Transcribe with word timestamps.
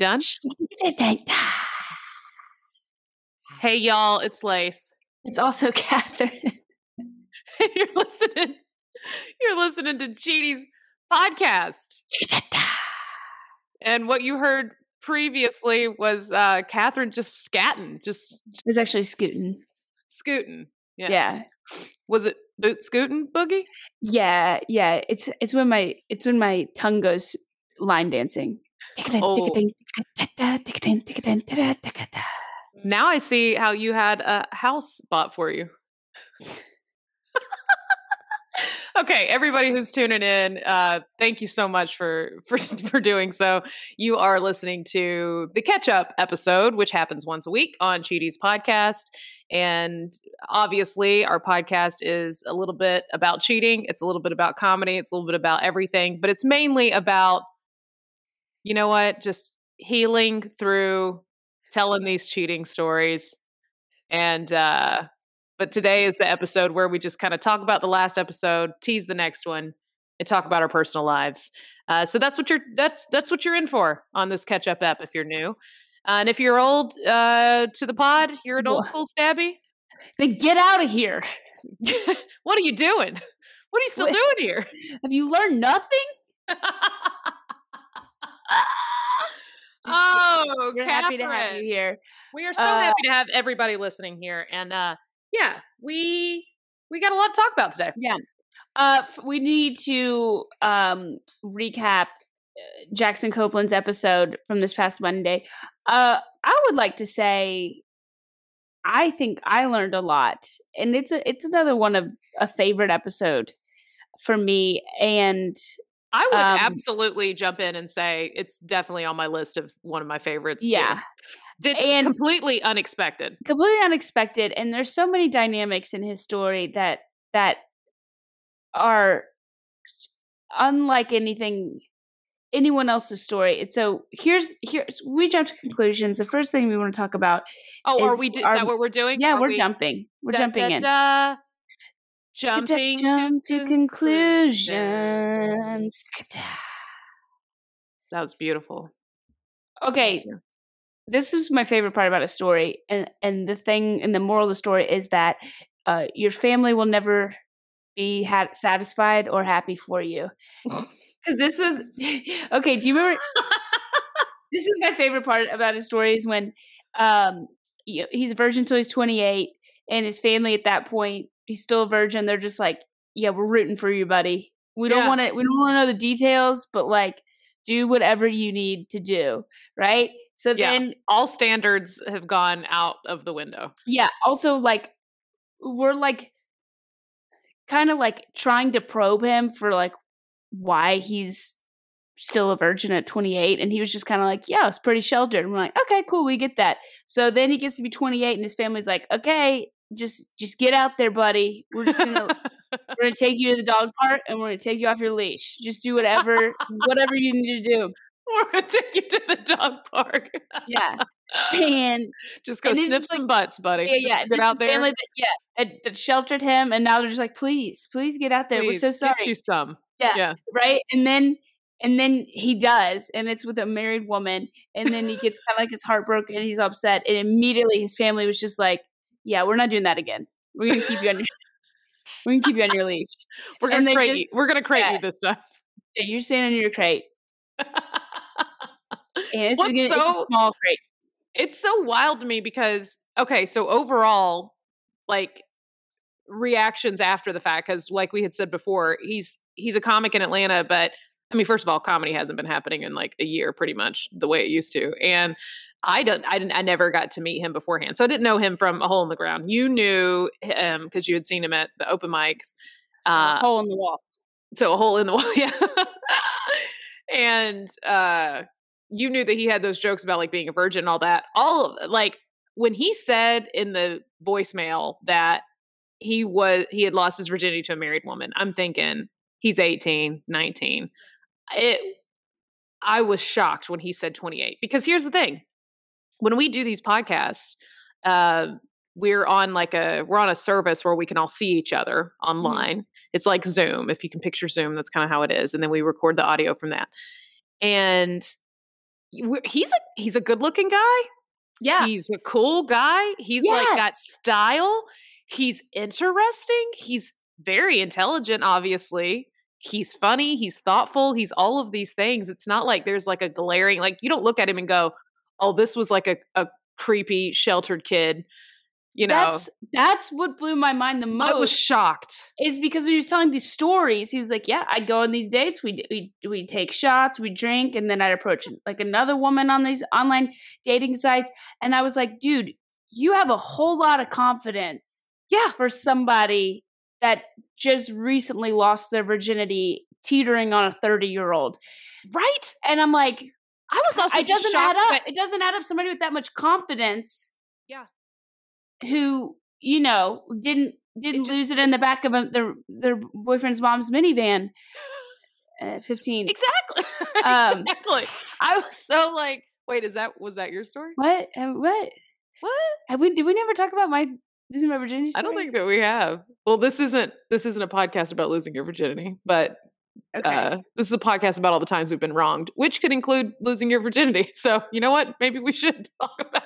Done? 0.00 0.20
Hey 3.60 3.76
y'all, 3.76 4.20
it's 4.20 4.42
Lace. 4.42 4.94
It's 5.24 5.38
also 5.38 5.70
Catherine. 5.74 6.30
you're 7.76 7.92
listening. 7.94 8.54
You're 9.42 9.58
listening 9.58 9.98
to 9.98 10.08
Cheaties 10.08 10.60
podcast. 11.12 12.00
And 13.82 14.08
what 14.08 14.22
you 14.22 14.38
heard 14.38 14.70
previously 15.02 15.88
was 15.88 16.32
uh 16.32 16.62
Catherine 16.66 17.10
just 17.10 17.46
scatting, 17.46 18.02
just 18.02 18.40
It's 18.64 18.78
actually 18.78 19.04
scooting. 19.04 19.60
scooting. 20.08 20.68
Yeah. 20.96 21.10
Yeah. 21.10 21.42
Was 22.08 22.24
it 22.24 22.36
boot 22.58 22.82
scooting 22.84 23.28
boogie? 23.34 23.64
Yeah, 24.00 24.60
yeah. 24.66 25.02
It's 25.10 25.28
it's 25.42 25.52
when 25.52 25.68
my 25.68 25.96
it's 26.08 26.24
when 26.24 26.38
my 26.38 26.68
tongue 26.74 27.02
goes 27.02 27.36
line 27.78 28.08
dancing. 28.08 28.60
Oh. 29.22 29.50
Now 32.84 33.08
I 33.08 33.18
see 33.18 33.54
how 33.54 33.72
you 33.72 33.92
had 33.92 34.20
a 34.20 34.46
house 34.52 35.00
bought 35.10 35.34
for 35.34 35.50
you. 35.50 35.68
okay, 38.96 39.26
everybody 39.26 39.70
who's 39.70 39.90
tuning 39.90 40.22
in, 40.22 40.58
uh, 40.58 41.00
thank 41.18 41.40
you 41.40 41.46
so 41.46 41.68
much 41.68 41.96
for, 41.96 42.32
for 42.46 42.58
for 42.88 43.00
doing 43.00 43.32
so. 43.32 43.62
You 43.96 44.16
are 44.16 44.40
listening 44.40 44.84
to 44.90 45.50
the 45.54 45.62
catch 45.62 45.88
up 45.88 46.14
episode, 46.18 46.74
which 46.74 46.90
happens 46.90 47.26
once 47.26 47.46
a 47.46 47.50
week 47.50 47.76
on 47.80 48.02
Cheaties 48.02 48.34
podcast. 48.42 49.10
And 49.50 50.12
obviously, 50.48 51.24
our 51.24 51.40
podcast 51.40 51.96
is 52.00 52.42
a 52.46 52.54
little 52.54 52.74
bit 52.74 53.04
about 53.12 53.40
cheating. 53.40 53.84
It's 53.88 54.00
a 54.00 54.06
little 54.06 54.22
bit 54.22 54.32
about 54.32 54.56
comedy. 54.56 54.96
It's 54.96 55.12
a 55.12 55.14
little 55.14 55.26
bit 55.26 55.34
about 55.34 55.62
everything, 55.62 56.18
but 56.20 56.30
it's 56.30 56.44
mainly 56.44 56.90
about, 56.90 57.42
you 58.62 58.74
know 58.74 58.88
what, 58.88 59.22
just 59.22 59.56
healing 59.76 60.42
through 60.58 61.20
telling 61.72 62.04
these 62.04 62.28
cheating 62.28 62.64
stories. 62.64 63.36
And 64.10 64.52
uh 64.52 65.04
but 65.58 65.72
today 65.72 66.06
is 66.06 66.16
the 66.16 66.26
episode 66.26 66.70
where 66.70 66.88
we 66.88 66.98
just 66.98 67.18
kind 67.18 67.34
of 67.34 67.40
talk 67.40 67.60
about 67.60 67.82
the 67.82 67.86
last 67.86 68.16
episode, 68.16 68.70
tease 68.80 69.06
the 69.06 69.14
next 69.14 69.44
one, 69.44 69.74
and 70.18 70.26
talk 70.26 70.46
about 70.46 70.62
our 70.62 70.70
personal 70.70 71.04
lives. 71.04 71.50
Uh, 71.86 72.06
so 72.06 72.18
that's 72.18 72.38
what 72.38 72.48
you're 72.48 72.60
that's 72.76 73.06
that's 73.12 73.30
what 73.30 73.44
you're 73.44 73.54
in 73.54 73.66
for 73.66 74.04
on 74.14 74.30
this 74.30 74.44
catch 74.44 74.66
up 74.66 74.82
app 74.82 75.02
if 75.02 75.10
you're 75.14 75.24
new. 75.24 75.50
Uh, 76.08 76.20
and 76.20 76.28
if 76.30 76.40
you're 76.40 76.58
old 76.58 76.94
uh, 77.06 77.66
to 77.74 77.86
the 77.86 77.92
pod, 77.92 78.30
you're 78.44 78.58
an 78.58 78.66
old 78.66 78.86
school 78.86 79.06
stabby. 79.06 79.54
Then 80.18 80.38
get 80.38 80.56
out 80.56 80.82
of 80.82 80.90
here. 80.90 81.22
what 82.42 82.56
are 82.56 82.62
you 82.62 82.74
doing? 82.74 83.20
What 83.70 83.80
are 83.80 83.84
you 83.84 83.90
still 83.90 84.06
Wait. 84.06 84.14
doing 84.14 84.34
here? 84.38 84.66
Have 85.02 85.12
you 85.12 85.30
learned 85.30 85.60
nothing? 85.60 85.88
oh, 89.86 90.72
We're 90.74 90.84
happy 90.84 91.16
to 91.18 91.24
have 91.24 91.56
you 91.56 91.62
here. 91.62 91.98
We 92.34 92.46
are 92.46 92.52
so 92.52 92.62
Uh, 92.62 92.80
happy 92.80 93.02
to 93.04 93.10
have 93.12 93.28
everybody 93.32 93.76
listening 93.76 94.18
here, 94.20 94.46
and 94.50 94.72
uh, 94.72 94.96
yeah, 95.32 95.60
we 95.80 96.46
we 96.90 97.00
got 97.00 97.12
a 97.12 97.16
lot 97.16 97.34
to 97.34 97.40
talk 97.40 97.52
about 97.52 97.72
today. 97.72 97.92
Yeah. 97.96 98.16
Uh, 98.76 99.02
we 99.24 99.40
need 99.40 99.78
to 99.86 100.44
um 100.62 101.18
recap 101.44 102.06
uh, 102.06 102.84
Jackson 102.94 103.30
Copeland's 103.32 103.72
episode 103.72 104.38
from 104.46 104.60
this 104.60 104.74
past 104.74 105.00
Monday. 105.00 105.46
Uh, 105.86 106.18
I 106.44 106.62
would 106.66 106.76
like 106.76 106.96
to 106.98 107.06
say, 107.06 107.82
I 108.84 109.10
think 109.10 109.38
I 109.44 109.66
learned 109.66 109.94
a 109.94 110.00
lot, 110.00 110.48
and 110.76 110.94
it's 110.96 111.12
a 111.12 111.28
it's 111.28 111.44
another 111.44 111.76
one 111.76 111.96
of 111.96 112.06
a 112.38 112.48
favorite 112.48 112.90
episode 112.90 113.52
for 114.20 114.36
me. 114.36 114.82
And 115.00 115.56
I 116.12 116.24
would 116.26 116.34
Um, 116.40 116.58
absolutely 116.60 117.34
jump 117.34 117.60
in 117.60 117.76
and 117.76 117.90
say 117.90 118.32
it's 118.34 118.58
definitely 118.58 119.04
on 119.04 119.16
my 119.16 119.26
list 119.28 119.56
of 119.56 119.72
one 119.82 120.02
of 120.02 120.08
my 120.08 120.18
favorites. 120.18 120.62
too. 120.62 120.68
yeah, 120.70 121.00
Did 121.60 121.76
and- 121.76 122.06
completely 122.06 122.62
unexpected. 122.62 123.36
completely 123.46 123.84
unexpected 123.84 124.52
and 124.52 124.72
there's 124.74 124.92
so 124.92 125.06
many 125.06 125.28
dynamics 125.28 125.92
in 125.94 126.02
his 126.02 126.20
story 126.22 126.72
that 126.74 127.00
that 127.32 127.58
are 128.74 129.24
unlike 130.58 131.12
anything 131.12 131.80
anyone 132.52 132.88
else's 132.88 133.22
story 133.22 133.60
and 133.60 133.72
so 133.72 134.02
here's 134.10 134.48
here's 134.62 135.00
we 135.06 135.28
jump 135.28 135.46
to 135.46 135.56
conclusions 135.58 136.18
the 136.18 136.24
first 136.24 136.50
thing 136.50 136.66
we 136.68 136.76
want 136.76 136.92
to 136.92 137.00
talk 137.00 137.14
about 137.14 137.42
Oh, 137.84 138.02
are 138.02 138.16
we? 138.16 138.30
Our- 138.42 138.54
is 138.54 138.60
that 138.60 138.66
what 138.66 138.78
we're 138.78 138.88
doing? 138.88 139.20
yeah 139.20 139.34
Are 139.34 139.40
we're 139.40 139.48
we- 139.48 139.56
jumping 139.56 140.06
we're 140.22 140.32
da- 140.32 140.38
jumping 140.38 140.68
da- 140.70 140.76
in 140.76 140.82
da, 140.82 141.36
jumping 142.40 142.98
jump 142.98 143.44
to 143.44 143.60
conclusions. 143.60 144.80
conclusions 145.60 146.04
That 148.10 148.20
was 148.20 148.34
beautiful. 148.34 148.90
okay 149.82 150.24
this 151.08 151.34
is 151.34 151.50
my 151.50 151.64
favorite 151.64 151.92
part 151.94 152.08
about 152.08 152.22
a 152.22 152.28
story 152.28 152.80
and 152.88 153.10
and 153.22 153.48
the 153.48 153.56
thing 153.56 154.02
and 154.02 154.14
the 154.14 154.20
moral 154.20 154.44
of 154.44 154.50
the 154.50 154.54
story 154.54 154.90
is 154.90 155.08
that 155.08 155.36
uh, 155.86 156.06
your 156.14 156.30
family 156.30 156.74
will 156.74 156.86
never 156.86 157.34
be 157.96 158.22
ha- 158.24 158.48
satisfied 158.54 159.28
or 159.28 159.44
happy 159.44 159.76
for 159.76 160.00
you 160.02 160.28
because 160.64 161.38
this 161.38 161.58
was 161.58 161.78
okay 162.52 162.76
do 162.76 162.88
you 162.88 162.94
remember 162.96 163.20
this 164.52 164.66
is 164.66 164.78
my 164.80 164.92
favorite 164.94 165.24
part 165.24 165.46
about 165.52 165.74
his 165.74 165.86
story 165.86 166.16
is 166.16 166.26
when 166.26 166.52
um 166.98 167.46
he's 167.84 168.30
a 168.32 168.34
virgin 168.34 168.64
till 168.64 168.76
he's 168.76 168.88
28 168.90 169.50
and 169.90 170.06
his 170.06 170.18
family 170.20 170.54
at 170.54 170.64
that 170.64 170.86
point 170.88 171.26
he's 171.46 171.62
still 171.62 171.82
a 171.82 171.88
virgin 171.88 172.26
they're 172.26 172.36
just 172.36 172.58
like 172.58 172.78
yeah 173.14 173.30
we're 173.30 173.46
rooting 173.46 173.76
for 173.76 173.90
you 173.90 174.06
buddy. 174.06 174.52
We 174.76 174.88
don't 174.88 175.06
want 175.08 175.20
to 175.20 175.32
we 175.32 175.42
don't 175.42 175.58
want 175.58 175.72
to 175.74 175.80
know 175.80 175.86
the 175.92 175.98
details 175.98 176.66
but 176.72 176.86
like 176.86 177.16
do 177.66 177.86
whatever 177.88 178.26
you 178.26 178.52
need 178.52 178.88
to 178.90 179.00
do 179.00 179.44
right? 179.76 180.10
So 180.38 180.52
Yeah. 180.52 180.70
then 180.70 180.94
All 181.08 181.26
standards 181.26 182.02
have 182.08 182.26
gone 182.26 182.64
out 182.70 182.96
of 183.06 183.24
the 183.24 183.32
window. 183.34 183.74
yeah 183.86 184.08
also 184.24 184.54
like 184.56 184.88
we're 185.60 185.92
like 185.92 186.32
kind 187.68 187.90
of 187.90 187.98
like 187.98 188.24
trying 188.34 188.72
to 188.72 188.80
probe 188.80 189.22
him 189.22 189.50
for 189.50 189.72
like 189.72 189.92
why 190.50 190.96
he's 190.96 191.56
still 192.16 192.50
a 192.50 192.56
virgin 192.56 192.92
at 192.92 193.06
28 193.06 193.60
and 193.60 193.72
he 193.72 193.80
was 193.80 193.90
just 193.92 194.04
kind 194.06 194.20
of 194.20 194.26
like 194.26 194.44
yeah 194.48 194.66
it's 194.68 194.78
pretty 194.78 195.00
sheltered. 195.00 195.44
And 195.44 195.52
we're 195.52 195.58
like 195.58 195.74
okay 195.86 196.02
cool 196.08 196.24
we 196.24 196.36
get 196.36 196.56
that. 196.56 196.78
So 197.06 197.30
then 197.30 197.50
he 197.50 197.58
gets 197.58 197.76
to 197.76 197.82
be 197.82 197.90
28 197.90 198.34
and 198.34 198.42
his 198.42 198.54
family's 198.54 198.86
like 198.86 199.06
okay 199.12 199.70
just 199.94 200.24
just 200.38 200.58
get 200.58 200.72
out 200.72 200.92
there 200.98 201.10
buddy 201.10 201.66
we're 201.74 201.84
just 201.84 201.98
gonna 201.98 202.26
we're 202.72 203.02
gonna 203.02 203.14
take 203.14 203.34
you 203.36 203.50
to 203.50 203.56
the 203.56 203.62
dog 203.62 203.90
park 204.00 204.20
and 204.28 204.38
we're 204.38 204.48
gonna 204.48 204.58
take 204.58 204.78
you 204.78 204.86
off 204.86 205.00
your 205.00 205.12
leash 205.12 205.56
just 205.60 205.82
do 205.82 205.94
whatever 205.94 206.52
whatever 206.86 207.14
you 207.14 207.32
need 207.32 207.62
to 207.64 207.72
do 207.72 207.92
We're 208.32 208.52
gonna 208.52 208.66
take 208.68 208.94
you 208.94 209.02
to 209.08 209.22
the 209.26 209.56
dog 209.56 209.72
park. 209.90 210.30
yeah 210.68 210.98
and 211.52 212.06
Just 212.44 212.62
go 212.62 212.70
And 212.70 212.78
sniff 212.78 213.06
some 213.06 213.26
butts, 213.26 213.58
buddy. 213.58 213.84
Yeah, 213.84 213.90
Just 213.90 214.06
yeah. 214.06 214.26
Get 214.26 214.40
out 214.40 214.58
there. 214.58 214.68
Family 214.68 214.90
that, 214.90 215.06
yeah, 215.16 215.24
that, 215.64 215.72
that 215.84 215.98
sheltered 215.98 216.42
him, 216.42 216.72
and 216.72 216.84
now 216.84 217.00
they're 217.00 217.08
just 217.08 217.20
like, 217.20 217.36
please, 217.36 217.88
please 217.90 218.18
get 218.18 218.32
out 218.32 218.48
there. 218.48 218.60
Please, 218.60 218.82
We're 218.82 218.90
so 218.92 219.08
get 219.08 219.18
sorry. 219.18 219.28
you 219.28 219.34
some. 219.34 219.76
Yeah. 219.98 220.12
yeah. 220.16 220.34
Right? 220.52 220.80
And 220.92 221.06
then 221.06 221.36
and 221.82 221.98
then 221.98 222.26
he 222.28 222.56
does, 222.56 223.10
and 223.14 223.28
it's 223.28 223.46
with 223.46 223.58
a 223.58 223.66
married 223.66 224.06
woman, 224.06 224.48
and 224.74 224.92
then 224.92 225.08
he 225.08 225.16
gets 225.16 225.40
kind 225.46 225.56
of 225.56 225.62
like 225.62 225.70
his 225.70 225.82
heart 225.82 226.06
broken, 226.06 226.36
and 226.36 226.44
he's 226.44 226.58
upset, 226.58 227.02
and 227.08 227.16
immediately 227.16 227.80
his 227.80 227.96
family 227.96 228.26
was 228.26 228.38
just 228.38 228.58
like, 228.58 228.82
yeah, 229.24 229.42
we're 229.44 229.56
not 229.56 229.70
doing 229.70 229.84
that 229.84 229.98
again. 229.98 230.26
We're 230.54 230.74
gonna 230.74 230.86
keep 230.86 231.02
you 231.02 231.08
on 231.10 231.16
your 231.18 231.26
we're 232.26 232.32
gonna 232.32 232.42
keep 232.42 232.56
you 232.56 232.62
on 232.62 232.70
your 232.74 232.84
leash. 232.84 233.08
We're 233.60 233.70
gonna 233.70 233.94
crate 233.94 234.16
you. 234.16 234.26
We're 234.32 234.46
gonna 234.46 234.62
crate 234.62 234.84
yeah. 234.84 234.92
you 234.94 234.98
this 235.00 235.20
time. 235.20 235.36
Yeah, 235.96 236.04
You're 236.06 236.20
staying 236.20 236.52
in 236.52 236.60
your 236.60 236.70
crate, 236.70 237.04
and 237.58 237.66
it's, 239.32 239.58
What's 239.58 239.70
again, 239.70 239.86
it's 239.86 239.94
a 239.94 240.14
so- 240.14 240.26
small 240.28 240.52
crate. 240.52 240.78
it's 241.34 241.58
so 241.58 241.80
wild 241.82 242.20
to 242.20 242.26
me 242.26 242.40
because 242.40 242.98
okay, 243.18 243.46
so 243.46 243.68
overall, 243.68 244.54
like 245.08 245.42
reactions 246.28 247.00
after 247.00 247.32
the 247.32 247.40
fact, 247.40 247.66
because 247.66 247.90
like 247.90 248.12
we 248.12 248.22
had 248.22 248.34
said 248.34 248.50
before, 248.50 248.98
he's 249.02 249.38
he's 249.54 249.76
a 249.76 249.80
comic 249.80 250.14
in 250.14 250.22
Atlanta, 250.22 250.64
but 250.64 250.92
I 251.32 251.36
mean, 251.36 251.46
first 251.46 251.64
of 251.64 251.68
all, 251.68 251.80
comedy 251.80 252.12
hasn't 252.12 252.36
been 252.36 252.46
happening 252.46 252.82
in 252.82 252.94
like 252.94 253.14
a 253.20 253.24
year, 253.24 253.52
pretty 253.52 253.74
much 253.74 254.08
the 254.12 254.26
way 254.28 254.40
it 254.40 254.48
used 254.48 254.72
to, 254.72 254.92
and 255.00 255.36
I 255.82 256.02
don't, 256.02 256.24
I 256.26 256.38
didn't, 256.38 256.52
I 256.52 256.62
never 256.62 256.90
got 256.90 257.12
to 257.12 257.20
meet 257.20 257.40
him 257.40 257.52
beforehand, 257.52 257.96
so 257.96 258.04
I 258.04 258.06
didn't 258.06 258.22
know 258.24 258.38
him 258.38 258.56
from 258.56 258.82
a 258.82 258.88
hole 258.88 259.02
in 259.02 259.08
the 259.08 259.16
ground. 259.16 259.50
You 259.50 259.68
knew 259.68 260.30
him 260.42 260.84
because 260.84 261.08
you 261.08 261.14
had 261.14 261.26
seen 261.26 261.42
him 261.44 261.52
at 261.52 261.70
the 261.78 261.88
open 261.88 262.10
mics. 262.10 262.52
So, 263.06 263.12
Uh, 263.12 263.38
hole 263.40 263.60
in 263.60 263.68
the 263.68 263.76
wall. 263.76 264.02
So 264.56 264.72
a 264.74 264.76
hole 264.76 264.96
in 264.98 265.06
the 265.06 265.12
wall, 265.14 265.34
yeah. 265.36 265.52
and 267.14 267.68
uh 267.86 268.42
you 268.92 269.08
knew 269.08 269.24
that 269.24 269.34
he 269.34 269.46
had 269.46 269.62
those 269.62 269.78
jokes 269.78 270.02
about 270.02 270.18
like 270.18 270.32
being 270.32 270.48
a 270.48 270.52
virgin 270.52 270.80
and 270.80 270.88
all 270.88 270.98
that. 270.98 271.24
All 271.36 271.76
of 271.76 271.90
like 271.90 272.18
when 272.56 272.74
he 272.74 272.92
said 272.92 273.48
in 273.54 273.72
the 273.72 274.00
voicemail 274.26 274.96
that 275.06 275.42
he 276.00 276.24
was 276.24 276.66
he 276.70 276.82
had 276.82 276.92
lost 276.94 277.16
his 277.18 277.28
virginity 277.28 277.62
to 277.62 277.74
a 277.74 277.76
married 277.76 278.02
woman, 278.04 278.32
I'm 278.36 278.52
thinking 278.52 279.08
he's 279.38 279.58
18, 279.58 280.22
19. 280.26 280.90
It 281.56 281.80
I 282.82 283.02
was 283.02 283.20
shocked 283.20 283.68
when 283.68 283.80
he 283.80 283.92
said 283.92 284.14
28 284.14 284.58
because 284.60 284.84
here's 284.84 285.04
the 285.04 285.10
thing. 285.10 285.42
When 286.18 286.36
we 286.36 286.48
do 286.48 286.64
these 286.64 286.80
podcasts, 286.80 287.56
uh 288.04 288.54
we're 288.96 289.24
on 289.24 289.54
like 289.54 289.74
a 289.74 290.02
we're 290.02 290.18
on 290.18 290.28
a 290.28 290.34
service 290.34 290.84
where 290.84 290.94
we 290.94 291.06
can 291.06 291.16
all 291.16 291.28
see 291.28 291.50
each 291.52 291.72
other 291.72 292.12
online. 292.22 292.86
It's 293.12 293.26
like 293.26 293.44
Zoom. 293.44 293.90
If 293.90 294.04
you 294.04 294.10
can 294.10 294.20
picture 294.20 294.48
Zoom, 294.48 294.74
that's 294.74 294.90
kind 294.90 295.04
of 295.04 295.10
how 295.10 295.22
it 295.22 295.30
is. 295.30 295.54
And 295.54 295.62
then 295.62 295.70
we 295.70 295.80
record 295.80 296.16
the 296.16 296.24
audio 296.24 296.54
from 296.54 296.70
that. 296.70 296.88
And 297.60 298.26
he's 299.10 299.70
a 299.70 299.80
he's 299.96 300.16
a 300.16 300.20
good 300.20 300.40
looking 300.40 300.68
guy. 300.68 301.00
Yeah. 301.60 301.86
He's 301.86 302.08
a 302.10 302.18
cool 302.18 302.64
guy. 302.64 303.14
He's 303.18 303.44
like 303.44 303.66
got 303.76 303.94
style. 303.94 304.84
He's 305.26 305.62
interesting. 305.72 306.70
He's 306.74 307.12
very 307.40 307.80
intelligent, 307.80 308.42
obviously. 308.42 309.28
He's 309.62 309.92
funny. 309.94 310.36
He's 310.36 310.58
thoughtful. 310.58 311.12
He's 311.12 311.32
all 311.32 311.58
of 311.60 311.70
these 311.70 311.92
things. 311.92 312.28
It's 312.30 312.46
not 312.46 312.64
like 312.66 312.84
there's 312.86 313.06
like 313.06 313.20
a 313.22 313.28
glaring, 313.28 313.78
like 313.78 313.98
you 314.00 314.08
don't 314.08 314.22
look 314.22 314.38
at 314.38 314.48
him 314.48 314.56
and 314.58 314.66
go, 314.66 314.92
oh, 315.38 315.52
this 315.52 315.76
was 315.76 315.90
like 315.90 316.06
a, 316.06 316.16
a 316.34 316.46
creepy, 316.78 317.30
sheltered 317.32 317.84
kid. 317.84 318.24
You 318.94 319.06
know, 319.06 319.14
that's 319.14 319.48
that's 319.72 320.08
what 320.08 320.36
blew 320.38 320.56
my 320.56 320.72
mind 320.72 321.00
the 321.02 321.06
most. 321.06 321.30
I 321.30 321.34
was 321.34 321.50
shocked. 321.50 322.16
is 322.40 322.58
because 322.58 322.82
when 322.82 322.92
he 322.92 322.96
was 322.96 323.06
telling 323.06 323.30
these 323.30 323.50
stories, 323.50 324.10
he 324.10 324.18
was 324.18 324.30
like, 324.30 324.48
"Yeah, 324.48 324.64
I'd 324.68 324.88
go 324.88 325.02
on 325.02 325.12
these 325.12 325.30
dates. 325.30 325.62
We 325.62 325.84
we 325.90 326.12
we 326.28 326.46
take 326.46 326.72
shots, 326.72 327.20
we 327.20 327.30
drink, 327.30 327.76
and 327.76 327.88
then 327.88 328.00
I'd 328.00 328.10
approach 328.12 328.48
like 328.66 328.80
another 328.80 329.16
woman 329.16 329.48
on 329.48 329.62
these 329.62 329.84
online 329.94 330.32
dating 330.64 330.96
sites." 330.96 331.30
And 331.62 331.74
I 331.74 331.82
was 331.82 331.94
like, 331.94 332.18
"Dude, 332.18 332.50
you 332.90 333.12
have 333.12 333.30
a 333.30 333.36
whole 333.36 333.78
lot 333.78 334.00
of 334.00 334.10
confidence 334.10 335.02
Yeah. 335.30 335.52
for 335.52 335.68
somebody 335.68 336.64
that 337.02 337.22
just 337.58 337.90
recently 337.92 338.52
lost 338.52 338.90
their 338.90 339.04
virginity, 339.04 339.86
teetering 340.04 340.52
on 340.52 340.66
a 340.66 340.74
thirty 340.74 341.08
year 341.08 341.32
old." 341.32 341.56
Right? 342.12 342.54
And 342.66 342.80
I'm 342.80 342.92
like, 342.92 343.22
I 343.70 343.82
was 343.90 343.98
also 343.98 344.18
it 344.18 344.26
doesn't 344.26 344.54
add 344.54 344.76
up. 344.76 344.88
that- 344.90 345.04
It 345.08 345.14
doesn't 345.14 345.42
add 345.42 345.54
up. 345.54 345.62
Somebody 345.64 345.88
with 345.90 346.00
that 346.00 346.12
much 346.12 346.32
confidence, 346.34 347.30
Yeah. 347.68 347.84
who 348.82 349.36
you 349.60 349.80
know 349.80 350.22
didn't 350.40 350.74
didn't 351.00 351.24
just- 351.24 351.30
lose 351.30 351.50
it 351.50 351.58
in 351.58 351.70
the 351.70 351.78
back 351.78 352.04
of 352.04 352.14
a, 352.14 352.28
their 352.32 352.54
their 352.68 352.96
boyfriend's 353.14 353.60
mom's 353.60 353.90
minivan 353.90 354.50
at 355.60 355.84
15. 355.84 356.28
Exactly. 356.28 356.84
Um, 357.24 357.60
exactly. 357.66 358.04
I 358.40 358.58
was 358.58 358.74
so 358.76 359.12
like, 359.14 359.44
wait, 359.68 359.84
is 359.84 359.94
that 359.94 360.20
was 360.20 360.36
that 360.36 360.52
your 360.52 360.64
story? 360.64 360.92
What? 360.96 361.28
What? 361.36 361.90
What? 362.40 362.62
Have 362.88 363.00
we? 363.00 363.14
Did 363.14 363.24
we 363.26 363.34
never 363.34 363.52
talk 363.52 363.72
about 363.72 363.90
my 363.90 364.06
losing 364.52 364.68
my 364.68 364.78
virginity? 364.78 365.12
I 365.14 365.22
don't 365.22 365.36
think 365.36 365.52
that 365.54 365.66
we 365.66 365.78
have. 365.78 366.22
Well, 366.46 366.58
this 366.58 366.80
isn't 366.80 367.12
this 367.30 367.46
isn't 367.46 367.62
a 367.62 367.68
podcast 367.68 368.12
about 368.12 368.30
losing 368.30 368.54
your 368.54 368.64
virginity, 368.64 369.16
but 369.24 369.56
Okay. 370.16 370.34
uh, 370.34 370.56
this 370.76 370.86
is 370.86 370.92
a 370.92 370.98
podcast 370.98 371.36
about 371.38 371.52
all 371.52 371.60
the 371.60 371.66
times 371.66 371.90
we've 371.90 371.98
been 372.00 372.12
wronged, 372.12 372.50
which 372.54 372.80
could 372.80 372.92
include 372.92 373.32
losing 373.40 373.70
your 373.70 373.82
virginity. 373.82 374.30
So 374.34 374.62
you 374.72 374.80
know 374.80 374.90
what? 374.90 375.14
Maybe 375.20 375.38
we 375.40 375.52
should 375.52 375.88
talk 376.00 376.12
about. 376.20 376.42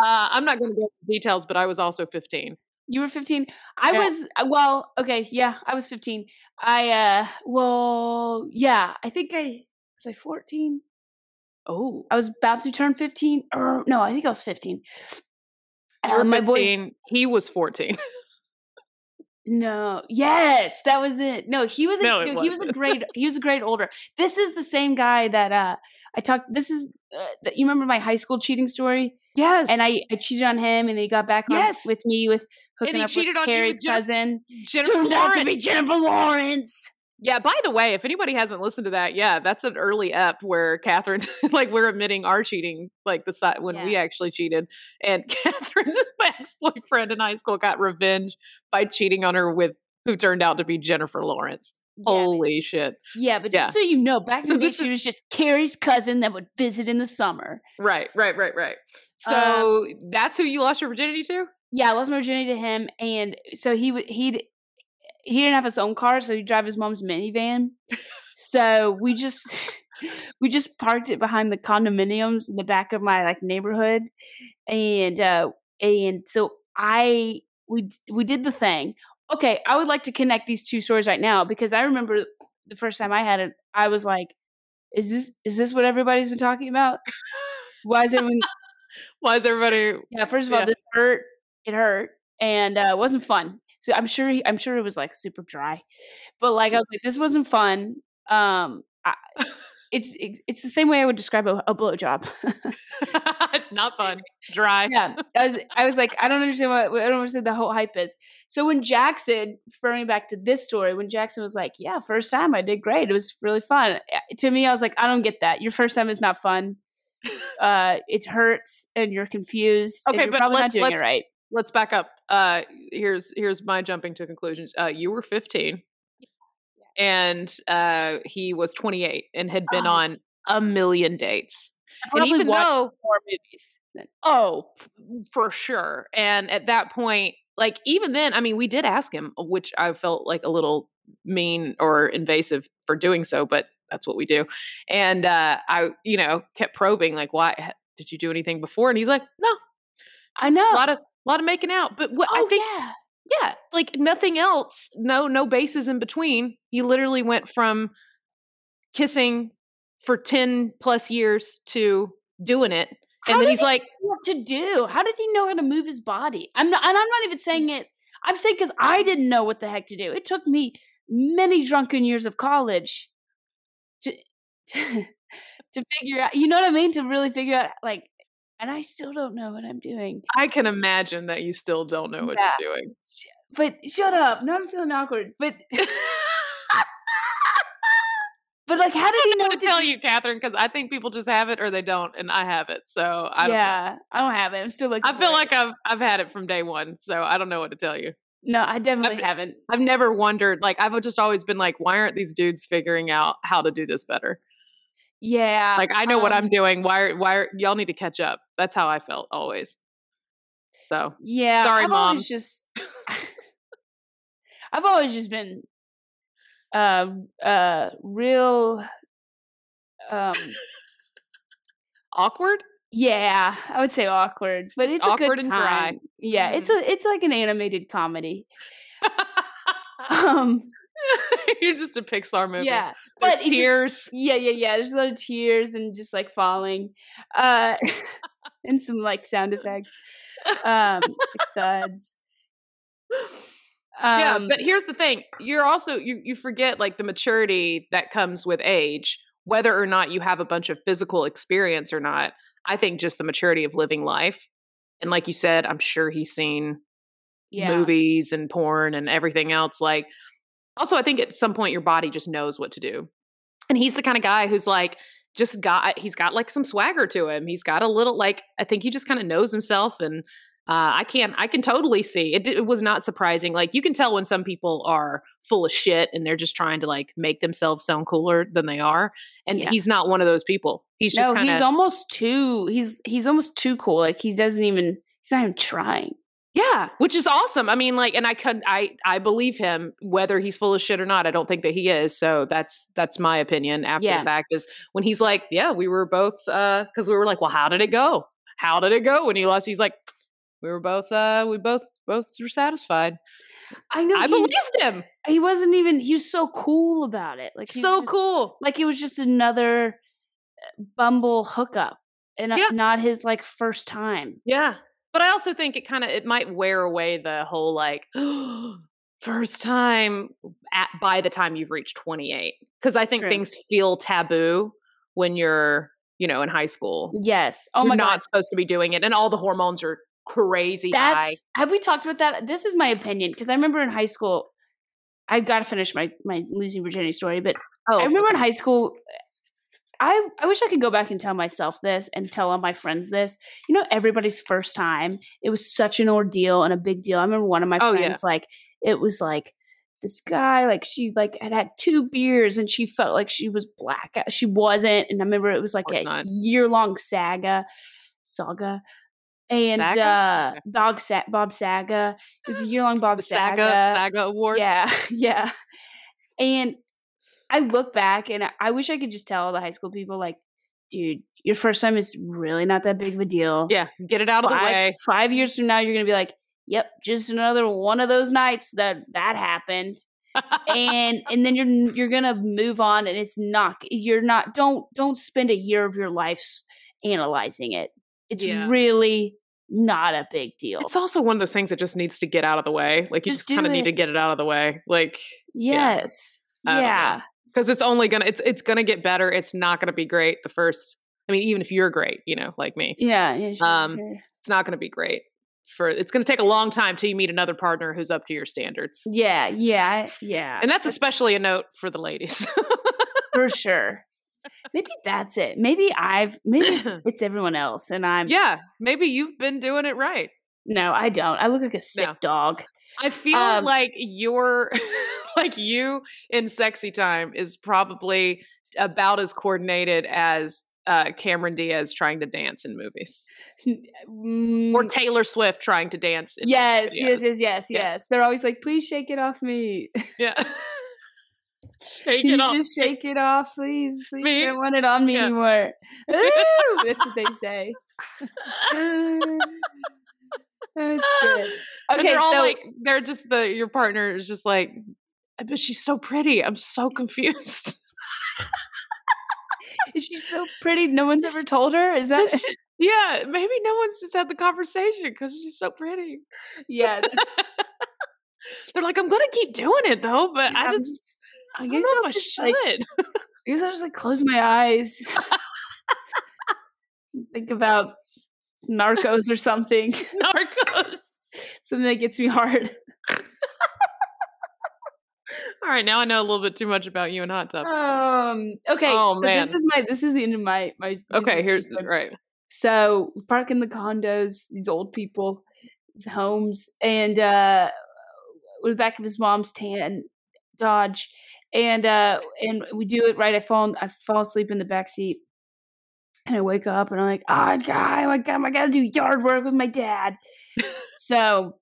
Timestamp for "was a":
21.86-22.02, 22.50-22.70, 23.24-23.40, 362.48-362.66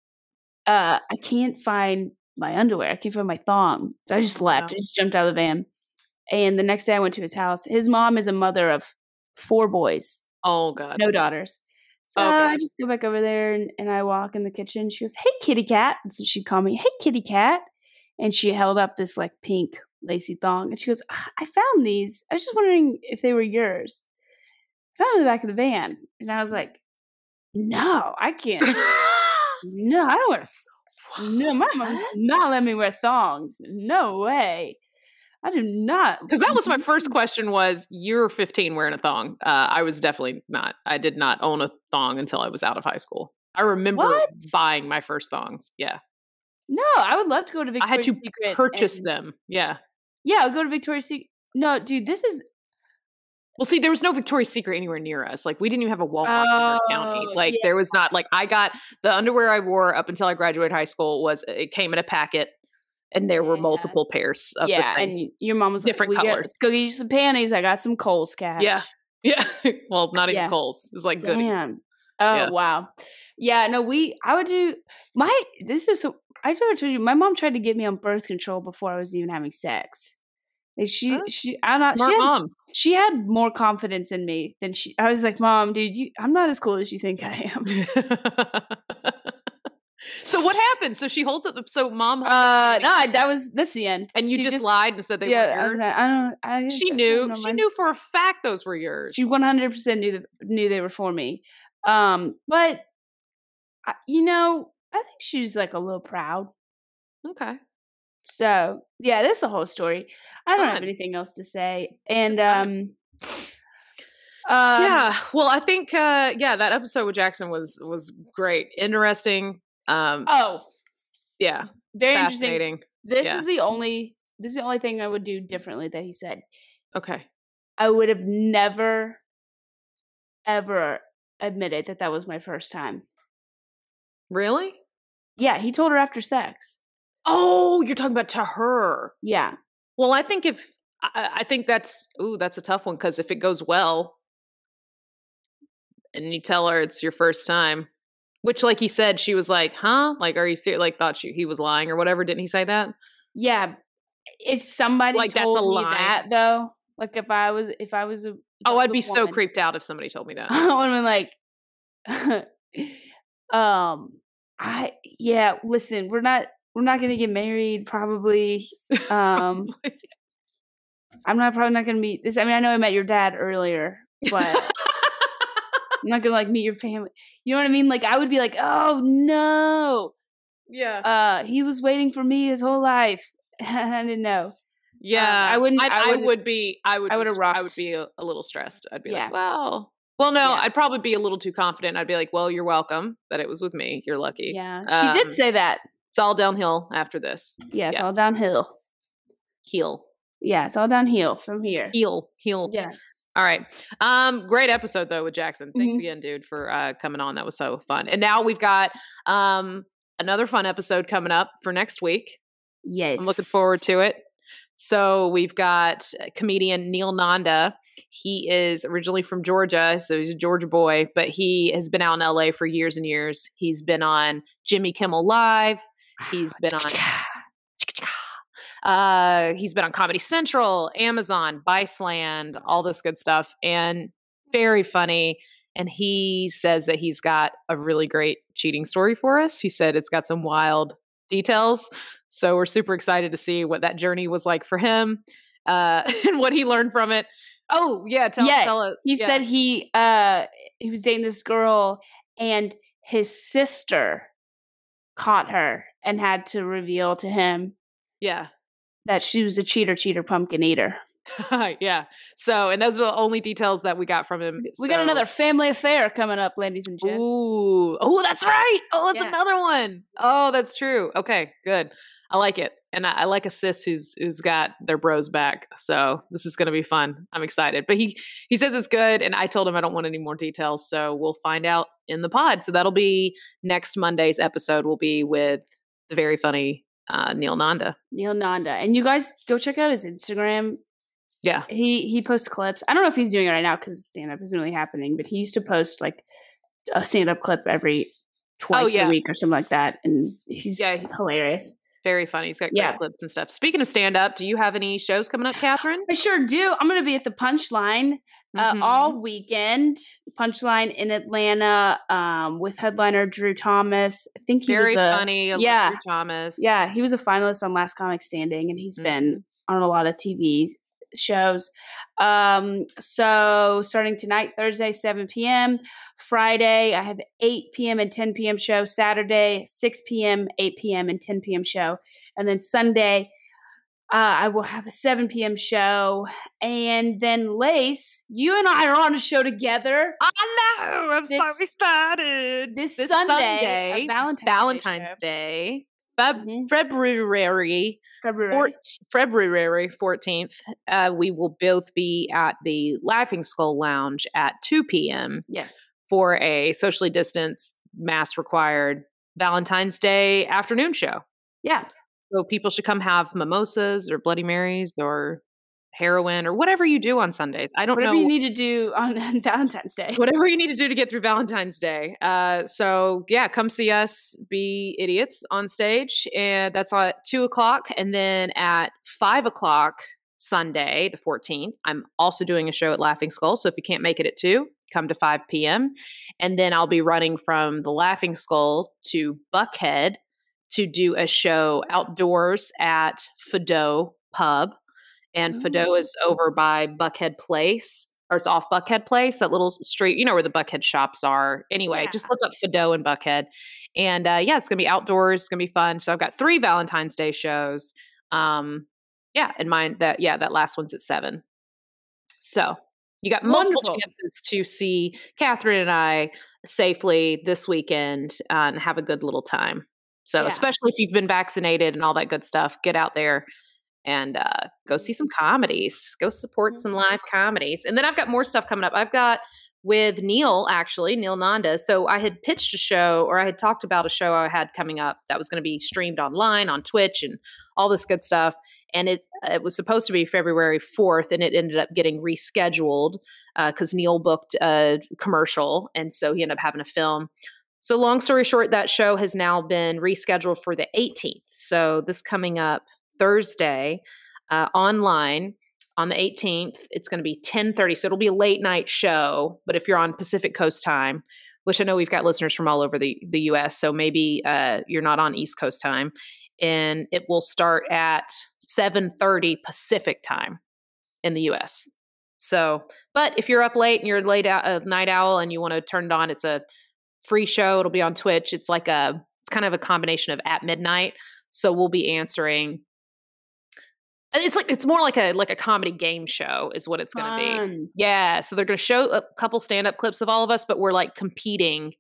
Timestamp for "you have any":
304.47-304.99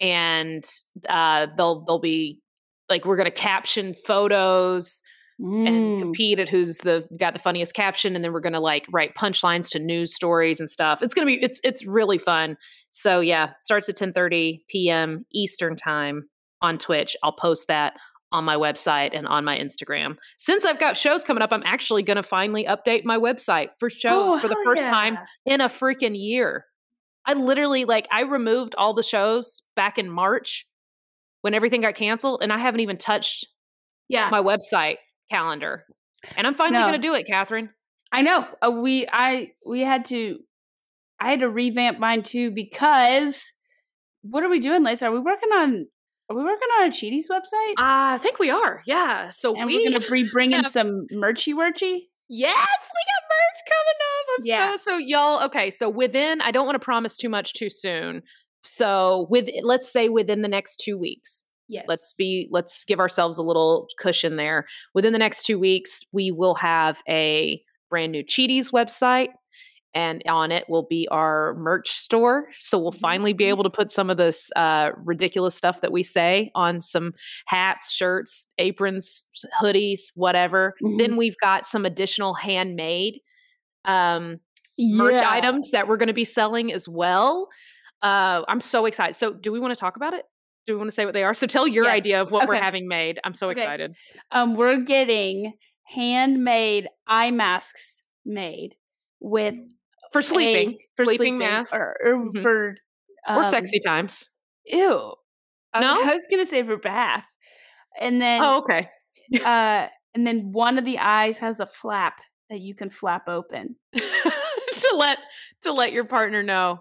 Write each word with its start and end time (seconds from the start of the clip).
and 0.00 0.64
uh, 1.08 1.46
they'll 1.56 1.84
they'll 1.84 2.00
be 2.00 2.40
like 2.88 3.04
we're 3.04 3.16
going 3.16 3.30
to 3.30 3.36
caption 3.36 3.94
photos 4.06 5.02
and 5.38 5.66
Mm. 5.66 5.98
compete 5.98 6.38
at 6.38 6.48
who's 6.48 6.78
the 6.78 7.06
got 7.18 7.32
the 7.32 7.38
funniest 7.38 7.74
caption, 7.74 8.14
and 8.14 8.24
then 8.24 8.32
we're 8.32 8.40
going 8.40 8.52
to 8.52 8.60
like 8.60 8.86
write 8.92 9.14
punchlines 9.14 9.68
to 9.70 9.78
news 9.78 10.14
stories 10.14 10.60
and 10.60 10.70
stuff. 10.70 11.02
It's 11.02 11.14
going 11.14 11.26
to 11.26 11.30
be 11.36 11.42
it's 11.42 11.60
it's 11.64 11.84
really 11.86 12.18
fun. 12.18 12.56
So 12.90 13.20
yeah, 13.20 13.50
starts 13.60 13.88
at 13.88 13.96
ten 13.96 14.12
thirty 14.12 14.64
p.m. 14.68 15.24
Eastern 15.32 15.76
time 15.76 16.28
on 16.60 16.78
Twitch. 16.78 17.16
I'll 17.22 17.32
post 17.32 17.66
that 17.68 17.94
on 18.30 18.44
my 18.44 18.56
website 18.56 19.10
and 19.12 19.26
on 19.26 19.44
my 19.44 19.58
Instagram. 19.58 20.16
Since 20.38 20.64
I've 20.64 20.80
got 20.80 20.96
shows 20.96 21.22
coming 21.24 21.42
up, 21.42 21.52
I'm 21.52 21.62
actually 21.66 22.02
going 22.02 22.16
to 22.16 22.22
finally 22.22 22.64
update 22.64 23.04
my 23.04 23.18
website 23.18 23.68
for 23.78 23.90
shows 23.90 24.38
Oh, 24.38 24.40
for 24.40 24.48
the 24.48 24.56
first 24.64 24.82
time 24.82 25.18
in 25.44 25.60
a 25.60 25.68
freaking 25.68 26.14
year. 26.14 26.64
I 27.26 27.34
literally 27.34 27.84
like 27.84 28.06
I 28.10 28.22
removed 28.22 28.74
all 28.78 28.94
the 28.94 29.02
shows 29.02 29.62
back 29.76 29.98
in 29.98 30.08
March 30.10 30.66
when 31.42 31.52
everything 31.52 31.82
got 31.82 31.94
canceled 31.94 32.40
and 32.42 32.52
I 32.52 32.58
haven't 32.58 32.80
even 32.80 32.96
touched 32.96 33.46
Yeah, 34.08 34.30
my 34.30 34.40
website 34.40 34.96
calendar. 35.32 35.84
And 36.36 36.46
I'm 36.46 36.54
finally 36.54 36.80
No. 36.80 36.88
going 36.88 37.00
to 37.00 37.08
do 37.08 37.14
it, 37.14 37.26
Catherine. 37.26 37.70
I 38.12 38.22
know. 38.22 38.46
Uh, 38.64 38.70
we 38.70 39.06
I 39.10 39.52
we 39.66 39.80
had 39.80 40.04
to 40.06 40.38
I 41.18 41.30
had 41.30 41.40
to 41.40 41.48
revamp 41.48 41.98
mine 41.98 42.22
too 42.22 42.50
because 42.50 43.50
what 44.22 44.44
are 44.44 44.48
we 44.50 44.60
doing, 44.60 44.84
Lisa? 44.84 45.06
Are 45.06 45.12
we 45.12 45.18
working 45.18 45.48
on 45.50 45.86
are 46.30 46.36
we 46.36 46.44
working 46.44 46.68
on 46.78 46.86
a 46.88 46.90
Cheaties 46.90 47.28
website? 47.30 47.72
Uh, 47.78 48.14
I 48.14 48.18
think 48.18 48.38
we 48.38 48.50
are. 48.50 48.82
Yeah. 48.86 49.30
So 49.30 49.54
and 49.56 49.66
we 49.66 49.78
are 49.86 49.90
gonna 49.90 50.08
be 50.10 50.28
bringing 50.30 50.62
some 50.64 51.06
merchy 51.12 51.54
worchy. 51.56 52.10
Yes, 52.28 52.54
we 52.94 53.02
got 53.12 53.24
merch 53.34 53.60
coming 53.68 53.98
up. 54.10 54.26
I'm 54.38 54.44
Yeah. 54.44 54.70
so 54.72 54.76
so 54.92 54.96
y'all. 54.98 55.44
Okay, 55.46 55.70
so 55.70 55.88
within 55.88 56.40
I 56.42 56.50
don't 56.50 56.66
want 56.66 56.76
to 56.76 56.84
promise 56.84 57.16
too 57.16 57.28
much 57.30 57.54
too 57.54 57.70
soon. 57.70 58.22
So 58.64 59.26
with 59.30 59.48
let's 59.62 59.90
say 59.90 60.08
within 60.08 60.42
the 60.42 60.48
next 60.48 60.76
2 60.84 60.98
weeks. 60.98 61.44
Yes. 61.72 61.86
Let's 61.88 62.12
be 62.12 62.48
let's 62.50 62.84
give 62.84 63.00
ourselves 63.00 63.38
a 63.38 63.42
little 63.42 63.88
cushion 63.98 64.36
there. 64.36 64.66
Within 64.94 65.12
the 65.12 65.18
next 65.18 65.44
2 65.44 65.58
weeks, 65.58 66.04
we 66.12 66.30
will 66.30 66.54
have 66.56 67.02
a 67.08 67.62
brand 67.88 68.12
new 68.12 68.22
Cheaties 68.22 68.72
website 68.72 69.28
and 69.94 70.22
on 70.26 70.50
it 70.52 70.68
will 70.68 70.82
be 70.88 71.06
our 71.10 71.54
merch 71.54 71.90
store. 71.92 72.48
So 72.60 72.78
we'll 72.78 72.92
finally 72.92 73.32
be 73.32 73.44
able 73.44 73.62
to 73.64 73.70
put 73.70 73.92
some 73.92 74.10
of 74.10 74.16
this 74.16 74.50
uh, 74.56 74.90
ridiculous 75.04 75.54
stuff 75.54 75.80
that 75.82 75.92
we 75.92 76.02
say 76.02 76.50
on 76.54 76.80
some 76.80 77.12
hats, 77.46 77.92
shirts, 77.92 78.48
aprons, 78.58 79.26
hoodies, 79.60 80.00
whatever. 80.14 80.74
Mhm. 80.82 80.98
Then 80.98 81.16
we've 81.16 81.36
got 81.42 81.66
some 81.66 81.84
additional 81.84 82.34
handmade 82.34 83.20
um, 83.84 84.40
merch 84.78 85.20
items 85.22 85.70
that 85.72 85.88
we're 85.88 85.96
going 85.96 86.06
to 86.06 86.12
be 86.14 86.24
selling 86.24 86.72
as 86.72 86.88
well. 86.88 87.48
Uh, 88.02 88.42
I'm 88.48 88.60
so 88.60 88.86
excited. 88.86 89.16
So, 89.16 89.32
do 89.32 89.52
we 89.52 89.60
want 89.60 89.72
to 89.72 89.78
talk 89.78 89.96
about 89.96 90.14
it? 90.14 90.24
Do 90.66 90.74
we 90.74 90.78
want 90.78 90.88
to 90.88 90.94
say 90.94 91.04
what 91.04 91.14
they 91.14 91.24
are? 91.24 91.34
So, 91.34 91.46
tell 91.46 91.66
your 91.66 91.84
Yes. 91.84 91.94
idea 91.94 92.22
of 92.22 92.30
what 92.30 92.46
we're 92.48 92.54
having 92.60 92.86
made. 92.88 93.18
I'm 93.24 93.34
so 93.34 93.50
Okay. 93.50 93.60
excited. 93.62 93.94
Um, 94.30 94.54
we're 94.54 94.78
getting 94.78 95.54
handmade 95.84 96.88
eye 97.06 97.30
masks 97.32 98.02
made 98.24 98.74
with 99.20 99.54
For 100.12 100.20
a- 100.20 100.22
sleeping 100.22 100.78
for 100.96 101.04
sleeping 101.04 101.18
sleeping 101.18 101.38
masks. 101.38 101.74
or, 101.74 101.96
or 102.04 102.14
Mhm. 102.30 102.42
for 102.42 102.76
or 103.28 103.44
um, 103.44 103.44
sexy 103.46 103.78
times. 103.84 104.30
Ew. 104.66 104.78
No? 104.78 105.14
I 105.74 106.12
was 106.12 106.26
gonna 106.30 106.44
say 106.46 106.62
for 106.62 106.76
bath, 106.76 107.26
and 108.00 108.20
then 108.20 108.40
Oh, 108.42 108.58
okay. 108.58 108.88
uh, 109.44 109.88
and 110.14 110.26
then 110.26 110.52
one 110.52 110.78
of 110.78 110.84
the 110.84 110.98
eyes 110.98 111.38
has 111.38 111.58
a 111.60 111.66
flap 111.66 112.14
that 112.50 112.60
you 112.60 112.74
can 112.74 112.90
flap 112.90 113.28
open. 113.28 113.76
to 113.94 114.94
let 114.94 115.18
to 115.62 115.72
let 115.72 115.92
your 115.92 116.04
partner 116.04 116.42
know 116.42 116.80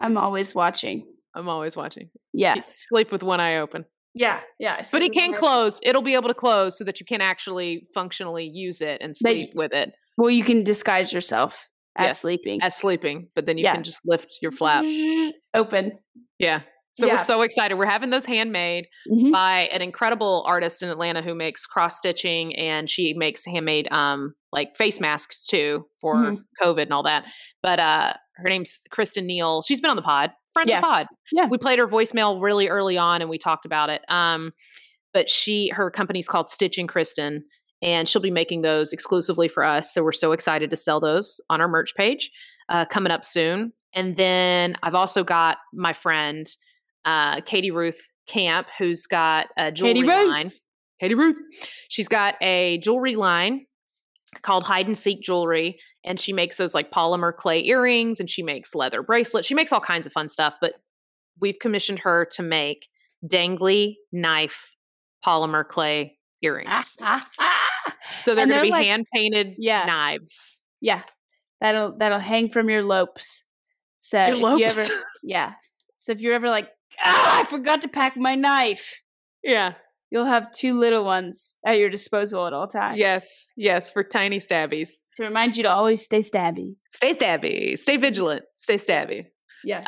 I'm 0.00 0.16
always 0.16 0.54
watching. 0.54 1.06
I'm 1.34 1.48
always 1.48 1.76
watching. 1.76 2.10
Yes. 2.32 2.86
Sleep 2.88 3.12
with 3.12 3.22
one 3.22 3.40
eye 3.40 3.58
open. 3.58 3.84
Yeah. 4.14 4.40
Yeah. 4.58 4.82
But 4.90 5.02
it 5.02 5.12
can 5.12 5.34
close. 5.34 5.78
It'll 5.84 6.02
be 6.02 6.14
able 6.14 6.28
to 6.28 6.34
close 6.34 6.76
so 6.76 6.84
that 6.84 6.98
you 6.98 7.06
can 7.06 7.20
actually 7.20 7.86
functionally 7.94 8.50
use 8.52 8.80
it 8.80 9.00
and 9.00 9.16
sleep 9.16 9.50
with 9.54 9.72
it 9.72 9.92
Well, 10.18 10.30
you 10.30 10.42
can 10.44 10.64
disguise 10.64 11.12
yourself 11.12 11.68
as 11.96 12.06
Yes, 12.06 12.20
sleeping. 12.20 12.60
as 12.62 12.76
sleeping, 12.76 13.28
but 13.36 13.46
then 13.46 13.56
you 13.58 13.64
Yeah. 13.64 13.74
can 13.74 13.84
just 13.84 14.00
lift 14.04 14.26
your 14.42 14.50
flap. 14.52 14.84
Open. 15.54 15.92
Yeah. 16.38 16.62
So 16.94 17.06
Yeah. 17.06 17.14
we're 17.14 17.20
so 17.20 17.42
excited. 17.42 17.76
We're 17.76 17.86
having 17.86 18.10
those 18.10 18.26
handmade 18.26 18.86
Mhm. 19.10 19.30
by 19.32 19.68
an 19.72 19.80
incredible 19.80 20.44
artist 20.46 20.82
in 20.82 20.88
Atlanta 20.88 21.22
who 21.22 21.34
makes 21.34 21.64
cross 21.64 21.96
stitching 21.98 22.54
and 22.56 22.90
she 22.90 23.14
makes 23.14 23.44
handmade 23.46 23.90
um 23.92 24.34
like 24.52 24.76
face 24.76 24.98
masks 25.00 25.46
too 25.46 25.86
for 26.00 26.16
Mhm. 26.16 26.42
COVID 26.60 26.82
and 26.82 26.92
all 26.92 27.04
that. 27.04 27.26
But 27.62 27.78
uh 27.78 28.14
her 28.36 28.48
name's 28.48 28.80
Kristen 28.90 29.26
Neal. 29.26 29.62
She's 29.62 29.80
been 29.80 29.90
on 29.90 29.96
the 29.96 30.02
pod, 30.02 30.32
friend 30.52 30.68
Yeah. 30.68 30.78
of 30.78 30.82
the 30.82 30.86
pod. 30.86 31.06
Yeah. 31.32 31.46
We 31.50 31.58
played 31.58 31.78
her 31.78 31.86
voicemail 31.88 32.40
really 32.40 32.68
early 32.68 32.98
on 32.98 33.20
and 33.20 33.30
we 33.30 33.38
talked 33.38 33.64
about 33.66 33.90
it. 33.90 34.02
Um 34.08 34.52
but 35.12 35.28
she 35.28 35.70
her 35.74 35.90
company's 35.90 36.28
called 36.28 36.48
Stitching 36.48 36.86
Kristen 36.86 37.44
and 37.82 38.08
she'll 38.08 38.22
be 38.22 38.30
making 38.30 38.62
those 38.62 38.92
exclusively 38.92 39.48
for 39.48 39.64
us. 39.64 39.92
So 39.92 40.04
we're 40.04 40.12
so 40.12 40.32
excited 40.32 40.70
to 40.70 40.76
sell 40.76 41.00
those 41.00 41.40
on 41.48 41.60
our 41.60 41.68
merch 41.68 41.94
page 41.96 42.30
uh, 42.68 42.84
coming 42.84 43.10
up 43.10 43.24
soon. 43.24 43.72
And 43.94 44.16
then 44.16 44.76
I've 44.82 44.94
also 44.94 45.24
got 45.24 45.56
my 45.72 45.92
friend 45.94 46.46
uh, 47.06 47.40
Katie 47.40 47.70
Ruth 47.70 47.98
Camp, 48.28 48.68
who's 48.78 49.06
got 49.06 49.46
a 49.56 49.72
jewelry 49.72 49.94
Katie 49.94 50.06
Ruth. 50.08 50.28
line. 50.28 50.52
Katie 51.00 51.14
Ruth. 51.14 51.36
She's 51.88 52.06
got 52.06 52.34
a 52.42 52.78
jewelry 52.84 53.16
line 53.16 53.64
called 54.42 54.64
Hide 54.64 54.86
and 54.86 54.96
Seek 54.98 55.22
Jewelry, 55.22 55.80
and 56.04 56.18
she 56.20 56.32
makes 56.32 56.56
those 56.56 56.74
like 56.74 56.90
polymer 56.90 57.34
clay 57.34 57.64
earrings, 57.64 58.20
and 58.20 58.28
she 58.30 58.42
makes 58.42 58.74
leather 58.74 59.02
bracelets. 59.02 59.46
She 59.46 59.54
makes 59.54 59.72
all 59.72 59.80
kinds 59.80 60.06
of 60.06 60.12
fun 60.12 60.28
stuff. 60.28 60.56
But 60.60 60.74
we've 61.40 61.58
commissioned 61.58 62.00
her 62.00 62.26
to 62.32 62.42
make 62.42 62.88
dangly 63.26 63.96
knife 64.12 64.76
polymer 65.24 65.66
clay 65.66 66.18
earrings. 66.42 66.68
Ah, 66.70 67.20
ah, 67.38 67.56
ah. 67.86 67.96
So 68.24 68.34
they're 68.34 68.46
going 68.46 68.58
to 68.58 68.62
be 68.62 68.70
like- 68.70 68.86
hand 68.86 69.06
painted 69.14 69.54
Yeah. 69.58 69.84
knives. 69.84 70.60
Yeah. 70.80 71.02
That'll 71.60 71.96
that'll 71.98 72.18
hang 72.18 72.50
from 72.50 72.70
your 72.70 72.82
lopes. 72.82 73.44
So 74.00 74.18
Your 74.26 74.36
if 74.36 74.42
lopes. 74.42 74.60
you 74.60 74.66
ever 74.66 74.94
yeah. 75.22 75.52
So 75.98 76.12
if 76.12 76.20
you're 76.22 76.32
ever 76.34 76.48
like, 76.48 76.68
ah, 77.04 77.40
I 77.40 77.44
forgot 77.44 77.82
to 77.82 77.88
pack 77.88 78.16
my 78.16 78.34
knife, 78.34 79.02
yeah. 79.44 79.74
You'll 80.10 80.26
have 80.26 80.52
two 80.52 80.78
little 80.78 81.04
ones 81.04 81.56
at 81.66 81.78
your 81.78 81.90
disposal 81.90 82.46
at 82.46 82.52
all 82.52 82.68
times. 82.68 82.98
Yes. 82.98 83.52
Yes. 83.56 83.90
For 83.90 84.02
tiny 84.04 84.38
stabbies. 84.38 84.90
To 85.16 85.24
remind 85.24 85.56
you 85.56 85.62
to 85.64 85.70
always 85.70 86.02
stay 86.04 86.20
stabby. 86.20 86.76
Stay 86.92 87.12
stabby. 87.14 87.78
Stay 87.78 87.96
vigilant. 87.96 88.42
Stay 88.56 88.74
stabby. 88.76 89.24
Yeah. 89.64 89.80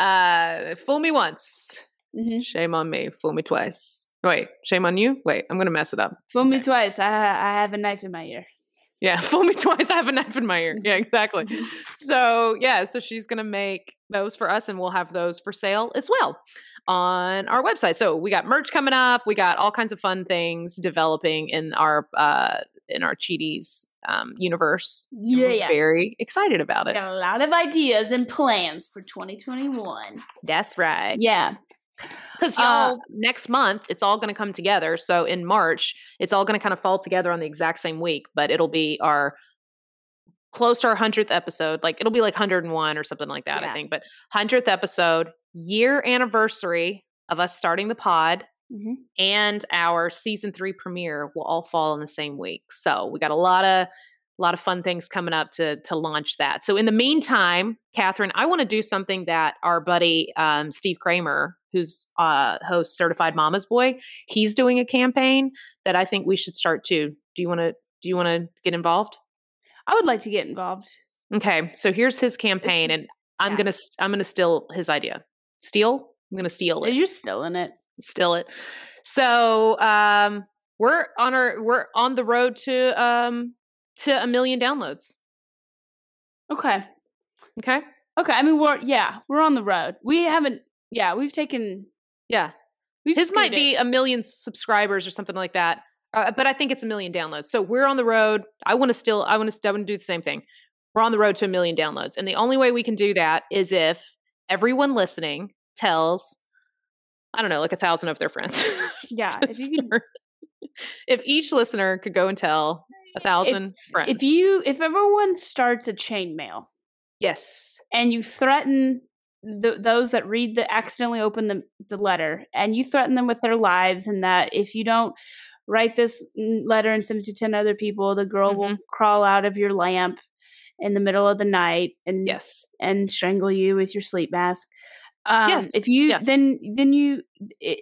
Uh, 0.72 0.74
fool 0.74 0.98
me 0.98 1.10
once. 1.10 1.70
hmm 2.14 2.40
Shame 2.40 2.74
on 2.74 2.90
me. 2.90 3.10
Fool 3.20 3.32
me 3.32 3.42
twice. 3.42 4.06
Wait, 4.24 4.48
shame 4.64 4.84
on 4.86 4.96
you? 4.96 5.16
Wait, 5.24 5.44
I'm 5.50 5.56
going 5.56 5.66
to 5.66 5.72
mess 5.72 5.92
it 5.92 5.98
up. 5.98 6.16
Fool 6.32 6.44
me 6.44 6.60
twice. 6.62 6.98
I 7.00 7.06
I 7.08 7.60
have 7.60 7.72
a 7.72 7.76
knife 7.78 8.04
in 8.04 8.12
my 8.12 8.24
ear. 8.24 8.44
Yeah, 9.00 9.18
fool 9.30 9.42
me 9.42 9.54
twice. 9.54 9.90
I 9.90 9.96
have 9.96 10.06
a 10.06 10.12
knife 10.12 10.36
in 10.36 10.46
my 10.46 10.60
ear. 10.60 10.76
Yeah, 10.84 10.94
exactly. 10.94 11.46
so, 11.96 12.56
yeah, 12.60 12.84
so 12.84 13.00
she's 13.00 13.26
going 13.26 13.38
to 13.38 13.44
make 13.44 13.94
those 14.10 14.36
for 14.36 14.48
us 14.48 14.68
and 14.68 14.78
we'll 14.78 14.90
have 14.92 15.12
those 15.12 15.40
for 15.40 15.52
sale 15.52 15.90
as 15.96 16.08
well 16.08 16.38
on 16.88 17.48
our 17.48 17.62
website. 17.62 17.96
So, 17.96 18.16
we 18.16 18.30
got 18.30 18.46
merch 18.46 18.70
coming 18.72 18.94
up. 18.94 19.22
We 19.26 19.34
got 19.34 19.58
all 19.58 19.70
kinds 19.72 19.92
of 19.92 20.00
fun 20.00 20.24
things 20.24 20.76
developing 20.76 21.48
in 21.48 21.74
our 21.74 22.08
uh 22.16 22.58
in 22.88 23.02
our 23.02 23.14
Cheaties 23.14 23.86
um 24.08 24.32
universe. 24.36 25.08
Yeah, 25.12 25.48
yeah. 25.48 25.68
Very 25.68 26.16
excited 26.18 26.60
about 26.60 26.88
it. 26.88 26.94
Got 26.94 27.12
a 27.12 27.16
lot 27.16 27.40
of 27.40 27.52
ideas 27.52 28.10
and 28.10 28.28
plans 28.28 28.88
for 28.88 29.00
2021. 29.02 30.22
That's 30.42 30.76
right. 30.76 31.16
Yeah. 31.20 31.54
Because 32.34 32.58
Uh, 32.58 32.62
y'all, 32.62 33.00
next 33.10 33.48
month, 33.48 33.86
it's 33.88 34.02
all 34.02 34.16
going 34.18 34.28
to 34.28 34.34
come 34.34 34.52
together. 34.52 34.96
So 34.96 35.24
in 35.24 35.44
March, 35.44 35.94
it's 36.18 36.32
all 36.32 36.44
going 36.44 36.58
to 36.58 36.62
kind 36.62 36.72
of 36.72 36.80
fall 36.80 36.98
together 36.98 37.30
on 37.30 37.38
the 37.38 37.46
exact 37.46 37.78
same 37.78 38.00
week, 38.00 38.26
but 38.34 38.50
it'll 38.50 38.66
be 38.66 38.98
our 39.00 39.34
close 40.52 40.80
to 40.80 40.88
our 40.88 40.96
100th 40.96 41.30
episode. 41.30 41.82
Like 41.82 41.98
it'll 42.00 42.12
be 42.12 42.20
like 42.20 42.34
101 42.34 42.98
or 42.98 43.04
something 43.04 43.28
like 43.28 43.44
that, 43.46 43.62
I 43.64 43.72
think. 43.72 43.90
But 43.90 44.02
100th 44.34 44.68
episode, 44.68 45.30
year 45.54 46.02
anniversary 46.06 47.04
of 47.28 47.40
us 47.40 47.56
starting 47.56 47.88
the 47.88 47.94
pod 47.94 48.44
Mhm. 48.72 48.94
and 49.18 49.64
our 49.70 50.08
season 50.08 50.50
three 50.52 50.72
premiere 50.72 51.30
will 51.34 51.42
all 51.42 51.62
fall 51.62 51.92
in 51.94 52.00
the 52.00 52.06
same 52.06 52.38
week. 52.38 52.62
So 52.70 53.06
we 53.06 53.18
got 53.18 53.30
a 53.30 53.34
lot 53.36 53.64
of 53.64 53.86
a 54.38 54.42
lot 54.42 54.54
of 54.54 54.60
fun 54.60 54.82
things 54.82 55.08
coming 55.08 55.34
up 55.34 55.52
to 55.52 55.76
to 55.82 55.94
launch 55.94 56.38
that. 56.38 56.64
So 56.64 56.76
in 56.78 56.86
the 56.86 56.92
meantime, 56.92 57.76
Catherine, 57.94 58.32
I 58.34 58.46
want 58.46 58.60
to 58.60 58.66
do 58.66 58.80
something 58.80 59.26
that 59.26 59.54
our 59.62 59.78
buddy 59.80 60.32
um, 60.38 60.72
Steve 60.72 60.96
Kramer, 61.00 61.54
who's 61.72 62.08
uh, 62.18 62.56
host 62.66 62.96
Certified 62.96 63.36
Mama's 63.36 63.66
Boy, 63.66 64.00
he's 64.26 64.54
doing 64.54 64.78
a 64.78 64.86
campaign 64.86 65.50
that 65.84 65.94
I 65.94 66.06
think 66.06 66.26
we 66.26 66.36
should 66.36 66.54
start 66.56 66.82
too. 66.84 67.10
Do 67.36 67.42
you 67.42 67.48
want 67.48 67.60
to 67.60 67.72
do 68.02 68.08
you 68.08 68.16
want 68.16 68.26
to 68.28 68.48
get 68.64 68.72
involved? 68.74 69.16
I 69.86 69.94
would 69.94 70.04
like 70.04 70.20
to 70.22 70.30
get 70.30 70.46
involved. 70.46 70.88
Okay, 71.34 71.70
so 71.74 71.92
here's 71.92 72.20
his 72.20 72.36
campaign, 72.36 72.90
is- 72.90 72.98
and 72.98 73.06
I'm 73.38 73.52
yeah. 73.52 73.58
gonna 73.58 73.72
I'm 73.98 74.10
gonna 74.10 74.24
steal 74.24 74.66
his 74.74 74.88
idea. 74.88 75.24
Steal? 75.58 76.08
I'm 76.30 76.36
gonna 76.36 76.50
steal 76.50 76.84
it. 76.84 76.94
You're 76.94 77.06
still 77.06 77.44
in 77.44 77.56
it. 77.56 77.72
Steal 78.00 78.34
it. 78.34 78.46
So 79.02 79.78
um, 79.78 80.44
we're 80.78 81.06
on 81.18 81.34
our 81.34 81.62
we're 81.62 81.86
on 81.94 82.14
the 82.14 82.24
road 82.24 82.56
to 82.64 83.02
um 83.02 83.54
to 83.98 84.22
a 84.22 84.26
million 84.26 84.60
downloads. 84.60 85.12
Okay. 86.50 86.84
Okay. 87.60 87.80
Okay. 88.18 88.32
I 88.32 88.42
mean, 88.42 88.58
we're 88.58 88.78
yeah, 88.82 89.18
we're 89.28 89.40
on 89.40 89.54
the 89.54 89.62
road. 89.62 89.96
We 90.04 90.22
haven't. 90.22 90.62
Yeah, 90.90 91.14
we've 91.14 91.32
taken. 91.32 91.86
Yeah. 92.28 92.50
We've 93.04 93.16
His 93.16 93.32
might 93.34 93.50
be 93.50 93.74
a 93.74 93.84
million 93.84 94.22
subscribers 94.24 95.06
or 95.06 95.10
something 95.10 95.34
like 95.34 95.54
that. 95.54 95.78
Uh, 96.14 96.30
but 96.30 96.46
I 96.46 96.52
think 96.52 96.70
it's 96.70 96.84
a 96.84 96.86
million 96.86 97.12
downloads. 97.12 97.46
So 97.46 97.62
we're 97.62 97.86
on 97.86 97.96
the 97.96 98.04
road. 98.04 98.42
I 98.66 98.74
want 98.74 98.90
to 98.90 98.94
still, 98.94 99.22
I 99.22 99.36
want 99.36 99.50
to, 99.50 99.68
I 99.68 99.72
want 99.72 99.86
to 99.86 99.92
do 99.92 99.98
the 99.98 100.04
same 100.04 100.22
thing. 100.22 100.42
We're 100.94 101.02
on 101.02 101.12
the 101.12 101.18
road 101.18 101.36
to 101.36 101.46
a 101.46 101.48
million 101.48 101.74
downloads. 101.74 102.18
And 102.18 102.28
the 102.28 102.34
only 102.34 102.56
way 102.56 102.70
we 102.70 102.82
can 102.82 102.94
do 102.94 103.14
that 103.14 103.44
is 103.50 103.72
if 103.72 104.04
everyone 104.48 104.94
listening 104.94 105.52
tells, 105.76 106.36
I 107.32 107.40
don't 107.40 107.48
know, 107.50 107.60
like 107.60 107.72
a 107.72 107.76
thousand 107.76 108.10
of 108.10 108.18
their 108.18 108.28
friends. 108.28 108.64
Yeah. 109.10 109.38
If 109.42 109.58
could, 109.58 110.00
if 111.06 111.20
each 111.26 111.52
listener 111.52 111.98
could 111.98 112.14
go 112.14 112.28
and 112.28 112.38
tell 112.38 112.86
a 113.14 113.20
thousand 113.20 113.74
friends. 113.90 114.10
if 114.10 114.22
you 114.22 114.62
if 114.64 114.80
everyone 114.80 115.36
starts 115.36 115.86
a 115.86 115.92
chain 115.92 116.34
mail. 116.34 116.70
yes. 117.20 117.76
and 117.92 118.10
you 118.10 118.22
threaten 118.22 119.02
the, 119.42 119.76
those 119.78 120.12
that 120.12 120.26
read 120.26 120.56
the 120.56 120.72
accidentally 120.72 121.20
open 121.20 121.48
the, 121.48 121.62
the 121.90 121.96
letter 121.96 122.46
and 122.54 122.74
you 122.74 122.84
threaten 122.84 123.14
them 123.14 123.26
with 123.26 123.40
their 123.42 123.56
lives 123.56 124.06
and 124.06 124.22
that 124.24 124.50
if 124.54 124.74
you 124.74 124.84
don't 124.84 125.14
write 125.68 125.96
this 125.96 126.22
letter 126.36 126.92
and 126.92 127.04
send 127.04 127.20
it 127.20 127.24
to 127.26 127.34
10 127.34 127.54
other 127.54 127.74
people 127.74 128.14
the 128.14 128.24
girl 128.26 128.54
will 128.54 128.70
Mhm. 128.70 128.78
crawl 128.88 129.22
out 129.24 129.44
of 129.44 129.56
your 129.56 129.72
lamp 129.72 130.18
in 130.78 130.94
the 130.94 131.00
middle 131.00 131.28
of 131.28 131.38
the 131.38 131.44
night 131.44 131.92
and 132.06 132.26
Yes. 132.26 132.66
and 132.80 133.10
strangle 133.10 133.50
you 133.50 133.76
with 133.76 133.94
your 133.94 134.02
sleep 134.02 134.30
mask 134.32 134.68
um, 135.26 135.48
Yes, 135.48 135.70
if 135.74 135.86
you 135.86 136.04
yes. 136.08 136.26
then 136.26 136.58
then 136.76 136.92
you 136.92 137.22
it, 137.60 137.80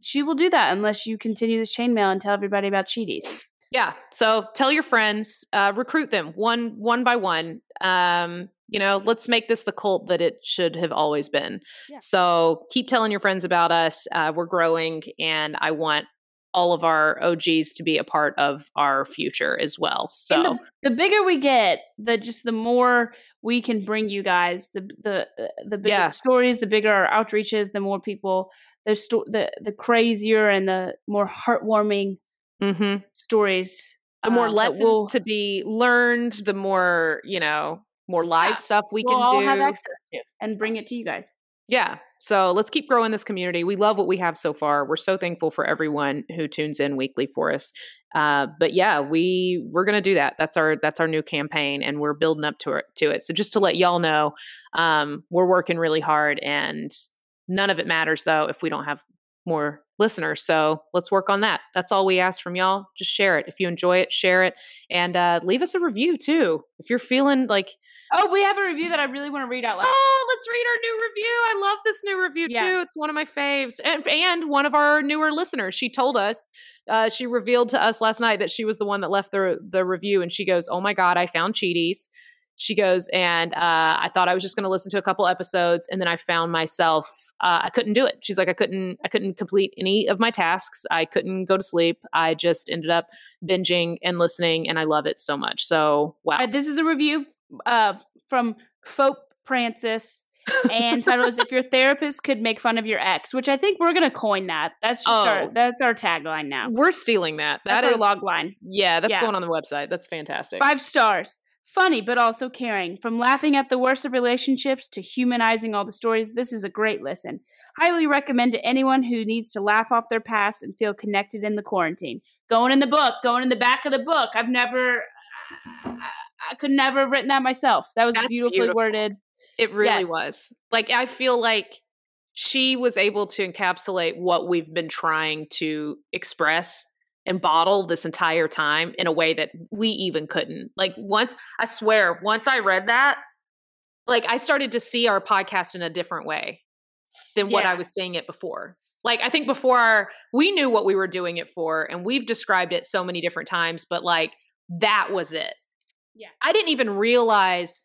she 0.00 0.22
will 0.22 0.36
do 0.36 0.48
that 0.50 0.72
unless 0.72 1.04
you 1.06 1.18
continue 1.18 1.58
this 1.58 1.74
chainmail 1.76 2.12
and 2.12 2.22
tell 2.22 2.32
everybody 2.34 2.68
about 2.68 2.86
cheaties 2.86 3.24
Yeah. 3.72 3.94
So 4.12 4.46
tell 4.54 4.70
your 4.70 4.84
friends, 4.84 5.44
uh, 5.52 5.72
recruit 5.74 6.12
them 6.12 6.32
one 6.36 6.76
one 6.78 7.02
by 7.02 7.16
one. 7.16 7.60
Um, 7.80 8.48
you 8.68 8.78
know, 8.78 8.98
let's 9.04 9.28
make 9.28 9.48
this 9.48 9.64
the 9.64 9.72
cult 9.72 10.06
that 10.08 10.20
it 10.20 10.38
should 10.44 10.76
have 10.76 10.92
always 10.92 11.28
been. 11.28 11.60
Yeah. 11.88 11.98
So 12.00 12.66
keep 12.70 12.86
telling 12.88 13.10
your 13.10 13.18
friends 13.20 13.42
about 13.44 13.72
us. 13.72 14.06
Uh, 14.12 14.32
we're 14.34 14.46
growing, 14.46 15.02
and 15.18 15.56
I 15.60 15.72
want 15.72 16.06
all 16.56 16.72
of 16.72 16.82
our 16.82 17.22
OGs 17.22 17.74
to 17.74 17.82
be 17.84 17.98
a 17.98 18.04
part 18.04 18.34
of 18.38 18.70
our 18.74 19.04
future 19.04 19.56
as 19.60 19.78
well. 19.78 20.08
So 20.10 20.42
the, 20.42 20.90
the 20.90 20.96
bigger 20.96 21.22
we 21.22 21.38
get, 21.38 21.80
the 21.98 22.16
just 22.16 22.42
the 22.44 22.52
more 22.52 23.12
we 23.42 23.60
can 23.62 23.84
bring 23.84 24.08
you 24.08 24.22
guys. 24.22 24.70
The 24.74 24.88
the 25.04 25.16
uh, 25.38 25.48
the 25.68 25.76
bigger 25.78 25.88
Yeah. 25.88 26.08
stories, 26.10 26.58
the 26.58 26.66
bigger 26.66 26.90
our 26.92 27.08
outreaches, 27.08 27.70
the 27.72 27.80
more 27.80 28.00
people, 28.00 28.50
the 28.86 28.94
sto- 28.96 29.26
the 29.30 29.52
the 29.62 29.72
crazier 29.72 30.48
and 30.48 30.66
the 30.66 30.94
more 31.06 31.28
heartwarming 31.28 32.16
mhm. 32.62 33.04
stories. 33.12 33.92
the 34.24 34.30
more 34.30 34.48
uh, 34.48 34.52
lessons 34.52 34.80
we'll, 34.82 35.06
to 35.06 35.20
be 35.20 35.62
learned, 35.66 36.32
the 36.46 36.54
more, 36.54 37.20
you 37.24 37.38
know, 37.38 37.80
more 38.08 38.24
live 38.26 38.50
Yeah. 38.52 38.56
stuff 38.56 38.84
we 38.90 39.04
we'll 39.06 39.14
can 39.18 39.22
all 39.22 39.40
do. 39.40 39.46
have 39.46 39.60
access 39.60 39.94
to 40.12 40.20
and 40.40 40.58
bring 40.58 40.76
it 40.76 40.86
to 40.88 40.94
you 40.96 41.04
guys. 41.04 41.30
Yeah. 41.68 41.98
So 42.18 42.52
let's 42.52 42.70
keep 42.70 42.88
growing 42.88 43.12
this 43.12 43.24
community. 43.24 43.64
We 43.64 43.76
love 43.76 43.98
what 43.98 44.06
we 44.06 44.16
have 44.18 44.38
so 44.38 44.52
far. 44.52 44.86
We're 44.86 44.96
so 44.96 45.16
thankful 45.18 45.50
for 45.50 45.66
everyone 45.66 46.24
who 46.34 46.48
tunes 46.48 46.80
in 46.80 46.96
weekly 46.96 47.26
for 47.26 47.52
us. 47.52 47.72
Uh, 48.14 48.46
but 48.58 48.72
yeah, 48.72 49.00
we 49.00 49.68
we're 49.70 49.84
gonna 49.84 50.00
do 50.00 50.14
that. 50.14 50.34
That's 50.38 50.56
our 50.56 50.76
that's 50.80 51.00
our 51.00 51.08
new 51.08 51.22
campaign, 51.22 51.82
and 51.82 52.00
we're 52.00 52.14
building 52.14 52.44
up 52.44 52.58
to 52.60 52.72
it. 52.72 52.84
To 52.96 53.10
it. 53.10 53.24
So 53.24 53.34
just 53.34 53.52
to 53.52 53.60
let 53.60 53.76
y'all 53.76 53.98
know, 53.98 54.32
um, 54.74 55.24
we're 55.30 55.46
working 55.46 55.78
really 55.78 56.00
hard, 56.00 56.38
and 56.40 56.90
none 57.48 57.70
of 57.70 57.78
it 57.78 57.86
matters 57.86 58.24
though 58.24 58.44
if 58.44 58.62
we 58.62 58.70
don't 58.70 58.84
have 58.84 59.02
more 59.44 59.82
listeners. 59.98 60.42
So 60.42 60.82
let's 60.92 61.10
work 61.10 61.28
on 61.30 61.42
that. 61.42 61.60
That's 61.74 61.92
all 61.92 62.06
we 62.06 62.18
ask 62.18 62.40
from 62.40 62.56
y'all. 62.56 62.86
Just 62.98 63.10
share 63.10 63.38
it 63.38 63.46
if 63.48 63.60
you 63.60 63.68
enjoy 63.68 63.98
it. 63.98 64.12
Share 64.12 64.44
it, 64.44 64.54
and 64.90 65.16
uh, 65.16 65.40
leave 65.42 65.62
us 65.62 65.74
a 65.74 65.80
review 65.80 66.16
too 66.16 66.62
if 66.78 66.88
you're 66.88 66.98
feeling 66.98 67.46
like 67.46 67.70
Oh, 68.12 68.30
we 68.30 68.42
have 68.42 68.56
a 68.58 68.62
review 68.62 68.88
that 68.90 69.00
I 69.00 69.04
really 69.04 69.30
want 69.30 69.44
to 69.44 69.48
read 69.48 69.64
out 69.64 69.78
loud. 69.78 69.86
Oh, 69.88 70.26
let's 70.28 70.46
read 70.48 70.64
our 70.68 70.76
new 70.80 71.08
review. 71.08 71.32
I 71.48 71.60
love 71.60 71.78
this 71.84 72.02
new 72.04 72.22
review 72.22 72.46
Yeah. 72.50 72.70
too. 72.70 72.80
It's 72.80 72.96
one 72.96 73.10
of 73.10 73.14
my 73.14 73.24
faves. 73.24 73.80
And, 73.84 74.06
and 74.06 74.48
one 74.48 74.66
of 74.66 74.74
our 74.74 75.02
newer 75.02 75.32
listeners. 75.32 75.74
She 75.74 75.90
told 75.90 76.16
us, 76.16 76.50
uh, 76.88 77.10
she 77.10 77.26
revealed 77.26 77.70
to 77.70 77.82
us 77.82 78.00
last 78.00 78.20
night 78.20 78.38
that 78.38 78.50
she 78.50 78.64
was 78.64 78.78
the 78.78 78.86
one 78.86 79.00
that 79.00 79.10
left 79.10 79.32
the 79.32 79.58
the 79.68 79.84
review. 79.84 80.22
And 80.22 80.30
she 80.32 80.44
goes, 80.44 80.68
Oh 80.68 80.80
my 80.80 80.94
God, 80.94 81.16
I 81.16 81.26
found 81.26 81.54
Cheaties. 81.54 82.08
She 82.58 82.74
goes, 82.74 83.06
and 83.12 83.52
uh, 83.52 83.58
I 84.00 84.10
thought 84.14 84.28
I 84.30 84.34
was 84.34 84.42
just 84.42 84.56
going 84.56 84.62
to 84.64 84.70
listen 84.70 84.90
to 84.92 84.96
a 84.96 85.02
couple 85.02 85.26
episodes, 85.26 85.86
and 85.90 86.00
then 86.00 86.08
I 86.08 86.16
found 86.16 86.52
myself 86.52 87.06
uh, 87.42 87.60
I 87.64 87.68
couldn't 87.68 87.92
do 87.92 88.06
it. 88.06 88.20
She's 88.22 88.38
like, 88.38 88.48
I 88.48 88.54
couldn't, 88.54 88.98
I 89.04 89.08
couldn't 89.08 89.36
complete 89.36 89.74
any 89.76 90.06
of 90.06 90.18
my 90.18 90.30
tasks. 90.30 90.86
I 90.90 91.04
couldn't 91.04 91.44
go 91.44 91.58
to 91.58 91.62
sleep. 91.62 91.98
I 92.14 92.32
just 92.32 92.70
ended 92.70 92.88
up 92.90 93.08
binging 93.46 93.98
and 94.02 94.18
listening, 94.18 94.70
and 94.70 94.78
I 94.78 94.84
love 94.84 95.04
it 95.04 95.20
so 95.20 95.36
much. 95.36 95.66
So 95.66 96.16
wow, 96.24 96.38
Uh, 96.38 96.46
this 96.46 96.66
is 96.66 96.78
a 96.78 96.84
review 96.84 97.26
uh, 97.64 97.94
from 98.28 98.56
Fope 98.84 99.18
Francis. 99.44 100.22
and 100.70 101.02
title 101.02 101.24
is 101.24 101.38
"If 101.40 101.50
Your 101.50 101.62
Therapist 101.72 102.22
Could 102.22 102.40
Make 102.40 102.60
Fun 102.60 102.78
of 102.78 102.86
Your 102.86 103.00
Ex," 103.00 103.34
which 103.34 103.48
I 103.48 103.56
think 103.56 103.80
we're 103.80 103.92
gonna 103.92 104.10
coin 104.12 104.46
that. 104.46 104.72
That's 104.80 105.04
just 105.04 105.08
Oh. 105.08 105.28
our 105.28 105.50
that's 105.52 105.80
our 105.80 105.92
tagline 105.94 106.46
now. 106.48 106.68
we're 106.70 106.92
stealing 106.92 107.38
that. 107.38 107.60
That 107.64 107.80
That's 107.80 107.96
is 107.96 108.00
our 108.00 108.14
log 108.14 108.22
line. 108.22 108.54
Yeah, 108.62 109.00
that's 109.00 109.10
Yeah. 109.10 109.20
going 109.22 109.34
on 109.34 109.42
the 109.42 109.48
website. 109.48 109.90
That's 109.90 110.06
fantastic. 110.06 110.60
Five 110.62 110.80
stars. 110.80 111.38
Funny, 111.64 112.00
but 112.00 112.16
also 112.16 112.48
caring. 112.48 112.96
From 113.02 113.18
laughing 113.18 113.56
at 113.56 113.68
the 113.70 113.76
worst 113.76 114.04
of 114.04 114.12
relationships 114.12 114.88
to 114.90 115.02
humanizing 115.02 115.74
all 115.74 115.84
the 115.84 115.90
stories, 115.92 116.32
this 116.34 116.52
is 116.52 116.62
a 116.64 116.68
great 116.70 117.02
listen. 117.02 117.40
Highly 117.78 118.06
recommend 118.06 118.52
to 118.52 118.64
anyone 118.64 119.02
who 119.02 119.24
needs 119.24 119.50
to 119.50 119.60
laugh 119.60 119.90
off 119.90 120.08
their 120.08 120.20
past 120.20 120.62
and 120.62 120.74
feel 120.76 120.94
connected 120.94 121.42
in 121.42 121.56
the 121.56 121.62
quarantine. 121.62 122.20
Going 122.48 122.70
in 122.72 122.78
the 122.78 122.86
book, 122.86 123.14
going 123.24 123.42
in 123.42 123.48
the 123.50 123.56
back 123.56 123.84
of 123.84 123.90
the 123.92 123.98
book. 123.98 124.30
I've 124.34 124.48
never, 124.48 125.02
I, 125.84 126.08
I 126.50 126.54
could 126.54 126.70
never 126.70 127.00
have 127.00 127.10
written 127.10 127.28
that 127.28 127.42
myself. 127.42 127.88
That 127.96 128.06
was 128.06 128.14
That's 128.14 128.26
beautifully 128.28 128.58
beautiful. 128.58 128.76
worded. 128.76 129.12
It 129.58 129.72
really 129.72 130.00
Yes. 130.00 130.08
was. 130.08 130.52
Like 130.70 130.90
I 130.90 131.06
feel 131.06 131.40
like 131.40 131.80
she 132.34 132.76
was 132.76 132.96
able 132.96 133.26
to 133.28 133.50
encapsulate 133.50 134.18
what 134.18 134.46
we've 134.48 134.72
been 134.72 134.88
trying 134.88 135.46
to 135.50 135.96
express 136.12 136.86
and 137.24 137.40
bottle 137.40 137.86
this 137.86 138.04
entire 138.04 138.46
time 138.46 138.94
in 138.98 139.06
a 139.06 139.12
way 139.12 139.32
that 139.34 139.50
we 139.70 139.88
even 139.88 140.26
couldn't. 140.26 140.70
Like 140.76 140.92
once 140.98 141.34
I 141.58 141.66
swear, 141.66 142.20
once 142.22 142.46
I 142.46 142.58
read 142.58 142.88
that, 142.88 143.18
like 144.06 144.24
I 144.28 144.36
started 144.36 144.72
to 144.72 144.80
see 144.80 145.08
our 145.08 145.20
podcast 145.20 145.74
in 145.74 145.82
a 145.82 145.90
different 145.90 146.26
way 146.26 146.60
than 147.34 147.48
what 147.50 147.64
I 147.64 147.74
was 147.74 147.92
seeing 147.92 148.14
it 148.14 148.26
before. 148.26 148.76
Like 149.02 149.20
I 149.22 149.30
think 149.30 149.46
before 149.46 149.78
our, 149.78 150.10
we 150.32 150.52
knew 150.52 150.68
what 150.68 150.84
we 150.84 150.94
were 150.94 151.08
doing 151.08 151.38
it 151.38 151.48
for 151.48 151.84
and 151.90 152.04
we've 152.04 152.26
described 152.26 152.72
it 152.72 152.86
so 152.86 153.02
many 153.02 153.20
different 153.20 153.48
times, 153.48 153.86
but 153.88 154.04
like 154.04 154.32
that 154.80 155.08
was 155.10 155.32
it. 155.32 155.54
Yeah. 156.16 156.28
I 156.42 156.52
didn't 156.52 156.70
even 156.70 156.90
realize 156.90 157.84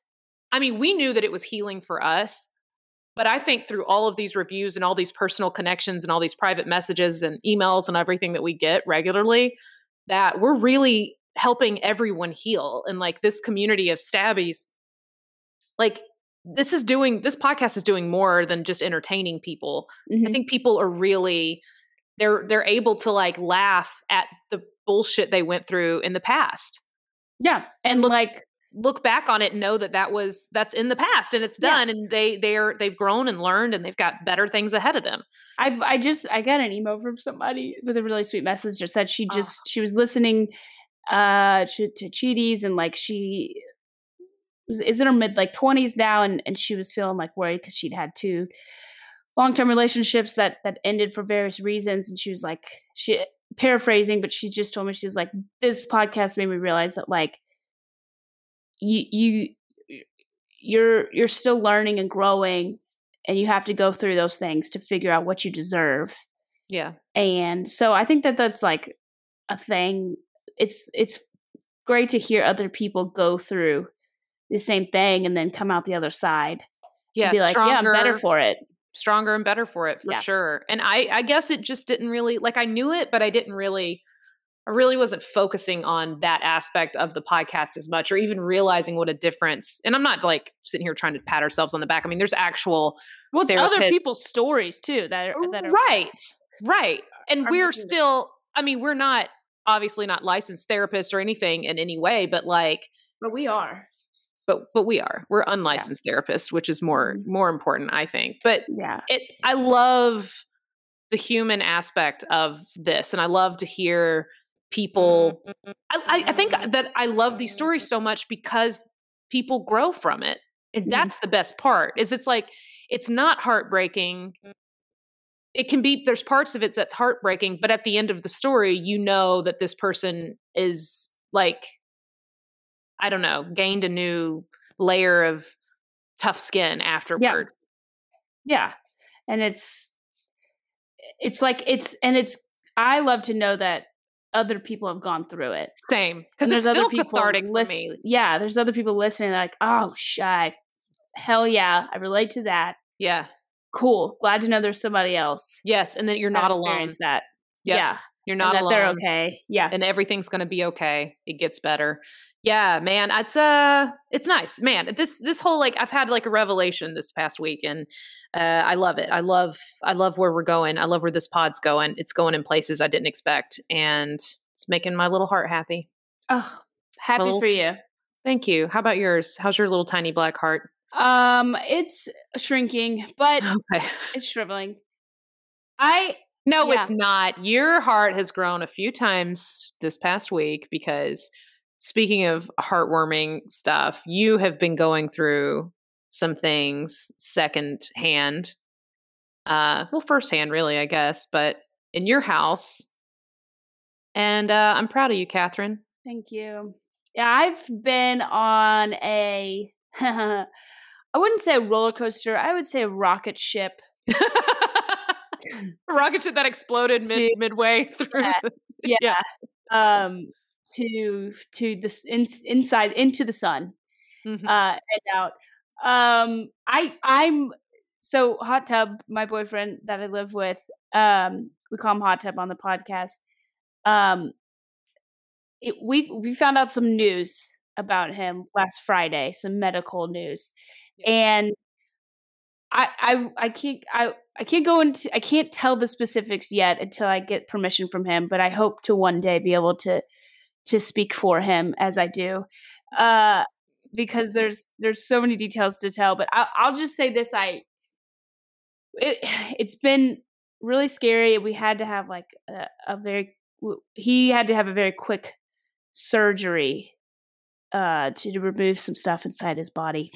I 0.53 0.59
mean, 0.59 0.79
we 0.79 0.93
knew 0.93 1.13
that 1.13 1.23
it 1.23 1.31
was 1.31 1.43
healing 1.43 1.79
for 1.79 2.03
us, 2.03 2.49
but 3.15 3.25
I 3.25 3.39
think 3.39 3.67
through 3.67 3.85
all 3.85 4.07
of 4.09 4.17
these 4.17 4.35
reviews 4.35 4.75
and 4.75 4.83
all 4.83 4.95
these 4.95 5.11
personal 5.11 5.49
connections 5.49 6.03
and 6.03 6.11
all 6.11 6.19
these 6.19 6.35
private 6.35 6.67
messages 6.67 7.23
and 7.23 7.39
emails 7.45 7.87
and 7.87 7.95
everything 7.95 8.33
that 8.33 8.43
we 8.43 8.53
get 8.53 8.83
regularly, 8.85 9.57
that 10.07 10.41
we're 10.41 10.57
really 10.57 11.15
helping 11.37 11.81
everyone 11.83 12.33
heal. 12.33 12.83
And 12.85 12.99
like 12.99 13.21
this 13.21 13.39
community 13.39 13.89
of 13.91 13.99
stabbies, 13.99 14.65
like 15.79 16.01
this 16.43 16.73
is 16.73 16.83
doing, 16.83 17.21
this 17.21 17.35
podcast 17.37 17.77
is 17.77 17.83
doing 17.83 18.09
more 18.09 18.45
than 18.45 18.65
just 18.65 18.81
entertaining 18.83 19.39
people. 19.39 19.87
I 20.11 20.15
Mhm. 20.15 20.33
think 20.33 20.49
people 20.49 20.77
are 20.81 20.89
really, 20.89 21.61
they're, 22.17 22.43
they're 22.47 22.65
able 22.65 22.95
to 22.97 23.11
like 23.11 23.37
laugh 23.37 24.01
at 24.09 24.27
the 24.49 24.61
bullshit 24.85 25.31
they 25.31 25.43
went 25.43 25.65
through 25.67 25.99
in 26.01 26.11
the 26.11 26.19
past 26.19 26.81
Yeah, 27.43 27.65
and 27.83 28.01
look- 28.01 28.11
like 28.11 28.43
look 28.73 29.03
back 29.03 29.27
on 29.27 29.41
it 29.41 29.51
and 29.51 29.59
know 29.59 29.77
that 29.77 29.91
that 29.91 30.13
was 30.13 30.47
that's 30.53 30.73
in 30.73 30.87
the 30.87 30.95
past 30.95 31.33
and 31.33 31.43
it's 31.43 31.59
Yeah. 31.61 31.71
done 31.71 31.89
and 31.89 32.09
they 32.09 32.37
they're 32.37 32.73
they've 32.79 32.95
grown 32.95 33.27
and 33.27 33.41
learned 33.41 33.73
and 33.73 33.83
they've 33.83 33.97
got 33.97 34.23
better 34.25 34.47
things 34.47 34.73
ahead 34.73 34.95
of 34.95 35.03
them 35.03 35.23
I've 35.59 35.81
I 35.81 35.97
just 35.97 36.25
I 36.31 36.41
got 36.41 36.61
an 36.61 36.71
email 36.71 36.97
from 37.01 37.17
somebody 37.17 37.75
with 37.83 37.97
a 37.97 38.03
really 38.03 38.23
sweet 38.23 38.45
message. 38.45 38.77
Just 38.79 38.93
said 38.93 39.09
she 39.09 39.27
Oh. 39.29 39.35
just 39.35 39.59
she 39.67 39.81
was 39.81 39.93
listening 39.95 40.47
uh 41.09 41.65
to, 41.75 41.89
to 41.97 42.09
Cheaties 42.09 42.63
and 42.63 42.77
like 42.77 42.95
she 42.95 43.55
was 44.69 44.79
is 44.79 45.01
in 45.01 45.07
her 45.07 45.11
mid 45.11 45.35
like 45.35 45.53
twenties 45.53 45.97
now 45.97 46.23
and 46.23 46.41
and 46.45 46.57
she 46.57 46.77
was 46.77 46.93
feeling 46.93 47.17
like 47.17 47.35
worried 47.35 47.59
because 47.61 47.75
she'd 47.75 47.93
had 47.93 48.11
two 48.15 48.47
long 49.35 49.53
term 49.53 49.67
relationships 49.67 50.35
that 50.35 50.57
that 50.63 50.77
ended 50.85 51.13
for 51.13 51.23
various 51.23 51.59
reasons 51.59 52.09
and 52.09 52.17
she 52.17 52.29
was 52.29 52.41
like 52.41 52.63
she 52.95 53.19
paraphrasing 53.57 54.21
but 54.21 54.31
she 54.31 54.49
just 54.49 54.73
told 54.73 54.87
me 54.87 54.93
she 54.93 55.05
was 55.05 55.15
like 55.15 55.29
this 55.61 55.85
podcast 55.85 56.37
made 56.37 56.47
me 56.47 56.55
realize 56.55 56.95
that 56.95 57.09
like 57.09 57.37
you 58.79 59.05
you 59.11 59.47
you're 60.59 61.13
you're 61.13 61.27
still 61.27 61.59
learning 61.59 61.99
and 61.99 62.09
growing 62.09 62.79
and 63.27 63.37
you 63.37 63.47
have 63.47 63.65
to 63.65 63.73
go 63.73 63.91
through 63.91 64.15
those 64.15 64.37
things 64.37 64.69
to 64.71 64.79
figure 64.79 65.11
out 65.11 65.25
what 65.25 65.45
you 65.45 65.51
deserve. 65.51 66.15
Yeah. 66.67 66.93
And 67.15 67.69
so 67.69 67.93
i 67.93 68.05
think 68.05 68.23
that 68.23 68.37
that's 68.37 68.63
like 68.63 68.97
a 69.49 69.57
thing. 69.57 70.15
It's 70.57 70.89
it's 70.93 71.19
great 71.85 72.11
to 72.11 72.19
hear 72.19 72.43
other 72.43 72.69
people 72.69 73.05
go 73.05 73.37
through 73.37 73.87
the 74.49 74.57
same 74.57 74.87
thing 74.87 75.25
and 75.25 75.35
then 75.35 75.49
come 75.49 75.71
out 75.71 75.85
the 75.85 75.95
other 75.95 76.11
side 76.11 76.61
yeah 77.15 77.31
be 77.31 77.39
like 77.39 77.55
yeah 77.55 77.79
i'm 77.79 77.91
better 77.91 78.17
for 78.17 78.39
it 78.39 78.57
stronger 78.93 79.33
and 79.35 79.45
better 79.45 79.65
for 79.65 79.87
it 79.87 80.01
for 80.01 80.11
Yeah. 80.11 80.19
sure 80.19 80.65
and 80.69 80.81
i 80.81 81.07
i 81.11 81.21
guess 81.21 81.49
it 81.49 81.61
just 81.61 81.87
didn't 81.87 82.09
really 82.09 82.37
like 82.37 82.57
i 82.57 82.65
knew 82.65 82.91
it 82.91 83.09
but 83.11 83.21
i 83.21 83.29
didn't 83.29 83.53
really 83.53 84.01
i 84.67 84.71
really 84.71 84.97
wasn't 84.97 85.23
focusing 85.23 85.85
on 85.85 86.19
that 86.19 86.41
aspect 86.43 86.95
of 86.97 87.13
the 87.13 87.21
podcast 87.21 87.77
as 87.77 87.87
much 87.89 88.11
or 88.11 88.17
even 88.17 88.39
realizing 88.41 88.95
what 88.95 89.07
a 89.07 89.13
difference 89.13 89.79
and 89.85 89.95
i'm 89.95 90.03
not 90.03 90.23
like 90.23 90.51
sitting 90.63 90.85
here 90.85 90.93
trying 90.93 91.13
to 91.13 91.19
pat 91.21 91.41
ourselves 91.41 91.73
on 91.73 91.79
the 91.79 91.87
back 91.87 92.05
i 92.05 92.09
mean 92.09 92.17
there's 92.17 92.33
actual 92.33 92.97
well 93.31 93.45
other 93.59 93.89
people's 93.89 94.25
stories 94.25 94.81
too 94.81 95.07
that 95.09 95.29
are, 95.29 95.51
that 95.51 95.65
are 95.65 95.71
right 95.71 96.33
right 96.63 97.01
and 97.29 97.47
we're 97.49 97.71
still 97.71 98.29
i 98.55 98.61
mean 98.61 98.81
we're 98.81 98.93
not 98.93 99.29
obviously 99.67 100.05
not 100.05 100.23
licensed 100.23 100.67
therapists 100.67 101.13
or 101.13 101.19
anything 101.19 101.63
in 101.63 101.79
any 101.79 101.97
way 101.97 102.25
but 102.25 102.45
like 102.45 102.87
but 103.21 103.31
we 103.31 103.47
are 103.47 103.87
but 104.51 104.63
but 104.73 104.83
we 104.85 104.99
are. 104.99 105.25
We're 105.29 105.43
unlicensed 105.47 106.03
therapists 106.05 106.51
which 106.51 106.69
is 106.69 106.81
more 106.81 107.15
Mhm. 107.15 107.25
more 107.25 107.49
important 107.49 107.89
i 107.93 108.05
think. 108.05 108.37
But 108.43 108.61
yeah. 108.67 109.01
it 109.07 109.21
i 109.43 109.53
love 109.53 110.31
the 111.11 111.17
human 111.17 111.61
aspect 111.61 112.23
of 112.31 112.59
this 112.75 113.13
and 113.13 113.21
i 113.21 113.25
love 113.25 113.57
to 113.57 113.65
hear 113.65 114.27
people 114.71 115.41
I, 115.91 115.97
I 116.07 116.23
i 116.27 116.31
think 116.31 116.51
that 116.51 116.91
i 116.95 117.05
love 117.05 117.37
these 117.37 117.51
stories 117.51 117.85
so 117.87 117.99
much 117.99 118.27
because 118.29 118.79
people 119.29 119.65
grow 119.65 119.91
from 119.91 120.23
it 120.23 120.39
and 120.73 120.85
Mhm. 120.85 120.91
that's 120.91 121.17
the 121.19 121.27
best 121.27 121.57
part 121.57 121.93
is 121.97 122.11
it's 122.13 122.27
like 122.27 122.49
it's 122.89 123.09
not 123.09 123.39
heartbreaking. 123.39 124.33
It 125.53 125.67
can 125.69 125.81
be 125.81 126.03
there's 126.05 126.23
parts 126.23 126.55
of 126.55 126.63
it 126.63 126.73
that's 126.75 126.93
heartbreaking 126.93 127.59
but 127.61 127.71
at 127.71 127.83
the 127.83 127.97
end 127.97 128.09
of 128.09 128.21
the 128.21 128.29
story 128.29 128.73
you 128.77 128.97
know 128.97 129.41
that 129.41 129.59
this 129.59 129.75
person 129.75 130.37
is 130.55 131.09
like 131.33 131.65
i 133.01 133.09
don't 133.09 133.21
know 133.21 133.43
gained 133.53 133.83
a 133.83 133.89
new 133.89 134.43
layer 134.79 135.23
of 135.23 135.45
tough 136.19 136.39
skin 136.39 136.81
afterward 136.81 137.49
yeah 138.45 138.67
yeah. 138.67 138.71
and 139.27 139.41
it's 139.41 139.91
it's 141.19 141.41
like 141.41 141.63
it's 141.67 141.95
and 142.03 142.15
it's 142.15 142.37
i 142.77 142.99
love 142.99 143.23
to 143.23 143.33
know 143.33 143.55
that 143.57 143.83
other 144.33 144.59
people 144.59 144.87
have 144.87 145.01
gone 145.01 145.27
through 145.29 145.51
it 145.51 145.69
same 145.89 146.23
because 146.31 146.49
there's 146.49 146.63
still 146.63 146.85
other 146.85 146.89
people 146.89 147.05
cathartic 147.11 147.45
for 147.45 147.51
listen- 147.51 147.97
yeah 148.03 148.37
there's 148.39 148.57
other 148.57 148.71
people 148.71 148.97
listening 148.97 149.31
like 149.31 149.53
oh 149.61 149.93
shy 149.97 150.53
hell 151.15 151.47
yeah 151.47 151.85
i 151.93 151.97
relate 151.97 152.31
to 152.31 152.43
that 152.43 152.75
yeah 152.97 153.25
cool 153.73 154.17
glad 154.21 154.41
to 154.41 154.47
know 154.47 154.61
there's 154.61 154.79
somebody 154.79 155.15
else 155.15 155.59
yes 155.65 155.95
and 155.95 156.07
that 156.07 156.17
you're 156.19 156.29
not 156.29 156.51
alone 156.51 156.91
that 156.99 157.23
Yep. 157.63 157.77
yeah 157.77 157.97
You're 158.25 158.35
not 158.37 158.53
that 158.53 158.61
alone. 158.63 158.71
they're 158.71 158.87
okay. 158.89 159.39
Yeah. 159.49 159.69
and 159.71 159.83
everything's 159.83 160.29
going 160.29 160.39
to 160.39 160.45
be 160.47 160.63
okay. 160.65 161.15
It 161.27 161.39
gets 161.39 161.59
better. 161.59 161.99
Yeah, 162.43 162.79
man, 162.79 163.11
it's 163.11 163.35
uh 163.35 163.91
it's 164.09 164.27
nice. 164.27 164.59
Man, 164.59 164.95
this 164.97 165.19
this 165.19 165.39
whole 165.39 165.59
like 165.59 165.75
I've 165.77 165.91
had 165.91 166.09
like 166.09 166.25
a 166.25 166.29
revelation 166.31 166.95
this 166.95 167.11
past 167.11 167.39
week 167.39 167.59
and 167.63 167.85
uh 168.33 168.39
I 168.65 168.73
love 168.75 168.97
it. 168.97 169.09
I 169.11 169.19
love 169.19 169.57
I 169.83 169.93
love 169.93 170.17
where 170.17 170.33
we're 170.33 170.41
going. 170.43 170.77
I 170.79 170.85
love 170.85 171.03
where 171.03 171.11
this 171.11 171.27
pod's 171.27 171.59
going. 171.59 171.93
It's 171.97 172.13
going 172.13 172.33
in 172.33 172.43
places 172.43 172.81
I 172.81 172.87
didn't 172.87 173.05
expect 173.07 173.59
and 173.69 174.19
it's 174.53 174.67
making 174.67 174.95
my 174.95 175.07
little 175.07 175.27
heart 175.27 175.49
happy. 175.49 175.89
Oh, 176.29 176.59
happy 176.97 177.23
Little- 177.23 177.41
for 177.41 177.47
you. 177.47 177.73
Thank 178.25 178.47
you. 178.47 178.67
How 178.67 178.79
about 178.79 178.97
yours? 178.97 179.37
How's 179.37 179.57
your 179.57 179.69
little 179.69 179.85
tiny 179.85 180.11
black 180.11 180.37
heart? 180.37 180.69
Um, 180.93 181.55
it's 181.67 182.07
shrinking, 182.37 183.05
but 183.17 183.43
Okay. 183.43 183.85
it's 184.15 184.25
shriveling. 184.25 184.75
I 185.79 186.17
No, 186.45 186.71
Yeah. 186.71 186.81
it's 186.81 186.89
not. 186.91 187.43
Your 187.45 187.81
heart 187.81 188.13
has 188.15 188.31
grown 188.31 188.61
a 188.63 188.67
few 188.67 188.91
times 188.91 189.73
this 189.81 189.97
past 189.97 190.31
week 190.31 190.67
because 190.71 191.29
speaking 191.83 192.25
of 192.25 192.49
heartwarming 192.59 193.39
stuff, 193.49 194.03
you 194.05 194.37
have 194.37 194.59
been 194.59 194.75
going 194.75 195.09
through 195.09 195.71
some 196.11 196.35
things 196.35 197.11
second 197.17 197.89
hand. 197.95 198.53
Uh 199.47 199.85
well 199.91 200.01
first 200.01 200.29
hand 200.29 200.51
really, 200.51 200.77
I 200.77 200.85
guess, 200.85 201.25
but 201.31 201.55
in 201.91 202.05
your 202.05 202.21
house. 202.21 202.81
And 204.13 204.51
uh 204.51 204.73
I'm 204.77 204.87
proud 204.87 205.09
of 205.11 205.17
you, 205.17 205.25
Catherine. 205.25 205.79
thank 206.05 206.27
you. 206.31 206.75
Yeah, 207.15 207.27
I've 207.27 207.83
been 207.83 208.21
on 208.21 208.93
a 208.93 209.73
I 209.99 210.45
wouldn't 211.17 211.41
say 211.41 211.55
a 211.55 211.59
roller 211.61 211.91
coaster. 211.91 212.37
I 212.37 212.53
would 212.53 212.67
say 212.67 212.83
a 212.83 212.89
rocket 212.89 213.39
ship. 213.39 213.81
A 215.89 215.93
rocket 215.93 216.21
ship 216.21 216.35
that 216.35 216.45
exploded 216.45 217.09
mid 217.09 217.31
midway 217.37 217.89
through. 217.97 218.07
Yeah. 218.21 218.33
the- 218.43 218.51
Yeah. 218.83 218.97
Yeah. 219.01 220.05
Um 220.05 220.27
to 220.75 221.33
to 221.55 221.75
this 221.81 222.03
in, 222.05 222.25
inside 222.45 222.91
into 222.93 223.23
the 223.25 223.33
sun. 223.33 223.73
Mhm. 224.25 224.45
uh 224.45 224.77
and 224.77 225.05
out 225.15 225.31
um 225.83 226.49
i 226.67 226.93
i'm 227.03 227.51
so 227.99 228.37
hot 228.37 228.67
tub 228.67 228.89
my 229.09 229.25
boyfriend 229.25 229.79
that 229.85 229.99
i 229.99 230.05
live 230.05 230.31
with 230.33 230.59
um 230.93 231.49
we 231.71 231.77
call 231.77 231.95
him 231.95 232.01
hot 232.01 232.21
tub 232.21 232.37
on 232.37 232.47
the 232.47 232.55
podcast 232.55 233.13
um 233.85 234.31
it, 235.61 235.75
we 235.83 236.11
we 236.21 236.33
found 236.33 236.57
out 236.57 236.71
some 236.71 236.95
news 236.95 237.49
about 237.77 238.13
him 238.13 238.45
last 238.55 238.81
friday 238.83 239.31
some 239.31 239.59
medical 239.59 240.07
news 240.07 240.51
and 241.05 241.53
I, 242.71 242.87
I 242.99 243.29
I 243.37 243.49
can't 243.49 243.83
I 243.93 244.13
I 244.39 244.43
can't 244.45 244.65
go 244.65 244.79
into 244.79 245.13
I 245.13 245.19
can't 245.19 245.51
tell 245.51 245.75
the 245.75 245.87
specifics 245.87 246.51
yet 246.51 246.81
until 246.81 247.07
I 247.07 247.19
get 247.19 247.47
permission 247.49 247.87
from 247.89 248.05
him, 248.05 248.27
but 248.29 248.39
I 248.39 248.49
hope 248.49 248.81
to 248.83 248.95
one 248.95 249.19
day 249.21 249.39
be 249.39 249.53
able 249.53 249.75
to 249.77 250.01
to 250.67 250.79
speak 250.79 251.13
for 251.13 251.41
him 251.41 251.75
as 251.79 251.97
I 251.97 252.07
do. 252.07 252.45
Uh 252.97 253.43
because 253.93 254.33
there's 254.33 254.67
there's 254.79 255.05
so 255.05 255.19
many 255.21 255.35
details 255.35 255.77
to 255.77 255.91
tell, 255.91 256.15
but 256.15 256.29
I 256.31 256.47
I'll 256.55 256.75
just 256.75 256.95
say 256.95 257.11
this 257.11 257.33
I 257.33 257.63
it, 258.93 259.17
it's 259.59 259.75
been 259.75 260.21
really 260.61 260.87
scary. 260.87 261.37
We 261.37 261.53
had 261.53 261.79
to 261.79 261.85
have 261.85 262.09
like 262.09 262.25
a, 262.49 262.67
a 262.87 262.97
very 262.97 263.35
he 263.93 264.29
had 264.29 264.47
to 264.47 264.55
have 264.55 264.67
a 264.67 264.73
very 264.73 264.91
quick 264.91 265.33
surgery 265.93 266.91
uh 267.73 268.11
to 268.11 268.39
remove 268.39 268.79
some 268.79 268.95
stuff 268.95 269.25
inside 269.25 269.57
his 269.57 269.69
body 269.69 270.11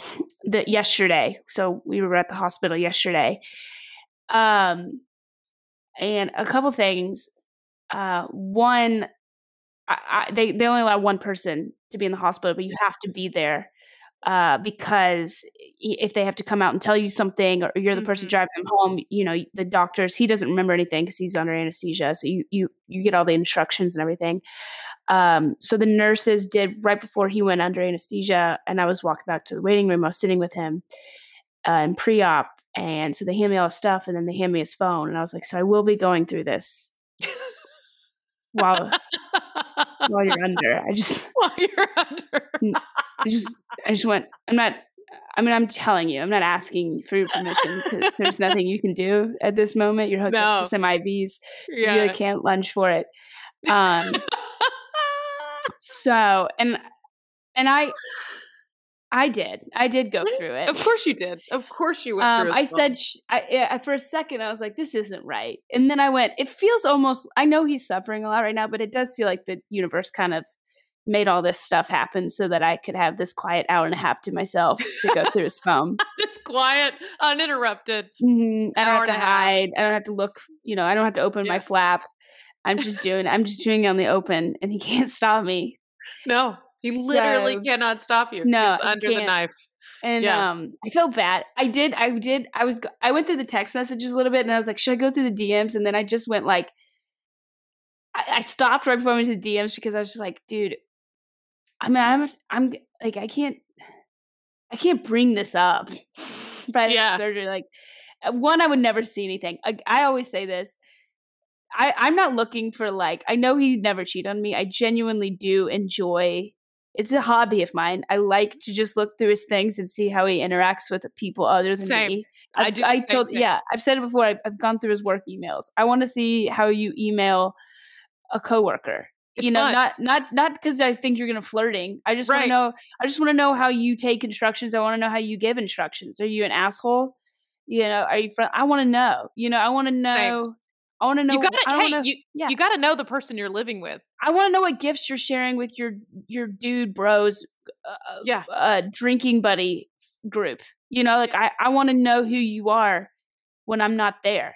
that 0.46 0.68
yesterday 0.68 1.38
so 1.50 1.82
we 1.86 2.02
were 2.02 2.16
at 2.16 2.30
the 2.30 2.36
hospital 2.36 2.78
yesterday 2.78 3.40
um 4.30 5.02
and 6.00 6.32
a 6.38 6.46
couple 6.46 6.72
things 6.72 7.28
uh 7.92 8.24
one 8.32 9.06
I, 9.88 9.98
I, 10.30 10.32
they 10.34 10.52
they 10.52 10.68
only 10.68 10.82
allow 10.82 10.98
one 11.00 11.20
person 11.20 11.74
to 11.92 11.98
be 11.98 12.06
in 12.06 12.12
the 12.12 12.18
hospital 12.18 12.56
but 12.56 12.64
you 12.66 12.76
have 12.82 12.98
to 13.00 13.10
be 13.10 13.30
there 13.30 13.72
uh 14.26 14.58
because 14.60 15.44
if 15.80 16.14
they 16.14 16.26
have 16.26 16.36
to 16.36 16.44
come 16.44 16.62
out 16.62 16.74
and 16.74 16.82
tell 16.82 16.98
you 16.98 17.10
something 17.10 17.64
or 17.64 17.72
you're 17.76 17.96
the 17.96 18.02
person 18.02 18.26
Mhm. 18.28 18.30
driving 18.32 18.50
them 18.58 18.66
home 18.70 19.00
you 19.10 19.24
know 19.24 19.38
the 19.54 19.66
doctors 19.66 20.16
he 20.16 20.26
doesn't 20.28 20.50
remember 20.50 20.74
anything 20.74 21.06
because 21.06 21.18
he's 21.18 21.36
under 21.38 21.54
anesthesia 21.54 22.16
so 22.16 22.26
you 22.28 22.44
you 22.50 22.70
you 22.88 23.04
get 23.04 23.14
all 23.14 23.26
the 23.26 23.34
instructions 23.34 23.96
and 23.96 24.02
everything 24.02 24.42
um, 25.08 25.56
so 25.60 25.78
the 25.78 25.86
nurses 25.86 26.48
did 26.48 26.76
right 26.82 27.00
before 27.00 27.30
he 27.30 27.42
went 27.42 27.62
under 27.62 27.82
anesthesia, 27.82 28.60
and 28.68 28.82
I 28.82 28.86
was 28.86 29.04
walking 29.04 29.24
back 29.28 29.46
to 29.46 29.56
the 29.56 29.62
waiting 29.62 29.88
room. 29.88 30.04
I 30.04 30.10
was 30.10 30.20
sitting 30.20 30.40
with 30.40 30.54
him 30.54 30.84
uh, 31.68 31.72
in 31.74 31.96
pre-op, 31.96 32.50
and 32.76 33.16
so 33.16 33.26
they 33.26 33.38
hand 33.38 33.52
me 33.52 33.58
all 33.58 33.70
his 33.70 33.76
stuff, 33.76 34.08
and 34.08 34.16
then 34.18 34.26
they 34.26 34.38
hand 34.38 34.54
me 34.54 34.60
his 34.60 34.74
phone, 34.74 35.10
and 35.10 35.18
I 35.18 35.22
was 35.22 35.34
like, 35.34 35.46
"So 35.46 35.58
I 35.58 35.64
will 35.64 35.84
be 35.84 35.96
going 35.96 36.26
through 36.26 36.46
this 36.46 36.92
while 38.56 38.92
while 40.08 40.26
you're 40.26 40.44
under." 40.44 40.82
I 40.88 40.94
just, 40.94 41.30
While 41.36 41.52
you're 41.58 41.88
under. 41.98 42.50
I 43.20 43.30
just, 43.30 43.56
I 43.86 43.92
just 43.92 44.06
went. 44.06 44.26
I'm 44.48 44.56
not. 44.56 44.76
I 45.38 45.42
mean, 45.42 45.54
I'm 45.54 45.68
telling 45.68 46.08
you, 46.08 46.22
I'm 46.22 46.30
not 46.30 46.44
asking 46.44 47.02
for 47.02 47.18
your 47.18 47.28
permission 47.28 47.84
because 47.84 48.16
there's 48.18 48.40
nothing 48.40 48.68
you 48.68 48.80
can 48.80 48.94
do 48.94 49.36
at 49.42 49.56
this 49.56 49.76
moment. 49.76 50.10
You're 50.10 50.22
hooked 50.22 50.36
up 50.36 50.64
to 50.64 50.68
some 50.68 50.82
IVs, 50.82 51.34
so 51.74 51.82
you 51.82 51.88
really 51.88 52.14
can't 52.14 52.44
lunge 52.44 52.72
for 52.72 52.90
it. 52.90 53.08
Um, 53.70 54.16
so 55.80 56.48
and 56.58 56.78
and 57.56 57.68
i 57.68 57.92
i 59.16 59.30
did 59.30 59.62
i 59.76 59.88
did 59.88 60.12
go 60.12 60.24
through 60.38 60.54
it 60.56 60.68
Of 60.70 60.78
course 60.84 61.06
you 61.06 61.14
did. 61.16 61.42
Of 61.52 61.64
course 61.70 62.06
you 62.06 62.18
went 62.18 62.28
um 62.28 62.52
i 62.52 62.64
said 62.66 62.98
sh- 62.98 63.16
I, 63.30 63.44
yeah, 63.50 63.78
for 63.80 63.94
a 63.94 64.00
second 64.00 64.42
i 64.44 64.50
was 64.52 64.60
like 64.62 64.76
this 64.76 64.94
isn't 64.94 65.24
right 65.26 65.60
and 65.72 65.90
then 65.90 66.00
i 66.00 66.10
went 66.10 66.34
it 66.38 66.50
feels 66.50 66.84
almost 66.86 67.28
i 67.38 67.46
know 67.46 67.64
he's 67.66 67.88
suffering 67.88 68.24
a 68.26 68.30
lot 68.30 68.42
right 68.42 68.54
now 68.56 68.68
but 68.68 68.82
it 68.82 68.92
does 68.92 69.14
feel 69.16 69.26
like 69.28 69.46
the 69.46 69.58
universe 69.70 70.10
kind 70.12 70.34
of 70.34 70.44
made 71.08 71.28
all 71.28 71.42
this 71.44 71.60
stuff 71.60 71.88
happen 71.88 72.30
so 72.32 72.48
that 72.48 72.64
i 72.64 72.78
could 72.78 72.96
have 72.96 73.18
this 73.18 73.32
quiet 73.32 73.66
hour 73.70 73.86
and 73.86 73.94
a 73.94 73.98
half 73.98 74.22
to 74.24 74.32
myself 74.34 74.80
to 75.04 75.12
go 75.14 75.24
through 75.32 75.44
his 75.44 75.60
phone 75.60 75.96
it's 76.18 76.38
quiet, 76.46 76.94
uninterrupted. 77.22 78.10
Mhm. 78.24 78.72
I 78.76 78.84
don't 78.86 79.08
have 79.08 79.20
to 79.20 79.26
hide. 79.26 79.70
I 79.78 79.82
don't 79.82 79.94
have 79.94 80.04
to 80.06 80.14
look. 80.14 80.40
You 80.64 80.76
know, 80.76 80.84
I 80.86 80.96
don't 80.96 81.06
have 81.06 81.14
to 81.16 81.22
open 81.22 81.46
Yeah. 81.46 81.54
my 81.54 81.60
flap. 81.60 82.02
I'm 82.66 82.80
just 82.80 83.02
doing. 83.02 83.28
I'm 83.28 83.44
just 83.46 83.64
doing 83.64 83.84
it 83.84 83.88
on 83.88 83.98
the 83.98 84.08
open, 84.08 84.56
and 84.62 84.72
he 84.72 84.80
can't 84.90 85.10
stop 85.12 85.44
me. 85.44 85.78
No, 86.26 86.56
he 86.92 86.98
literally 86.98 87.54
So- 87.56 87.62
cannot 87.62 88.02
stop 88.02 88.34
you. 88.34 88.44
No, 88.46 88.74
it's 88.74 88.84
under 88.84 89.08
the 89.10 89.24
knife. 89.26 89.52
And 90.04 90.24
Yeah. 90.24 90.52
um, 90.52 90.74
I 90.86 90.90
felt 90.90 91.16
bad. 91.16 91.44
I 91.58 91.68
did. 91.68 91.94
I 91.94 92.10
did. 92.20 92.48
I 92.54 92.66
was. 92.66 92.80
I 93.02 93.12
went 93.12 93.28
through 93.28 93.38
the 93.38 93.46
text 93.46 93.74
messages 93.76 94.12
a 94.12 94.16
little 94.18 94.32
bit, 94.32 94.42
and 94.42 94.52
I 94.52 94.58
was 94.58 94.68
like, 94.68 94.78
should 94.78 94.92
I 94.94 94.96
go 94.96 95.10
through 95.10 95.30
the 95.32 95.36
DMs? 95.50 95.74
And 95.76 95.86
then 95.86 95.96
I 95.96 96.04
just 96.04 96.28
went 96.28 96.46
like, 96.46 96.70
I, 98.14 98.24
I 98.38 98.42
stopped 98.42 98.86
right 98.88 98.98
before 98.98 99.14
I 99.14 99.16
went 99.16 99.28
to 99.28 99.36
the 99.36 99.56
DMs 99.56 99.76
because 99.76 99.96
I 99.96 100.00
was 100.00 100.10
just 100.10 100.20
like, 100.20 100.42
dude, 100.48 100.76
I 101.82 101.90
mean, 101.90 101.98
I'm. 102.04 102.30
I'm 102.50 102.74
like, 103.04 103.18
I 103.18 103.28
can't. 103.28 103.58
I 104.72 104.76
can't 104.78 105.06
bring 105.06 105.34
this 105.34 105.56
up. 105.56 105.90
Right 106.74 106.92
Yeah. 106.94 107.18
surgery, 107.18 107.46
like 107.46 107.66
uh, 108.26 108.32
one, 108.32 108.60
I 108.60 108.66
would 108.66 108.80
never 108.80 109.04
see 109.04 109.24
anything. 109.24 109.60
I, 109.64 109.78
I 109.86 110.04
always 110.06 110.32
say 110.32 110.48
this. 110.48 110.80
I, 111.78 111.94
I'm 111.96 112.16
not 112.16 112.34
looking 112.34 112.72
for 112.72 112.90
like 112.90 113.24
I 113.28 113.36
know 113.36 113.56
he'd 113.56 113.84
never 113.84 114.04
cheat 114.04 114.26
on 114.26 114.42
me. 114.42 114.56
I 114.56 114.66
genuinely 114.68 115.30
do 115.30 115.68
enjoy 115.68 116.54
it's 116.98 117.12
a 117.12 117.22
hobby 117.22 117.62
of 117.62 117.74
mine. 117.74 118.04
I 118.10 118.18
like 118.18 118.58
to 118.62 118.74
just 118.74 118.96
look 118.98 119.18
through 119.18 119.30
his 119.30 119.46
things 119.46 119.78
and 119.80 119.90
see 119.90 120.10
how 120.10 120.26
he 120.26 120.40
interacts 120.40 120.90
with 120.90 121.06
people 121.16 121.46
other 121.46 121.76
than 121.76 121.86
Same. 121.88 122.08
me. 122.10 122.26
I 122.56 122.66
I've- 122.68 122.72
do 122.82 122.84
I 122.86 123.00
told 123.00 123.28
thing. 123.30 123.40
yeah, 123.40 123.60
I've 123.72 123.82
said 123.82 123.98
it 123.98 124.02
before. 124.02 124.26
I've, 124.26 124.38
I've 124.46 124.58
gone 124.58 124.80
through 124.80 124.92
his 124.92 125.04
work 125.04 125.24
emails. 125.30 125.66
I 125.78 125.84
want 125.84 126.02
to 126.02 126.08
see 126.08 126.48
how 126.48 126.68
you 126.68 126.94
email 126.98 127.56
a 128.32 128.40
coworker. 128.40 129.10
It's 129.36 129.44
you 129.44 129.52
know, 129.52 129.60
fun. 129.66 129.74
not 129.74 130.00
not 130.00 130.34
not 130.34 130.54
because 130.54 130.80
I 130.80 130.96
think 130.96 131.18
you're 131.18 131.28
gonna 131.28 131.42
flirting. 131.42 132.00
I 132.06 132.16
just 132.16 132.30
want 132.30 132.44
to 132.44 132.48
know. 132.48 132.72
I 133.02 133.06
just 133.06 133.20
want 133.20 133.30
to 133.30 133.34
know 133.36 133.54
how 133.54 133.68
you 133.68 133.98
take 133.98 134.24
instructions. 134.24 134.74
I 134.74 134.80
want 134.80 134.94
to 134.94 134.98
know 134.98 135.10
how 135.10 135.18
you 135.18 135.38
give 135.38 135.58
instructions. 135.58 136.22
Are 136.22 136.26
you 136.26 136.46
an 136.46 136.52
asshole? 136.52 137.18
You 137.68 137.84
know, 137.84 138.06
are 138.10 138.18
you? 138.18 138.30
Fr- 138.34 138.44
I 138.54 138.64
want 138.64 138.80
to 138.82 138.86
know. 138.90 139.28
You 139.36 139.50
know, 139.50 139.58
I 139.58 139.68
want 139.70 139.90
to 139.90 139.94
know. 139.94 140.56
I 141.06 141.08
want 141.08 141.20
to 141.20 141.24
know. 141.24 141.34
you 141.36 141.42
gotta, 141.42 141.58
I 141.68 141.72
hey, 141.86 141.92
wanna, 141.92 142.02
you, 142.06 142.16
yeah. 142.34 142.50
you 142.50 142.56
gotta 142.56 142.78
know 142.78 142.96
the 142.96 143.06
person 143.06 143.38
you're 143.38 143.50
living 143.50 143.82
with. 143.82 144.02
I 144.22 144.32
want 144.32 144.48
to 144.48 144.52
know 144.52 144.62
what 144.62 144.80
gifts 144.80 145.08
you're 145.10 145.18
sharing 145.18 145.56
with 145.58 145.78
your 145.78 145.92
your 146.28 146.48
dude 146.48 146.94
bros, 146.94 147.46
uh, 147.88 147.96
Yeah. 148.24 148.44
uh, 148.52 148.82
drinking 148.92 149.42
buddy 149.42 149.90
group. 150.30 150.60
You 150.90 151.04
know, 151.04 151.18
like 151.18 151.34
I 151.34 151.52
I 151.60 151.70
want 151.70 151.90
to 151.90 151.94
know 151.96 152.24
who 152.24 152.36
you 152.36 152.70
are 152.70 153.10
when 153.66 153.82
I'm 153.82 153.96
not 153.96 154.16
there. 154.24 154.56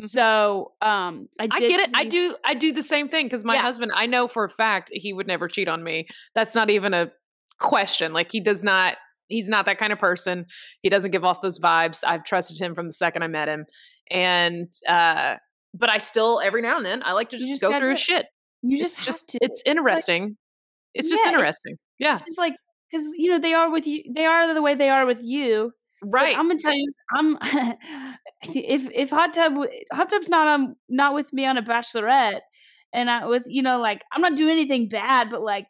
Mhm. 0.00 0.08
So, 0.08 0.72
um, 0.82 1.28
I, 1.38 1.48
I 1.50 1.60
get 1.60 1.80
it. 1.80 1.90
I 1.94 2.04
do. 2.04 2.36
I 2.44 2.54
do 2.54 2.72
the 2.72 2.82
same 2.82 3.08
thing 3.08 3.26
because 3.26 3.44
my 3.44 3.54
Yeah. 3.54 3.62
husband. 3.62 3.92
I 3.94 4.06
know 4.06 4.26
for 4.28 4.44
a 4.44 4.48
fact 4.50 4.90
he 4.92 5.12
would 5.12 5.26
never 5.28 5.46
cheat 5.48 5.68
on 5.68 5.84
me. 5.84 6.06
That's 6.34 6.54
not 6.54 6.68
even 6.70 6.94
a 6.94 7.12
question. 7.60 8.12
Like 8.12 8.32
he 8.32 8.40
does 8.40 8.64
not. 8.64 8.96
He's 9.28 9.48
not 9.48 9.64
that 9.66 9.78
kind 9.78 9.92
of 9.92 9.98
person. 9.98 10.44
He 10.82 10.90
doesn't 10.90 11.10
give 11.12 11.24
off 11.24 11.40
those 11.42 11.58
vibes. 11.58 12.00
I've 12.06 12.24
trusted 12.24 12.58
him 12.58 12.74
from 12.74 12.88
the 12.88 12.92
second 12.92 13.22
I 13.22 13.28
met 13.28 13.48
him, 13.48 13.64
and 14.10 14.68
uh 14.88 15.36
but 15.74 15.90
I 15.90 15.98
still 15.98 16.40
every 16.40 16.62
now 16.62 16.76
and 16.78 16.86
then 16.86 17.02
I 17.04 17.12
like 17.12 17.28
to 17.30 17.38
just, 17.38 17.50
just 17.50 17.62
go 17.62 17.76
through 17.78 17.92
it. 17.92 18.00
shit. 18.00 18.26
You 18.62 18.78
It's 18.78 18.96
just 18.96 19.04
just 19.04 19.32
have 19.32 19.40
to. 19.40 19.46
it's 19.46 19.62
like- 19.66 19.76
interesting. 19.76 20.36
It's 20.94 21.08
just 21.08 21.18
Yeah, 21.22 21.28
it's- 21.30 21.34
interesting. 21.34 21.76
Yeah, 21.98 22.12
It's 22.14 22.22
just 22.22 22.38
like 22.38 22.54
because 22.90 23.06
you 23.16 23.30
know 23.30 23.38
they 23.40 23.52
are 23.54 23.70
with 23.70 23.86
you. 23.86 24.02
They 24.14 24.24
are 24.24 24.54
the 24.54 24.62
way 24.62 24.74
they 24.74 24.88
are 24.88 25.04
with 25.06 25.20
you. 25.22 25.72
But 26.02 26.10
right. 26.12 26.38
I'm 26.38 26.48
gonna 26.48 26.60
tell 26.60 26.74
you. 26.74 26.86
I'm 27.16 27.38
if 28.42 28.88
if 28.92 29.10
hot 29.10 29.34
tub 29.34 29.54
hot 29.92 30.10
tub's 30.10 30.28
not 30.28 30.48
on 30.48 30.76
not 30.88 31.14
with 31.14 31.32
me 31.32 31.46
on 31.46 31.56
a 31.58 31.62
bachelorette, 31.62 32.40
and 32.92 33.10
I 33.10 33.26
with 33.26 33.44
you 33.46 33.62
know 33.62 33.78
like 33.80 34.02
I'm 34.12 34.20
not 34.22 34.36
doing 34.36 34.52
anything 34.52 34.88
bad, 34.88 35.30
but 35.30 35.42
like 35.42 35.66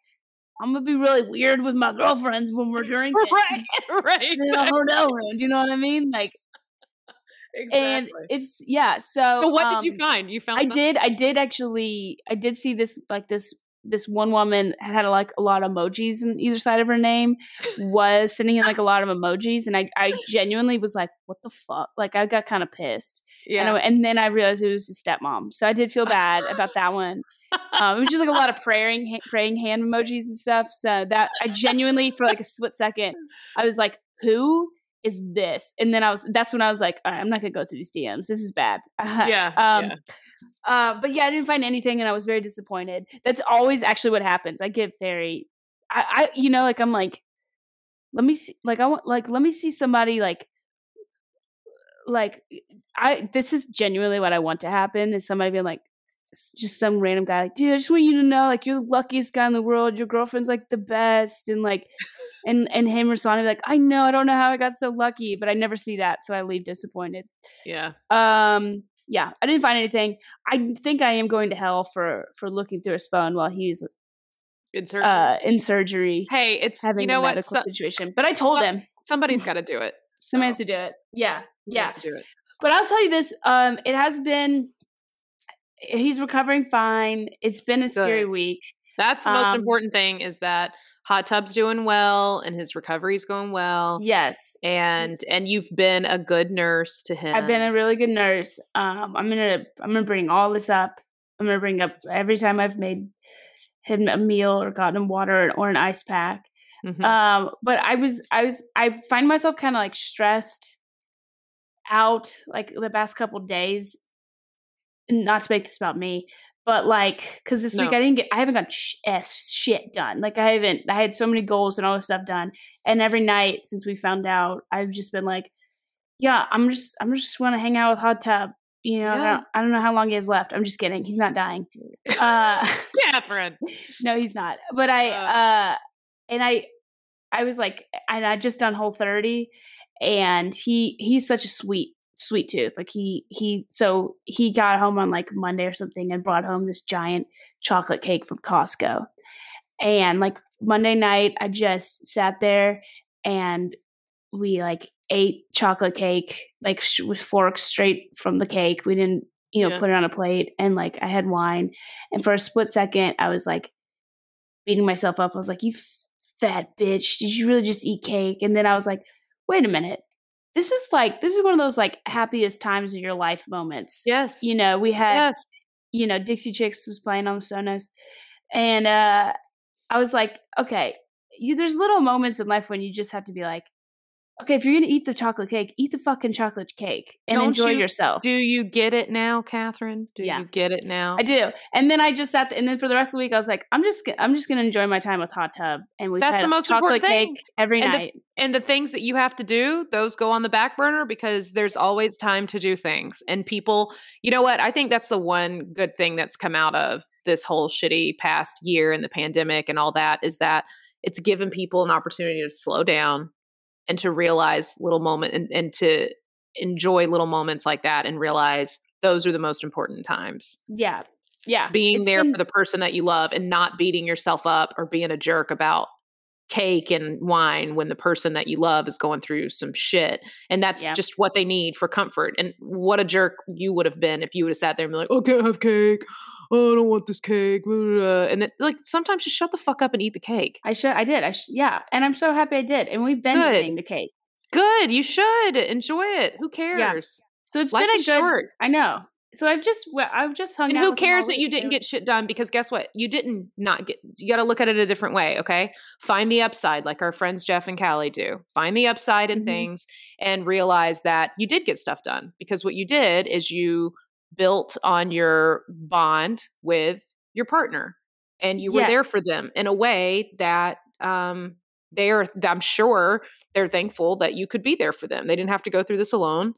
I'm 0.60 0.72
gonna 0.72 0.84
be 0.84 0.96
really 0.96 1.22
weird 1.28 1.62
with 1.62 1.74
my 1.74 1.92
girlfriends 1.92 2.50
when 2.52 2.70
we're 2.70 2.82
drinking. 2.94 3.14
right, 3.32 3.64
right. 4.04 4.22
In 4.22 4.54
a 4.54 4.66
hotel 4.66 5.10
room. 5.12 5.36
Do 5.36 5.42
you 5.42 5.48
know 5.48 5.58
what 5.58 5.70
I 5.70 5.76
mean? 5.76 6.10
Like, 6.10 6.32
and 7.72 8.08
it's 8.30 8.60
yeah. 8.66 8.98
So, 8.98 9.22
So 9.42 9.48
what 9.48 9.80
did 9.80 9.86
you 9.86 9.92
um, 9.92 9.98
find? 9.98 10.30
You 10.30 10.40
found 10.40 10.58
I 10.58 10.62
something? 10.62 10.76
did. 10.78 10.96
I 10.96 11.08
did 11.08 11.38
actually. 11.38 12.18
I 12.28 12.34
did 12.34 12.56
see 12.56 12.74
this 12.74 13.00
like 13.08 13.28
this. 13.28 13.54
This 13.86 14.08
one 14.08 14.30
woman 14.32 14.74
had 14.80 15.04
like 15.06 15.30
a 15.36 15.42
lot 15.42 15.62
of 15.62 15.70
emojis 15.70 16.22
in 16.22 16.40
either 16.40 16.58
side 16.58 16.80
of 16.80 16.86
her 16.86 16.96
name. 16.96 17.36
Was 17.78 18.34
sending 18.34 18.56
in 18.56 18.64
like 18.64 18.78
a 18.78 18.82
lot 18.82 19.02
of 19.02 19.10
emojis, 19.10 19.66
and 19.66 19.76
I, 19.76 19.90
I 19.96 20.14
genuinely 20.28 20.78
was 20.78 20.94
like, 20.94 21.10
"What 21.26 21.38
the 21.42 21.50
fuck?" 21.50 21.90
Like 21.98 22.16
I 22.16 22.24
got 22.24 22.46
kind 22.46 22.62
of 22.62 22.72
pissed. 22.72 23.22
And, 23.46 23.68
I 23.68 23.72
Yeah. 23.74 23.76
and 23.76 24.02
then 24.02 24.16
I 24.16 24.28
realized 24.28 24.62
it 24.62 24.70
was 24.70 24.86
his 24.86 25.02
stepmom, 25.02 25.52
so 25.52 25.68
I 25.68 25.74
did 25.74 25.92
feel 25.92 26.06
bad 26.06 26.44
about 26.44 26.70
that 26.74 26.94
one. 26.94 27.20
Um, 27.78 27.98
it 27.98 28.00
was 28.00 28.08
just 28.08 28.20
like 28.20 28.30
a 28.30 28.32
lot 28.32 28.48
of 28.48 28.62
praying, 28.62 29.20
praying 29.28 29.58
hand 29.58 29.82
emojis 29.82 30.26
and 30.26 30.38
stuff. 30.38 30.68
So 30.70 31.04
that 31.10 31.28
I 31.42 31.48
genuinely, 31.48 32.10
for 32.10 32.24
like 32.24 32.40
a 32.40 32.44
split 32.44 32.74
second, 32.74 33.14
I 33.56 33.66
was 33.66 33.76
like, 33.76 33.98
"Who 34.22 34.70
is 35.04 35.20
this?" 35.32 35.72
And 35.78 35.92
then 35.92 36.02
I 36.02 36.10
was. 36.10 36.24
That's 36.32 36.52
when 36.52 36.62
I 36.62 36.70
was 36.70 36.80
like, 36.80 36.96
right, 37.04 37.20
"I'm 37.20 37.28
not 37.28 37.40
gonna 37.40 37.50
go 37.50 37.64
through 37.64 37.78
these 37.78 37.90
DMs. 37.90 38.26
This 38.26 38.40
is 38.40 38.52
bad." 38.52 38.80
yeah. 39.02 39.52
um, 39.56 39.84
yeah. 39.84 39.94
uh, 40.66 41.00
but 41.00 41.14
yeah, 41.14 41.24
I 41.24 41.30
didn't 41.30 41.46
find 41.46 41.64
anything, 41.64 42.00
and 42.00 42.08
I 42.08 42.12
was 42.12 42.24
very 42.24 42.40
disappointed. 42.40 43.04
That's 43.24 43.40
always 43.48 43.82
actually 43.82 44.10
what 44.10 44.22
happens. 44.22 44.60
I 44.60 44.68
get 44.68 44.92
very, 45.00 45.48
I, 45.90 46.04
I, 46.08 46.28
you 46.34 46.50
know, 46.50 46.62
like 46.62 46.80
I'm 46.80 46.92
like, 46.92 47.22
let 48.12 48.24
me 48.24 48.34
see, 48.34 48.56
like 48.64 48.80
I 48.80 48.86
want, 48.86 49.06
like 49.06 49.28
let 49.28 49.42
me 49.42 49.50
see 49.50 49.70
somebody 49.70 50.20
like, 50.20 50.48
like 52.06 52.42
I. 52.96 53.28
This 53.32 53.52
is 53.52 53.66
genuinely 53.66 54.20
what 54.20 54.32
I 54.32 54.38
want 54.38 54.62
to 54.62 54.70
happen. 54.70 55.12
Is 55.14 55.26
somebody 55.26 55.50
being 55.50 55.64
like, 55.64 55.80
just 56.56 56.78
some 56.78 56.98
random 56.98 57.24
guy 57.24 57.44
like, 57.44 57.54
dude, 57.54 57.72
I 57.72 57.76
just 57.76 57.90
want 57.90 58.02
you 58.02 58.12
to 58.12 58.22
know, 58.22 58.44
like 58.46 58.66
you're 58.66 58.80
the 58.80 58.86
luckiest 58.86 59.32
guy 59.32 59.46
in 59.46 59.52
the 59.52 59.62
world. 59.62 59.96
Your 59.96 60.06
girlfriend's 60.06 60.48
like 60.48 60.68
the 60.70 60.76
best, 60.76 61.48
and 61.48 61.62
like. 61.62 61.86
And 62.46 62.70
and 62.70 62.86
him 62.86 63.08
responding 63.08 63.46
like, 63.46 63.62
I 63.64 63.78
know, 63.78 64.02
I 64.02 64.10
don't 64.10 64.26
know 64.26 64.34
how 64.34 64.50
I 64.50 64.58
got 64.58 64.74
so 64.74 64.90
lucky, 64.90 65.34
but 65.34 65.48
I 65.48 65.54
never 65.54 65.76
see 65.76 65.96
that, 65.96 66.24
so 66.26 66.34
I 66.34 66.42
leave 66.42 66.66
disappointed. 66.66 67.24
yeah. 67.64 67.92
Um, 68.10 68.82
yeah, 69.08 69.30
I 69.40 69.46
didn't 69.46 69.62
find 69.62 69.78
anything. 69.78 70.18
I 70.46 70.74
think 70.82 71.00
I 71.00 71.12
am 71.12 71.26
going 71.26 71.48
to 71.48 71.56
hell 71.56 71.84
for 71.84 72.26
for 72.36 72.50
looking 72.50 72.82
through 72.82 72.92
his 73.00 73.08
phone 73.08 73.34
while 73.34 73.48
he's 73.48 73.82
It's 74.74 74.92
her. 74.92 75.02
uh 75.02 75.38
in 75.42 75.58
surgery, 75.58 76.26
hey, 76.30 76.60
it's 76.60 76.82
having 76.82 77.00
you 77.00 77.06
know 77.06 77.20
a 77.20 77.22
what? 77.22 77.36
medical 77.36 77.56
So- 77.56 77.62
situation. 77.64 78.12
But 78.14 78.26
I 78.26 78.32
told 78.34 78.58
so- 78.58 78.64
him 78.66 78.82
somebody's 79.04 79.42
got 79.42 79.54
to 79.54 79.62
do 79.62 79.78
it. 79.78 79.94
somebody 80.18 80.48
has 80.48 80.58
So, 80.58 80.64
to 80.64 80.70
do 80.70 80.76
it. 80.78 80.92
Yeah, 81.14 81.40
yeah. 81.64 81.86
has 81.86 81.94
to 81.94 82.02
do 82.02 82.14
it. 82.14 82.26
But 82.60 82.74
I'll 82.74 82.84
tell 82.86 83.02
you 83.02 83.08
this: 83.08 83.32
um, 83.46 83.78
it 83.86 83.94
has 83.94 84.20
been. 84.20 84.68
He's 85.88 86.20
recovering 86.20 86.64
fine. 86.64 87.28
It's 87.42 87.60
been 87.60 87.82
a 87.82 87.88
scary 87.88 88.22
Good. 88.24 88.30
week. 88.30 88.60
That's 88.96 89.24
the 89.24 89.30
most 89.30 89.46
Um, 89.46 89.56
important 89.60 89.92
thing 89.92 90.20
is 90.20 90.38
that 90.38 90.72
Hot 91.06 91.26
Tub's 91.26 91.52
doing 91.52 91.84
well 91.84 92.38
and 92.40 92.56
his 92.56 92.74
recovery's 92.74 93.24
going 93.24 93.50
well. 93.52 93.98
Yes, 94.00 94.56
And 94.62 95.22
and 95.28 95.46
you've 95.48 95.68
been 95.74 96.04
a 96.04 96.18
good 96.18 96.50
nurse 96.50 97.02
to 97.04 97.14
him. 97.14 97.34
I've 97.34 97.46
been 97.46 97.60
a 97.62 97.72
really 97.72 97.96
good 97.96 98.08
nurse. 98.10 98.58
Um, 98.74 99.16
I'm 99.16 99.28
gonna 99.28 99.64
I'm 99.82 99.92
gonna 99.92 100.04
bring 100.04 100.30
all 100.30 100.52
this 100.52 100.70
up. 100.70 100.94
I'm 101.38 101.46
gonna 101.46 101.58
bring 101.60 101.80
up 101.80 101.96
every 102.10 102.38
time 102.38 102.60
I've 102.60 102.78
made 102.78 103.08
him 103.82 104.08
a 104.08 104.16
meal 104.16 104.62
or 104.62 104.70
gotten 104.70 104.96
him 104.96 105.08
water 105.08 105.52
or 105.56 105.68
an 105.68 105.76
ice 105.76 106.02
pack. 106.04 106.44
Mhm. 106.86 107.02
um 107.02 107.48
but 107.62 107.78
i 107.80 107.94
was 107.94 108.20
i 108.30 108.44
was 108.44 108.62
i 108.76 108.90
find 109.08 109.26
myself 109.26 109.56
kind 109.56 109.74
of 109.74 109.80
like 109.80 109.96
stressed 109.96 110.76
out 111.90 112.36
like 112.46 112.72
the 112.78 112.90
past 112.90 113.16
couple 113.16 113.40
days 113.40 113.96
not 115.10 115.42
to 115.42 115.52
make 115.52 115.64
this 115.64 115.76
about 115.76 115.98
me 115.98 116.26
but 116.66 116.86
like 116.86 117.40
because 117.44 117.62
this 117.62 117.76
week 117.76 117.92
i 117.92 118.00
didn't 118.00 118.14
get 118.16 118.26
i 118.32 118.38
haven't 118.38 118.54
got 118.54 118.72
sh- 118.72 118.96
s 119.06 119.50
shit 119.50 119.92
done. 119.94 120.20
Like 120.20 120.38
i 120.38 120.52
haven't 120.52 120.82
i 120.88 121.00
had 121.00 121.14
so 121.14 121.26
many 121.26 121.42
goals 121.42 121.78
and 121.78 121.86
all 121.86 121.96
this 121.96 122.06
stuff 122.06 122.26
done 122.26 122.52
and 122.86 123.02
every 123.02 123.20
night 123.20 123.60
since 123.66 123.86
we 123.86 123.94
found 123.94 124.26
out 124.26 124.62
i've 124.72 124.90
just 124.90 125.12
been 125.12 125.24
like 125.24 125.50
yeah 126.18 126.44
i'm 126.50 126.70
just 126.70 126.96
i'm 127.00 127.14
just 127.14 127.38
want 127.40 127.54
to 127.54 127.58
hang 127.58 127.76
out 127.76 127.92
with 127.92 128.00
hot 128.00 128.22
tub 128.22 128.50
you 128.82 129.00
know 129.00 129.08
I, 129.08 129.16
don't, 129.16 129.44
I 129.54 129.60
don't 129.60 129.72
know 129.72 129.80
how 129.80 129.94
long 129.94 130.08
he 130.08 130.14
has 130.14 130.28
left 130.28 130.52
i'm 130.52 130.64
just 130.64 130.78
kidding 130.78 131.04
he's 131.04 131.18
not 131.18 131.34
dying. 131.34 131.66
Uh 132.18 132.66
Catherine. 133.02 133.56
no 134.02 134.16
he's 134.16 134.34
not 134.34 134.58
but 134.74 134.90
i 134.90 135.10
uh. 135.10 135.76
and 136.28 136.42
i 136.42 136.66
i 137.32 137.44
was 137.44 137.58
like 137.58 137.84
and 138.08 138.24
i 138.24 138.36
just 138.36 138.58
done 138.58 138.74
whole 138.74 138.92
30 138.92 139.48
and 140.00 140.54
he 140.54 140.96
he's 140.98 141.26
such 141.26 141.44
a 141.44 141.48
sweet 141.48 141.94
sweet 142.26 142.48
tooth. 142.48 142.72
Like 142.76 142.90
he 142.90 143.24
he 143.28 143.66
so 143.72 144.16
he 144.24 144.52
got 144.52 144.78
home 144.78 144.98
on 144.98 145.10
like 145.10 145.28
monday 145.32 145.64
or 145.66 145.72
something 145.72 146.12
and 146.12 146.24
brought 146.24 146.44
home 146.44 146.66
this 146.66 146.80
giant 146.80 147.26
chocolate 147.62 148.02
cake 148.02 148.26
from 148.26 148.38
costco. 148.38 149.06
And 149.80 150.20
like 150.20 150.38
monday 150.60 150.94
night 150.94 151.34
i 151.40 151.48
just 151.48 152.06
sat 152.06 152.36
there 152.40 152.82
and 153.24 153.76
we 154.32 154.62
like 154.62 154.88
ate 155.10 155.42
chocolate 155.52 155.94
cake 155.94 156.40
like 156.62 156.80
sh- 156.80 157.00
with 157.00 157.20
forks 157.20 157.62
straight 157.62 158.10
from 158.16 158.38
the 158.38 158.46
cake. 158.46 158.86
We 158.86 158.94
didn't 158.94 159.24
you 159.52 159.62
know 159.62 159.68
Yeah. 159.74 159.78
put 159.80 159.90
it 159.90 159.94
on 159.94 160.04
a 160.04 160.08
plate 160.08 160.52
and 160.58 160.74
like 160.74 160.98
i 161.02 161.06
had 161.08 161.26
wine. 161.26 161.70
And 162.12 162.22
for 162.24 162.32
a 162.32 162.38
split 162.38 162.68
second 162.68 163.14
i 163.18 163.28
was 163.28 163.46
like 163.46 163.70
beating 164.66 164.86
myself 164.86 165.20
up. 165.20 165.32
I 165.34 165.38
was 165.38 165.48
like 165.48 165.62
you 165.62 165.72
fat 166.40 166.70
bitch. 166.78 167.18
Did 167.18 167.34
you 167.36 167.46
really 167.46 167.62
just 167.62 167.84
eat 167.84 168.02
cake? 168.02 168.38
And 168.42 168.54
then 168.56 168.66
i 168.66 168.74
was 168.74 168.86
like 168.86 169.00
wait 169.48 169.64
a 169.64 169.68
minute 169.68 170.00
this 170.54 170.70
is 170.70 170.86
like 170.92 171.20
this 171.20 171.34
is 171.34 171.42
one 171.42 171.52
of 171.52 171.58
those 171.58 171.76
like 171.78 171.98
happiest 172.06 172.60
times 172.60 172.94
of 172.94 173.00
your 173.00 173.14
life 173.14 173.44
moments 173.48 174.02
Yes. 174.06 174.42
you 174.42 174.54
know 174.54 174.78
we 174.78 174.92
had 174.92 175.14
yes. 175.28 175.44
you 175.92 176.06
know 176.06 176.18
dixie 176.18 176.52
chicks 176.52 176.86
was 176.86 176.98
playing 177.00 177.26
on 177.26 177.36
the 177.36 177.40
sonos 177.44 177.90
and 178.52 178.86
uh 178.86 179.32
i 179.90 179.98
was 179.98 180.12
like 180.12 180.32
okay 180.58 180.94
you 181.38 181.56
there's 181.56 181.74
little 181.74 182.00
moments 182.00 182.38
in 182.40 182.46
life 182.46 182.70
when 182.70 182.80
you 182.80 182.92
just 182.92 183.10
have 183.12 183.24
to 183.24 183.32
be 183.32 183.42
like 183.42 183.64
okay 184.42 184.54
if 184.54 184.64
you're 184.64 184.74
gonna 184.74 184.86
eat 184.90 185.04
the 185.04 185.14
chocolate 185.14 185.48
cake 185.50 185.72
eat 185.78 185.90
the 185.92 185.98
fucking 185.98 186.32
chocolate 186.32 186.72
cake 186.76 187.18
and 187.28 187.36
Don't 187.38 187.48
enjoy 187.48 187.70
you 187.70 187.78
yourself 187.78 188.22
Do 188.22 188.30
you 188.30 188.64
get 188.64 188.92
it 188.94 189.10
now, 189.10 189.42
Catherine? 189.42 190.08
Do 190.14 190.24
Yeah. 190.24 190.40
you 190.40 190.44
get 190.46 190.72
it 190.72 190.84
now? 190.84 191.16
I 191.18 191.22
do. 191.22 191.50
And 191.72 191.90
then 191.90 192.00
I 192.00 192.12
just 192.12 192.32
sat 192.32 192.50
there, 192.50 192.58
and 192.58 192.66
then 192.66 192.78
for 192.78 192.88
the 192.88 192.94
rest 192.94 193.08
of 193.08 193.12
the 193.12 193.18
week, 193.18 193.32
I 193.32 193.38
was 193.38 193.46
like, 193.48 193.64
I'm 193.72 193.82
just, 193.82 194.02
I'm 194.18 194.34
just 194.34 194.48
gonna 194.48 194.62
enjoy 194.62 194.86
my 194.86 194.98
time 194.98 195.20
with 195.20 195.32
hot 195.32 195.52
tub, 195.56 195.80
and 195.98 196.10
we've 196.10 196.20
That's 196.20 196.36
had 196.36 196.44
the 196.44 196.48
most 196.48 196.68
chocolate 196.68 196.96
important 196.96 197.10
thing. 197.10 197.34
cake 197.36 197.44
every 197.58 197.80
And 197.82 197.94
the- 197.94 197.98
night. 197.98 198.14
and 198.36 198.54
the 198.54 198.60
things 198.60 198.92
that 198.92 199.02
you 199.02 199.14
have 199.16 199.36
to 199.36 199.44
do 199.44 199.86
those 199.92 200.16
go 200.16 200.30
on 200.30 200.42
the 200.42 200.48
back 200.48 200.76
burner 200.76 201.04
because 201.04 201.52
there's 201.52 201.76
always 201.76 202.16
time 202.16 202.46
to 202.48 202.58
do 202.58 202.74
things 202.76 203.22
and 203.28 203.46
people 203.46 203.94
you 204.22 204.30
know 204.30 204.42
what 204.42 204.58
i 204.58 204.70
think 204.72 204.90
that's 204.90 205.08
the 205.08 205.18
one 205.18 205.60
good 205.72 205.96
thing 205.96 206.16
that's 206.16 206.36
come 206.36 206.54
out 206.56 206.74
of 206.74 207.04
this 207.26 207.44
whole 207.44 207.68
shitty 207.68 208.16
past 208.18 208.56
year 208.62 208.92
and 208.92 209.04
the 209.04 209.08
pandemic 209.08 209.68
and 209.68 209.78
all 209.78 209.92
that 209.92 210.18
is 210.22 210.38
that 210.38 210.64
it's 211.04 211.20
given 211.20 211.48
people 211.50 211.84
an 211.84 211.90
opportunity 211.92 212.42
to 212.42 212.50
slow 212.50 212.82
down 212.82 213.30
and 213.88 213.98
to 213.98 214.10
realize 214.10 214.74
little 214.80 215.00
moment 215.00 215.34
and, 215.34 215.48
and 215.52 215.72
to 215.74 216.08
enjoy 216.56 217.06
little 217.06 217.26
moments 217.26 217.66
like 217.66 217.82
that 217.82 218.06
and 218.06 218.18
realize 218.20 218.78
those 219.02 219.26
are 219.26 219.32
the 219.32 219.38
most 219.38 219.62
important 219.64 220.06
times 220.06 220.58
yeah, 220.68 221.02
yeah. 221.46 221.70
being 221.70 221.98
It's 221.98 222.06
there 222.06 222.22
been- 222.22 222.32
for 222.32 222.38
the 222.38 222.44
person 222.44 222.80
that 222.80 222.94
you 222.94 223.02
love 223.02 223.32
and 223.32 223.50
not 223.50 223.76
beating 223.78 224.06
yourself 224.06 224.46
up 224.46 224.72
or 224.78 224.86
being 224.86 225.10
a 225.10 225.16
jerk 225.16 225.50
about 225.50 225.88
cake 226.50 226.90
and 226.90 227.18
wine 227.26 227.74
when 227.74 227.88
the 227.88 227.94
person 227.94 228.34
that 228.34 228.46
you 228.46 228.58
love 228.58 228.86
is 228.86 228.98
going 228.98 229.20
through 229.20 229.48
some 229.48 229.72
shit 229.74 230.20
and 230.50 230.62
that's 230.62 230.82
Yeah. 230.82 230.92
just 230.92 231.14
what 231.16 231.32
they 231.34 231.44
need 231.44 231.74
for 231.76 231.88
comfort 231.88 232.34
and 232.38 232.52
what 232.60 233.00
a 233.00 233.04
jerk 233.04 233.36
you 233.48 233.72
would 233.72 233.86
have 233.86 233.98
been 233.98 234.22
if 234.22 234.34
you 234.34 234.44
would 234.44 234.50
have 234.50 234.58
sat 234.58 234.76
there 234.76 234.84
and 234.84 234.92
been 234.92 234.98
like 235.00 235.08
oh, 235.10 235.20
I 235.20 235.24
can't 235.24 235.46
have 235.46 235.60
cake 235.60 236.02
oh, 236.54 236.72
I 236.72 236.74
don't 236.76 236.88
want 236.88 237.06
this 237.06 237.20
cake 237.20 237.64
blah, 237.64 237.74
blah, 237.76 237.96
blah." 237.98 238.22
and 238.24 238.42
then 238.42 238.50
like 238.60 238.76
sometimes 238.84 239.24
just 239.24 239.36
shut 239.36 239.50
the 239.50 239.56
fuck 239.58 239.82
up 239.82 239.92
and 239.92 240.02
eat 240.02 240.12
the 240.14 240.20
cake 240.20 240.60
I 240.64 240.72
should, 240.72 240.92
I 240.92 241.04
did, 241.04 241.24
I 241.24 241.32
sh- 241.32 241.48
yeah, 241.48 241.80
and 241.92 242.04
I'm 242.04 242.14
so 242.14 242.32
happy 242.32 242.56
I 242.56 242.62
did, 242.62 242.88
and 242.88 243.02
we've 243.02 243.22
been 243.22 243.36
Good. 243.36 243.56
eating 243.56 243.74
the 243.76 243.82
cake, 243.82 244.12
good 244.52 244.90
you 244.92 245.02
should 245.02 245.56
enjoy 245.56 246.04
it 246.04 246.34
who 246.38 246.48
cares 246.48 247.20
so 247.46 247.60
it's 247.60 247.72
Life 247.72 247.82
been 247.86 247.90
a 247.94 247.98
good. 247.98 248.04
short. 248.04 248.46
I 248.60 248.68
know. 248.68 248.98
So 249.36 249.48
I've 249.48 249.62
just, 249.64 249.88
I've 250.12 250.32
just 250.34 250.56
hung 250.56 250.70
and 250.70 250.78
out. 250.78 250.84
who 250.84 250.94
cares 250.94 251.26
that 251.26 251.38
you 251.38 251.50
didn't 251.50 251.70
get 251.70 251.82
shit 251.84 252.04
done 252.06 252.24
because 252.28 252.50
guess 252.50 252.70
what 252.70 252.86
you 252.94 253.08
didn't 253.08 253.48
not 253.56 253.84
get 253.86 253.96
you 254.16 254.32
got 254.32 254.36
to 254.36 254.44
look 254.44 254.60
at 254.60 254.68
it 254.68 254.76
a 254.76 254.86
different 254.86 255.12
way 255.14 255.38
okay 255.40 255.72
find 256.00 256.30
the 256.30 256.40
upside 256.42 256.84
like 256.84 257.02
our 257.02 257.10
friends 257.12 257.44
jeff 257.44 257.66
and 257.66 257.76
callie 257.76 258.10
do 258.10 258.38
find 258.54 258.76
the 258.76 258.86
upside 258.86 259.30
in 259.30 259.40
Mhm. 259.42 259.44
things 259.44 259.86
and 260.20 260.46
realize 260.46 261.00
that 261.02 261.32
you 261.36 261.48
did 261.48 261.64
get 261.66 261.80
stuff 261.80 262.00
done 262.04 262.32
because 262.38 262.64
what 262.64 262.74
you 262.74 262.86
did 262.86 263.26
is 263.26 263.50
you 263.50 263.92
built 264.36 264.76
on 264.82 265.10
your 265.10 265.62
bond 265.68 266.44
with 266.62 267.02
your 267.34 267.44
partner 267.44 267.96
and 268.40 268.60
you 268.60 268.72
were 268.72 268.80
Yes. 268.80 268.88
there 268.88 269.04
for 269.04 269.20
them 269.20 269.50
in 269.54 269.66
a 269.66 269.72
way 269.72 270.32
that 270.38 270.78
um 271.00 271.56
they're 271.92 272.28
i'm 272.46 272.60
sure 272.60 273.22
they're 273.54 273.68
thankful 273.68 274.16
that 274.16 274.34
you 274.34 274.46
could 274.46 274.62
be 274.62 274.74
there 274.76 274.92
for 274.92 275.06
them 275.06 275.26
they 275.26 275.36
didn't 275.36 275.50
have 275.50 275.62
to 275.62 275.70
go 275.70 275.82
through 275.82 275.96
this 275.98 276.12
alone 276.12 276.54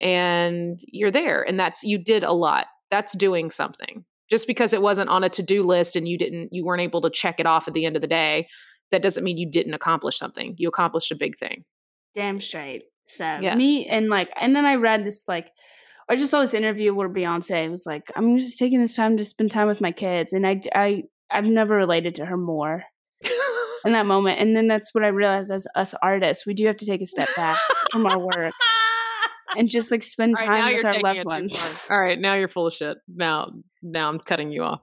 and 0.00 0.80
you're 0.86 1.10
there 1.10 1.42
and 1.42 1.58
that's 1.58 1.82
you 1.82 1.98
did 1.98 2.22
a 2.22 2.32
lot 2.32 2.66
that's 2.90 3.16
doing 3.16 3.50
something 3.50 4.04
just 4.30 4.46
because 4.46 4.72
it 4.72 4.82
wasn't 4.82 5.08
on 5.08 5.24
a 5.24 5.28
to-do 5.28 5.62
list 5.62 5.96
and 5.96 6.06
you 6.08 6.16
didn't 6.18 6.48
you 6.52 6.64
weren't 6.64 6.82
able 6.82 7.00
to 7.00 7.10
check 7.10 7.40
it 7.40 7.46
off 7.46 7.66
at 7.68 7.74
the 7.74 7.84
end 7.84 7.96
of 7.96 8.02
the 8.02 8.08
day 8.08 8.46
that 8.90 9.02
doesn't 9.02 9.24
mean 9.24 9.36
you 9.36 9.50
didn't 9.50 9.74
accomplish 9.74 10.18
something 10.18 10.54
you 10.58 10.68
accomplished 10.68 11.10
a 11.10 11.16
big 11.16 11.38
thing 11.38 11.64
damn 12.14 12.40
straight. 12.40 12.84
So 13.06 13.24
Yeah. 13.40 13.54
me 13.54 13.86
and 13.86 14.08
like, 14.08 14.28
and 14.40 14.56
then 14.56 14.64
I 14.66 14.74
read 14.74 15.04
this 15.04 15.28
like 15.28 15.48
I 16.10 16.16
just 16.16 16.30
saw 16.30 16.40
this 16.40 16.54
interview 16.54 16.94
where 16.94 17.08
Beyonce 17.08 17.70
was 17.70 17.84
like, 17.86 18.10
"I'm 18.16 18.38
just 18.38 18.58
taking 18.58 18.80
this 18.80 18.96
time 18.96 19.16
to 19.16 19.24
spend 19.24 19.50
time 19.50 19.68
with 19.68 19.80
my 19.80 19.92
kids," 19.92 20.32
and 20.32 20.46
I, 20.46 20.62
I, 20.74 21.02
I've 21.30 21.48
never 21.48 21.74
related 21.74 22.14
to 22.16 22.26
her 22.26 22.36
more 22.36 22.84
in 23.84 23.92
that 23.92 24.06
moment. 24.06 24.40
And 24.40 24.56
then 24.56 24.68
that's 24.68 24.94
what 24.94 25.04
I 25.04 25.08
realized 25.08 25.50
as 25.50 25.66
us 25.74 25.94
artists, 26.02 26.46
we 26.46 26.54
do 26.54 26.66
have 26.66 26.78
to 26.78 26.86
take 26.86 27.02
a 27.02 27.06
step 27.06 27.28
back 27.36 27.58
from 27.92 28.06
our 28.06 28.18
work 28.18 28.54
and 29.56 29.68
just 29.70 29.90
like 29.90 30.02
spend 30.02 30.34
right, 30.34 30.46
time 30.46 30.76
with 30.76 30.86
our 30.86 31.00
loved 31.00 31.24
ones. 31.24 31.62
All 31.90 32.00
right, 32.00 32.18
now 32.18 32.34
you're 32.34 32.48
full 32.48 32.66
of 32.66 32.74
shit. 32.74 32.98
Now, 33.08 33.50
now 33.82 34.08
I'm 34.08 34.18
cutting 34.18 34.50
you 34.50 34.62
off. 34.62 34.80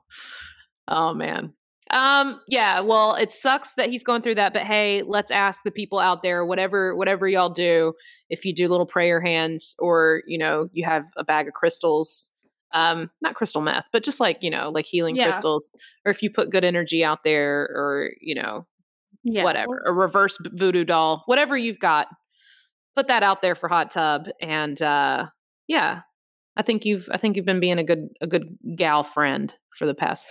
Oh 0.88 1.14
man. 1.14 1.54
Um. 1.92 2.40
Yeah. 2.48 2.80
Well, 2.80 3.16
it 3.16 3.32
sucks 3.32 3.76
that 3.76 3.90
he's 3.90 4.04
going 4.04 4.22
through 4.24 4.36
that, 4.36 4.54
but 4.54 4.64
hey, 4.64 5.04
let's 5.04 5.32
ask 5.32 5.62
the 5.64 5.72
people 5.72 6.00
out 6.00 6.24
there. 6.24 6.46
Whatever, 6.46 6.96
whatever 6.96 7.28
y'all 7.28 7.50
do, 7.52 7.94
if 8.30 8.44
you 8.44 8.56
do 8.56 8.68
little 8.68 8.88
prayer 8.88 9.22
hands, 9.22 9.76
or 9.80 10.24
you 10.26 10.38
know, 10.38 10.68
you 10.74 10.84
have 10.86 11.06
a 11.18 11.24
bag 11.24 11.48
of 11.48 11.54
crystals. 11.54 12.32
Um, 12.74 13.10
not 13.22 13.36
crystal 13.36 13.62
meth, 13.62 13.86
but 13.94 14.04
just 14.04 14.20
like 14.20 14.40
you 14.42 14.50
know, 14.50 14.70
like 14.70 14.86
healing 14.86 15.16
Yeah. 15.16 15.26
crystals, 15.26 15.70
or 16.06 16.12
if 16.12 16.22
you 16.24 16.30
put 16.32 16.50
good 16.50 16.64
energy 16.66 17.04
out 17.04 17.20
there, 17.24 17.70
or 17.74 18.12
you 18.20 18.36
know, 18.36 18.66
Yeah, 19.24 19.44
whatever, 19.44 19.82
a 19.86 19.94
reverse 19.94 20.38
voodoo 20.54 20.84
doll, 20.86 21.24
whatever 21.28 21.58
you've 21.58 21.80
got, 21.80 22.08
put 22.96 23.08
that 23.08 23.24
out 23.24 23.42
there 23.42 23.56
for 23.56 23.70
hot 23.70 23.92
tub. 23.92 24.28
And 24.42 24.82
uh, 24.82 25.28
yeah, 25.68 26.02
I 26.58 26.64
think 26.64 26.86
you've 26.86 27.10
I 27.12 27.18
think 27.18 27.36
you've 27.38 27.46
been 27.46 27.60
being 27.62 27.80
a 27.80 27.84
good 27.86 28.10
a 28.22 28.28
good 28.28 28.58
gal 28.78 29.04
friend 29.04 29.54
for 29.78 29.86
the 29.88 29.96
past 29.96 30.28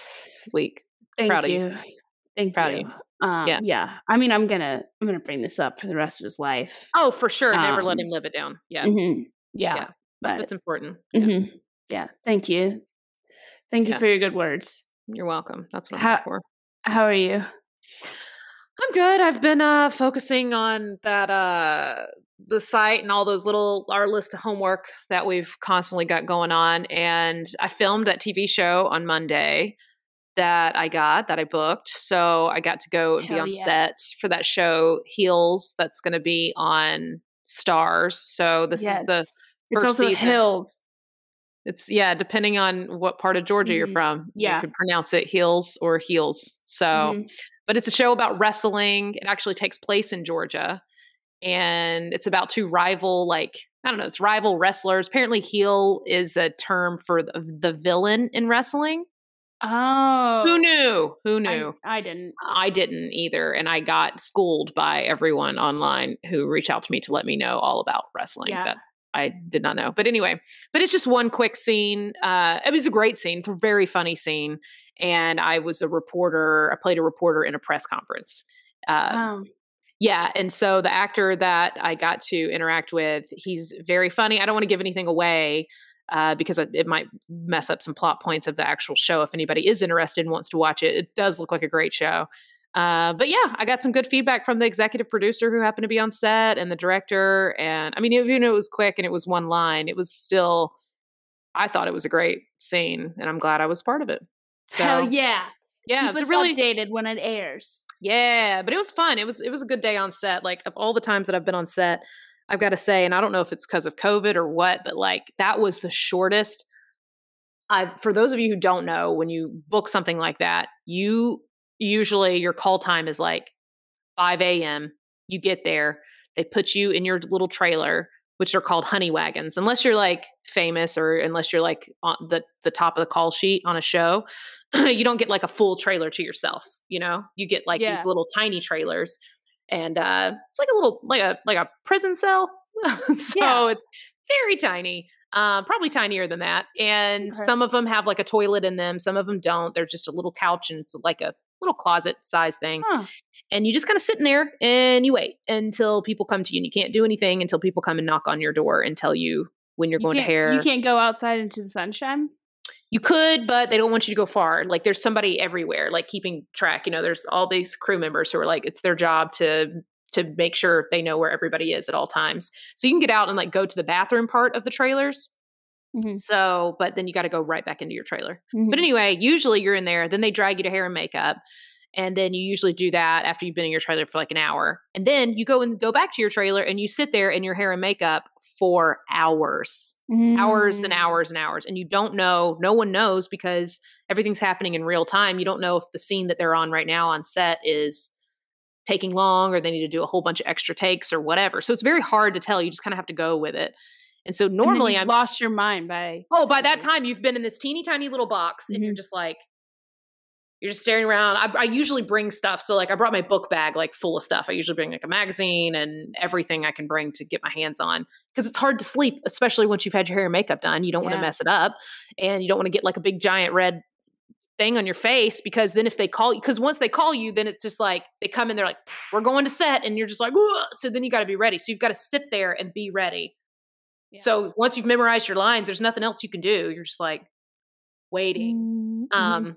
week. 0.53 0.84
Thank 1.17 1.31
proud 1.31 1.45
of 1.45 1.51
you. 1.51 1.67
you. 1.69 1.77
Thank 2.37 2.55
Proud 2.55 2.75
of 2.75 2.81
you. 2.81 2.91
Um, 3.27 3.47
Yeah. 3.47 3.61
yeah. 3.63 3.99
I 4.09 4.17
mean, 4.17 4.33
I'm 4.33 4.47
gonna 4.47 4.83
I'm 5.01 5.07
gonna 5.07 5.21
bring 5.21 5.41
this 5.43 5.59
up 5.59 5.81
for 5.81 5.87
the 5.87 5.95
rest 5.97 6.21
of 6.21 6.25
his 6.25 6.39
life. 6.39 6.89
Oh, 6.97 7.11
for 7.11 7.29
sure, 7.29 7.53
never 7.55 7.83
let 7.83 7.93
Um, 7.95 8.01
him 8.01 8.09
live 8.11 8.25
it 8.25 8.33
down. 8.33 8.59
Yeah, 8.69 8.85
Mhm. 8.87 9.25
Yeah, 9.53 9.75
Yeah. 9.77 9.87
but 10.21 10.41
it's 10.41 10.53
important. 10.53 10.97
mhm. 11.15 11.51
yeah. 11.89 12.09
Thank 12.25 12.49
you. 12.49 12.83
Thank 13.71 13.89
you 13.89 13.99
for 13.99 14.07
your 14.07 14.19
good 14.19 14.35
words. 14.35 14.85
You're 15.07 15.27
welcome. 15.27 15.69
That's 15.73 15.91
what 15.91 15.99
I'm 16.01 16.03
How- 16.03 16.17
here 16.17 16.25
for. 16.25 16.41
How 16.83 17.03
are 17.05 17.13
you? 17.15 17.45
I'm 18.83 18.93
good. 18.93 19.21
I've 19.21 19.41
been 19.41 19.61
uh 19.61 19.91
focusing 19.91 20.53
on 20.53 20.99
that 21.05 21.31
uh 21.31 22.07
the 22.47 22.61
site 22.61 23.01
and 23.03 23.13
all 23.13 23.25
those 23.25 23.47
little 23.47 23.87
our 23.89 24.09
list 24.09 24.35
of 24.35 24.41
homework 24.41 24.87
that 25.09 25.25
we've 25.25 25.55
constantly 25.61 26.05
got 26.05 26.27
going 26.27 26.51
on 26.51 26.85
and 26.87 27.47
I 27.61 27.69
filmed 27.69 28.07
that 28.09 28.21
TV 28.21 28.49
show 28.49 28.89
on 28.89 29.07
Monday 29.07 29.77
that 30.37 30.77
I 30.77 30.89
got 30.89 31.29
that 31.29 31.39
I 31.39 31.45
booked. 31.45 31.89
So 31.91 32.49
I 32.49 32.61
got 32.61 32.81
to 32.81 32.91
go 32.91 33.19
and 33.19 33.29
be 33.29 33.39
on 33.39 33.53
yeah. 33.53 33.65
set 33.65 33.99
for 34.21 34.29
that 34.29 34.45
show 34.45 35.01
Heels 35.07 35.75
that's 35.79 36.01
going 36.01 36.13
to 36.13 36.21
be 36.21 36.53
on 36.57 37.21
Starz. 37.49 38.15
So 38.15 38.67
this 38.67 38.83
yes. 38.83 39.01
is 39.01 39.07
the 39.07 39.19
it's 39.21 39.31
first 39.75 39.87
also 39.87 40.09
season. 40.09 40.27
hills. 40.27 40.79
it's 41.67 41.89
yeah, 41.91 42.15
depending 42.15 42.59
on 42.59 42.99
what 42.99 43.19
part 43.19 43.37
of 43.37 43.45
Georgia 43.47 43.73
you're 43.73 43.87
Mhm. 43.87 43.93
from, 43.95 44.31
Yeah. 44.35 44.57
you 44.57 44.61
could 44.61 44.73
pronounce 44.75 45.15
it 45.15 45.27
Heels 45.27 45.79
or 45.81 45.97
Heels. 45.99 46.61
So 46.65 46.87
Mhm. 46.87 47.31
but 47.67 47.77
it's 47.79 47.87
a 47.89 47.91
show 47.91 48.13
about 48.13 48.39
wrestling. 48.39 49.15
It 49.15 49.25
actually 49.27 49.55
takes 49.55 49.79
place 49.79 50.13
in 50.13 50.25
Georgia, 50.27 50.83
and 51.43 52.13
it's 52.13 52.27
about 52.27 52.51
two 52.51 52.67
rival, 52.67 53.27
like 53.27 53.55
I 53.83 53.89
don't 53.91 53.99
know, 53.99 54.05
it's 54.07 54.21
rival 54.21 54.59
wrestlers. 54.59 55.09
Apparently, 55.09 55.41
heel 55.41 56.03
is 56.07 56.37
a 56.39 56.51
term 56.51 56.99
for 56.99 57.23
the 57.23 57.73
villain 57.83 58.31
in 58.33 58.49
wrestling. 58.49 59.05
Oh, 59.67 60.43
Who 60.47 60.59
knew? 60.59 61.17
Who 61.25 61.37
I- 61.37 61.39
knew? 61.39 61.75
I, 61.85 62.01
didn't. 62.01 62.35
I 62.47 62.71
didn't 62.71 63.13
either, 63.13 63.53
and 63.53 63.69
I 63.69 63.81
got 63.81 64.21
schooled 64.21 64.75
by 64.75 65.03
everyone 65.03 65.59
online 65.59 66.17
who 66.29 66.47
reached 66.47 66.71
out 66.71 66.83
to 66.85 66.93
me 66.93 67.01
to 67.01 67.13
let 67.13 67.25
me 67.25 67.37
know 67.37 67.59
all 67.59 67.81
about 67.81 68.05
wrestling. 68.15 68.51
Yeah. 68.51 68.65
That 68.65 68.77
I 69.15 69.33
did 69.49 69.63
not 69.63 69.77
know. 69.77 69.93
But 69.97 70.07
anyway, 70.09 70.41
but 70.73 70.83
it's 70.83 70.91
just 70.93 71.07
one 71.07 71.31
quick 71.31 71.57
scene. 71.57 72.13
Uh, 72.23 72.59
it 72.67 72.73
was 72.73 72.85
a 72.85 72.91
great 72.91 73.17
scene. 73.17 73.39
It's 73.39 73.49
a 73.49 73.57
very 73.61 73.87
funny 73.87 74.17
scene, 74.17 74.59
and 74.99 75.39
I 75.41 75.61
was 75.61 75.81
a 75.83 75.89
reporter. 75.89 76.71
I 76.73 76.77
played 76.83 76.99
a 76.99 77.03
reporter 77.03 77.45
in 77.45 77.55
a 77.55 77.59
press 77.61 77.87
conference. 77.87 78.45
Uh, 78.89 78.93
Um, 78.93 79.45
yeah, 80.01 80.33
and 80.35 80.53
so 80.53 80.83
the 80.83 80.93
actor 80.93 81.37
that 81.37 81.79
I 81.81 81.95
got 81.95 82.21
to 82.23 82.37
interact 82.37 82.93
with, 82.93 83.25
he's 83.31 83.73
very 83.87 84.11
funny. 84.11 84.41
I 84.41 84.47
don't 84.47 84.55
want 84.55 84.65
to 84.65 84.69
give 84.69 84.81
anything 84.81 85.07
away 85.07 85.69
uh, 86.13 86.35
because 86.35 86.59
it, 86.59 86.71
it 86.75 86.87
might 86.87 87.07
mess 87.29 87.71
up 87.71 87.83
some 87.83 87.95
plot 87.95 88.23
points 88.23 88.47
of 88.47 88.57
the 88.57 88.67
actual 88.67 88.95
show. 88.95 89.23
If 89.23 89.31
anybody 89.35 89.67
is 89.69 89.83
interested 89.83 90.23
and 90.23 90.31
wants 90.31 90.49
to 90.51 90.57
watch 90.59 90.83
it, 90.83 90.95
it 90.97 91.17
does 91.17 91.39
look 91.41 91.51
like 91.53 91.63
a 91.63 91.69
great 91.69 91.95
show. 91.95 92.27
Uh, 92.75 93.13
but 93.13 93.29
yeah, 93.29 93.55
I 93.57 93.65
got 93.65 93.83
some 93.83 93.93
good 93.93 94.07
feedback 94.07 94.45
from 94.45 94.59
the 94.59 94.67
executive 94.67 95.09
producer 95.09 95.51
who 95.51 95.61
happened 95.61 95.85
to 95.85 95.89
be 95.89 95.99
on 96.01 96.11
set 96.11 96.59
and 96.59 96.71
the 96.73 96.77
director. 96.77 97.55
And 97.59 97.95
I 97.97 98.01
mean, 98.01 98.13
even 98.13 98.43
though 98.43 98.49
it 98.49 98.53
was 98.53 98.69
quick 98.69 98.97
and 98.99 99.07
it 99.07 99.13
was 99.13 99.27
one 99.27 99.49
line, 99.49 99.89
it 99.89 99.97
was 99.97 100.11
still. 100.11 100.73
I 101.55 101.69
thought 101.69 101.87
it 101.87 101.95
was 101.95 102.05
a 102.05 102.09
great 102.09 102.43
scene, 102.59 103.15
and 103.17 103.29
I'm 103.29 103.39
glad 103.39 103.61
I 103.61 103.67
was 103.67 103.81
part 103.81 104.03
of 104.03 104.09
it. 104.09 104.27
So, 104.71 104.83
hell 104.83 105.13
yeah! 105.13 105.45
yeah, 105.87 106.09
Keep 106.09 106.11
it's 106.17 106.23
us 106.25 106.29
really 106.29 106.53
updated 106.53 106.91
when 106.91 107.07
it 107.07 107.19
airs. 107.21 107.85
yeah, 108.01 108.63
but 108.63 108.75
it 108.75 108.77
was 108.77 108.91
fun. 108.91 109.19
It 109.19 109.27
was 109.27 109.41
it 109.41 109.51
was 109.51 109.63
a 109.63 109.67
good 109.67 109.81
day 109.81 109.97
on 109.97 110.11
set. 110.11 110.43
Like 110.43 110.63
of 110.67 110.73
all 110.77 110.93
the 110.93 111.01
times 111.01 111.27
that 111.27 111.37
I've 111.37 111.45
been 111.45 111.55
on 111.55 111.69
set, 111.69 112.01
I've 112.49 112.61
got 112.61 112.71
to 112.71 112.77
say, 112.77 113.05
and 113.05 113.15
I 113.15 113.21
don't 113.21 113.33
know 113.33 113.41
if 113.41 113.53
it's 113.53 113.67
because 113.67 113.87
of 113.87 113.97
COVID 113.97 114.37
or 114.37 114.47
what, 114.49 114.81
but 114.85 114.97
like 114.97 115.23
that 115.39 115.61
was 115.61 115.79
the 115.81 115.91
shortest. 115.91 116.65
I've 117.71 117.99
for 118.01 118.13
those 118.13 118.33
of 118.33 118.39
you 118.39 118.53
who 118.55 118.61
don't 118.61 118.85
know, 118.85 119.13
when 119.13 119.29
you 119.31 119.63
book 119.69 119.89
something 119.89 120.19
like 120.19 120.39
that, 120.39 120.69
you 120.85 121.41
usually 121.79 122.37
your 122.37 122.53
call 122.53 122.79
time 122.79 123.09
is 123.09 123.19
like 123.19 123.51
5 124.17 124.41
a.m. 124.43 124.93
You 125.29 125.41
get 125.41 125.61
there, 125.65 126.01
they 126.37 126.45
put 126.45 126.75
you 126.75 126.91
in 126.91 127.05
your 127.07 127.21
little 127.31 127.49
trailer, 127.49 128.11
which 128.37 128.55
are 128.55 128.61
called 128.61 128.85
honey 128.85 129.11
wagons. 129.11 129.57
Unless 129.57 129.85
you're 129.85 129.95
like 129.97 130.27
famous 130.45 130.99
or 130.99 131.17
unless 131.17 131.53
you're 131.53 131.63
like 131.63 131.91
on 132.03 132.17
the 132.29 132.43
the 132.63 132.71
top 132.71 132.99
of 132.99 133.01
the 133.03 133.07
call 133.11 133.31
sheet 133.31 133.63
on 133.65 133.77
a 133.77 133.81
show, 133.81 134.25
you 134.75 135.03
don't 135.03 135.17
get 135.17 135.31
like 135.31 135.43
a 135.43 135.49
full 135.49 135.77
trailer 135.77 136.11
to 136.11 136.23
yourself. 136.23 136.65
You 136.89 137.01
know, 137.01 137.25
you 137.37 137.49
get 137.49 137.63
like 137.67 137.81
Yeah. 137.81 137.97
these 137.97 138.05
little 138.05 138.27
tiny 138.35 138.61
trailers, 138.61 139.19
and 139.69 139.97
uh, 139.99 140.33
it's 140.51 140.59
like 140.59 140.69
a 140.73 140.75
little 140.75 141.01
like 141.05 141.23
a 141.23 141.39
like 141.47 141.57
a 141.57 141.69
prison 141.85 142.15
cell. 142.17 142.51
so 143.15 143.33
Yeah. 143.41 143.69
it's 143.69 143.87
very 144.29 144.57
tiny. 144.57 145.09
Uh, 145.33 145.63
probably 145.65 145.91
tinier 145.91 146.29
than 146.29 146.39
that. 146.39 146.67
And 146.79 147.33
Okay. 147.33 147.45
some 147.45 147.61
of 147.63 147.73
them 147.73 147.87
have 147.87 148.07
like 148.07 148.19
a 148.21 148.25
toilet 148.25 148.65
in 148.65 148.77
them. 148.77 149.01
Some 149.01 149.17
of 149.17 149.27
them 149.27 149.41
don't. 149.41 149.75
They're 149.75 149.85
just 149.87 150.07
a 150.07 150.13
little 150.13 150.31
couch 150.33 150.71
and 150.71 150.79
it's 150.81 150.95
like 151.03 151.21
a 151.21 151.35
little 151.61 151.75
closet 151.75 152.17
size 152.23 152.57
thing 152.59 152.83
Huh. 152.87 153.05
and 153.51 153.67
you 153.67 153.73
just 153.73 153.87
kind 153.87 153.97
of 153.97 154.03
sit 154.03 154.19
in 154.19 154.25
there 154.25 154.53
and 154.61 155.05
you 155.07 155.13
wait 155.15 155.37
until 155.49 156.03
people 156.03 156.27
come 156.27 156.45
to 156.45 156.55
you 156.55 156.59
and 156.61 156.67
you 156.67 156.71
can't 156.71 156.93
do 156.93 157.05
anything 157.05 157.41
until 157.43 157.59
people 157.59 157.81
come 157.83 157.99
and 157.99 158.07
knock 158.07 158.23
on 158.27 158.41
your 158.41 158.53
door 158.53 158.83
and 158.83 158.99
tell 158.99 159.15
you 159.15 159.49
when 159.77 159.91
you're 159.91 159.99
You 160.01 160.05
going 160.05 160.17
to 160.19 160.23
hair 160.23 160.53
you 160.53 160.61
can't 160.61 160.85
go 160.85 160.99
outside 160.99 161.41
into 161.41 161.63
the 161.63 161.69
sunshine. 161.69 162.29
You 162.95 163.01
could 163.01 163.47
but 163.47 163.71
they 163.71 163.77
don't 163.77 163.91
want 163.91 164.07
you 164.07 164.15
to 164.15 164.17
go 164.17 164.25
far 164.27 164.65
like 164.65 164.85
there's 164.85 165.03
somebody 165.03 165.41
everywhere 165.41 165.91
like 165.91 166.07
keeping 166.09 166.47
track 166.55 166.87
you 166.87 166.93
know 166.93 167.03
there's 167.03 167.27
all 167.27 167.49
these 167.49 167.75
crew 167.77 167.99
members 167.99 168.31
who 168.31 168.39
are 168.39 168.47
like 168.47 168.65
it's 168.65 168.83
their 168.83 168.95
job 168.95 169.33
to 169.33 169.83
to 170.13 170.33
make 170.37 170.55
sure 170.55 170.87
they 170.93 171.03
know 171.03 171.19
where 171.19 171.33
everybody 171.33 171.73
is 171.73 171.89
at 171.89 171.95
all 171.95 172.07
times 172.07 172.53
so 172.77 172.87
you 172.87 172.93
can 172.95 173.01
get 173.01 173.11
out 173.11 173.29
and 173.29 173.37
like 173.37 173.51
go 173.51 173.67
to 173.67 173.77
the 173.77 173.83
bathroom 173.83 174.29
part 174.29 174.55
of 174.57 174.63
the 174.65 174.71
trailers 174.71 175.29
Mhm. 175.97 176.19
so 176.19 176.75
but 176.79 176.95
then 176.97 177.07
you 177.07 177.15
got 177.15 177.23
to 177.23 177.29
go 177.29 177.41
right 177.41 177.65
back 177.65 177.81
into 177.83 177.95
your 177.95 178.05
trailer 178.05 178.43
Mhm. 178.55 178.71
but 178.71 178.79
anyway, 178.81 179.17
usually 179.19 179.61
you're 179.61 179.77
in 179.77 179.85
there, 179.85 180.09
then 180.09 180.21
they 180.23 180.31
drag 180.33 180.59
you 180.59 180.65
to 180.65 180.71
hair 180.71 180.85
and 180.87 180.95
makeup. 180.95 181.37
And 181.97 182.17
then 182.17 182.35
you 182.35 182.43
usually 182.45 182.73
do 182.73 182.91
that 182.91 183.25
after 183.25 183.47
you've 183.47 183.55
been 183.55 183.65
in 183.65 183.71
your 183.71 183.79
trailer 183.81 184.05
for 184.05 184.19
like 184.19 184.33
an 184.33 184.37
hour. 184.37 184.81
And 184.97 185.07
then 185.07 185.35
you 185.39 185.45
go 185.45 185.63
and 185.63 185.79
go 185.79 185.93
back 185.93 186.13
to 186.15 186.21
your 186.21 186.31
trailer 186.31 186.63
and 186.63 186.81
you 186.81 186.89
sit 186.89 187.13
there 187.13 187.31
in 187.31 187.45
your 187.45 187.55
hair 187.55 187.71
and 187.71 187.81
makeup 187.81 188.25
for 188.59 189.01
hours, 189.11 189.97
hours 190.39 190.81
and 190.81 190.93
Mm. 190.93 190.97
hours 190.97 191.31
and 191.31 191.39
hours. 191.39 191.67
And 191.67 191.77
you 191.77 191.85
don't 191.85 192.15
know, 192.15 192.57
no 192.61 192.73
one 192.73 192.93
knows 192.93 193.29
because 193.29 193.81
everything's 194.09 194.41
happening 194.41 194.75
in 194.75 194.85
real 194.85 195.05
time. 195.05 195.39
You 195.39 195.45
don't 195.45 195.61
know 195.61 195.77
if 195.77 195.85
the 195.93 195.99
scene 195.99 196.29
that 196.29 196.39
they're 196.39 196.55
on 196.55 196.71
right 196.71 196.87
now 196.87 197.09
on 197.11 197.25
set 197.25 197.59
is 197.65 198.11
taking 198.87 199.11
long 199.13 199.55
or 199.55 199.61
they 199.61 199.71
need 199.71 199.81
to 199.81 199.89
do 199.89 200.03
a 200.03 200.07
whole 200.07 200.23
bunch 200.23 200.41
of 200.41 200.47
extra 200.47 200.75
takes 200.75 201.13
or 201.13 201.21
whatever. 201.21 201.61
So 201.61 201.73
it's 201.73 201.83
very 201.83 202.03
hard 202.03 202.35
to 202.35 202.41
tell. 202.41 202.61
You 202.61 202.71
just 202.71 202.83
kind 202.83 202.93
of 202.93 202.97
have 202.99 203.07
to 203.07 203.15
go 203.15 203.37
with 203.37 203.55
it. 203.55 203.75
And 204.27 204.35
so 204.37 204.47
normally 204.49 204.93
you've 204.93 205.03
I'm 205.03 205.09
lost 205.09 205.41
your 205.41 205.51
mind 205.51 205.89
by 205.89 206.25
Oh, 206.31 206.47
by 206.47 206.63
that 206.63 206.81
time 206.81 207.05
you've 207.05 207.23
been 207.23 207.37
in 207.37 207.43
this 207.43 207.59
teeny 207.59 207.83
tiny 207.83 208.09
little 208.09 208.29
box 208.29 208.71
and 208.71 208.83
you're 208.83 208.93
Mhm. 208.93 208.97
just 208.97 209.13
like 209.13 209.39
you're 210.61 210.71
just 210.71 210.83
staring 210.83 211.05
around. 211.05 211.37
I, 211.37 211.61
I 211.61 211.63
usually 211.65 212.03
bring 212.03 212.31
stuff. 212.31 212.63
So 212.63 212.75
like 212.75 212.91
I 212.91 212.95
brought 212.95 213.13
my 213.13 213.21
book 213.21 213.51
bag 213.51 213.77
like 213.77 213.95
full 213.95 214.17
of 214.17 214.23
stuff. 214.25 214.47
I 214.49 214.53
usually 214.53 214.77
bring 214.77 214.93
like 214.93 215.05
a 215.05 215.09
magazine 215.09 215.75
and 215.75 216.15
everything 216.19 216.65
I 216.65 216.71
can 216.73 216.87
bring 216.87 217.13
to 217.13 217.25
get 217.25 217.41
my 217.43 217.51
hands 217.55 217.81
on 217.81 218.07
because 218.35 218.49
it's 218.49 218.57
hard 218.57 218.79
to 218.79 218.85
sleep, 218.85 219.21
especially 219.27 219.67
once 219.67 219.85
you've 219.85 219.95
had 219.95 220.09
your 220.09 220.17
hair 220.17 220.27
and 220.27 220.33
makeup 220.33 220.63
done. 220.63 220.85
You 220.85 220.93
don't 220.93 221.03
want 221.03 221.15
to 221.15 221.21
mess 221.21 221.41
it 221.41 221.47
up 221.49 221.75
and 222.19 222.43
you 222.43 222.49
don't 222.49 222.57
want 222.57 222.67
to 222.67 222.71
get 222.71 222.85
like 222.85 222.97
a 222.97 223.01
big 223.01 223.21
giant 223.21 223.53
red 223.53 223.83
thing 224.57 224.79
on 224.79 224.87
your 224.87 224.95
face 224.95 225.41
because 225.41 225.73
then 225.73 225.87
if 225.87 225.97
they 225.97 226.07
call 226.09 226.33
you, 226.33 226.41
because 226.41 226.61
once 226.61 226.79
they 226.79 226.89
call 226.89 227.13
you, 227.13 227.33
then 227.33 227.47
it's 227.47 227.63
just 227.63 227.81
like 227.81 228.05
they 228.23 228.29
come 228.29 228.51
in, 228.51 228.57
they're 228.57 228.65
like, 228.65 228.79
we're 229.13 229.21
going 229.21 229.45
to 229.45 229.51
set. 229.51 229.85
And 229.85 229.99
you're 229.99 230.07
just 230.07 230.21
like, 230.21 230.33
"Ugh." 230.33 230.67
so 230.73 230.89
then 230.89 231.05
you 231.05 231.11
got 231.11 231.21
to 231.21 231.27
be 231.27 231.37
ready. 231.37 231.59
So 231.59 231.65
you've 231.69 231.81
got 231.81 231.89
to 231.89 231.95
sit 231.95 232.23
there 232.31 232.53
and 232.53 232.73
be 232.73 232.91
ready. 232.91 233.37
Yeah. 234.13 234.21
So 234.23 234.53
once 234.57 234.77
you've 234.77 234.87
memorized 234.87 235.27
your 235.29 235.37
lines, 235.37 235.67
there's 235.67 235.81
nothing 235.81 236.05
else 236.05 236.23
you 236.23 236.29
can 236.31 236.41
do. 236.41 236.71
You're 236.71 236.85
just 236.85 237.01
like 237.01 237.23
waiting. 238.13 239.09
Mhm. 239.13 239.17
Um, 239.17 239.57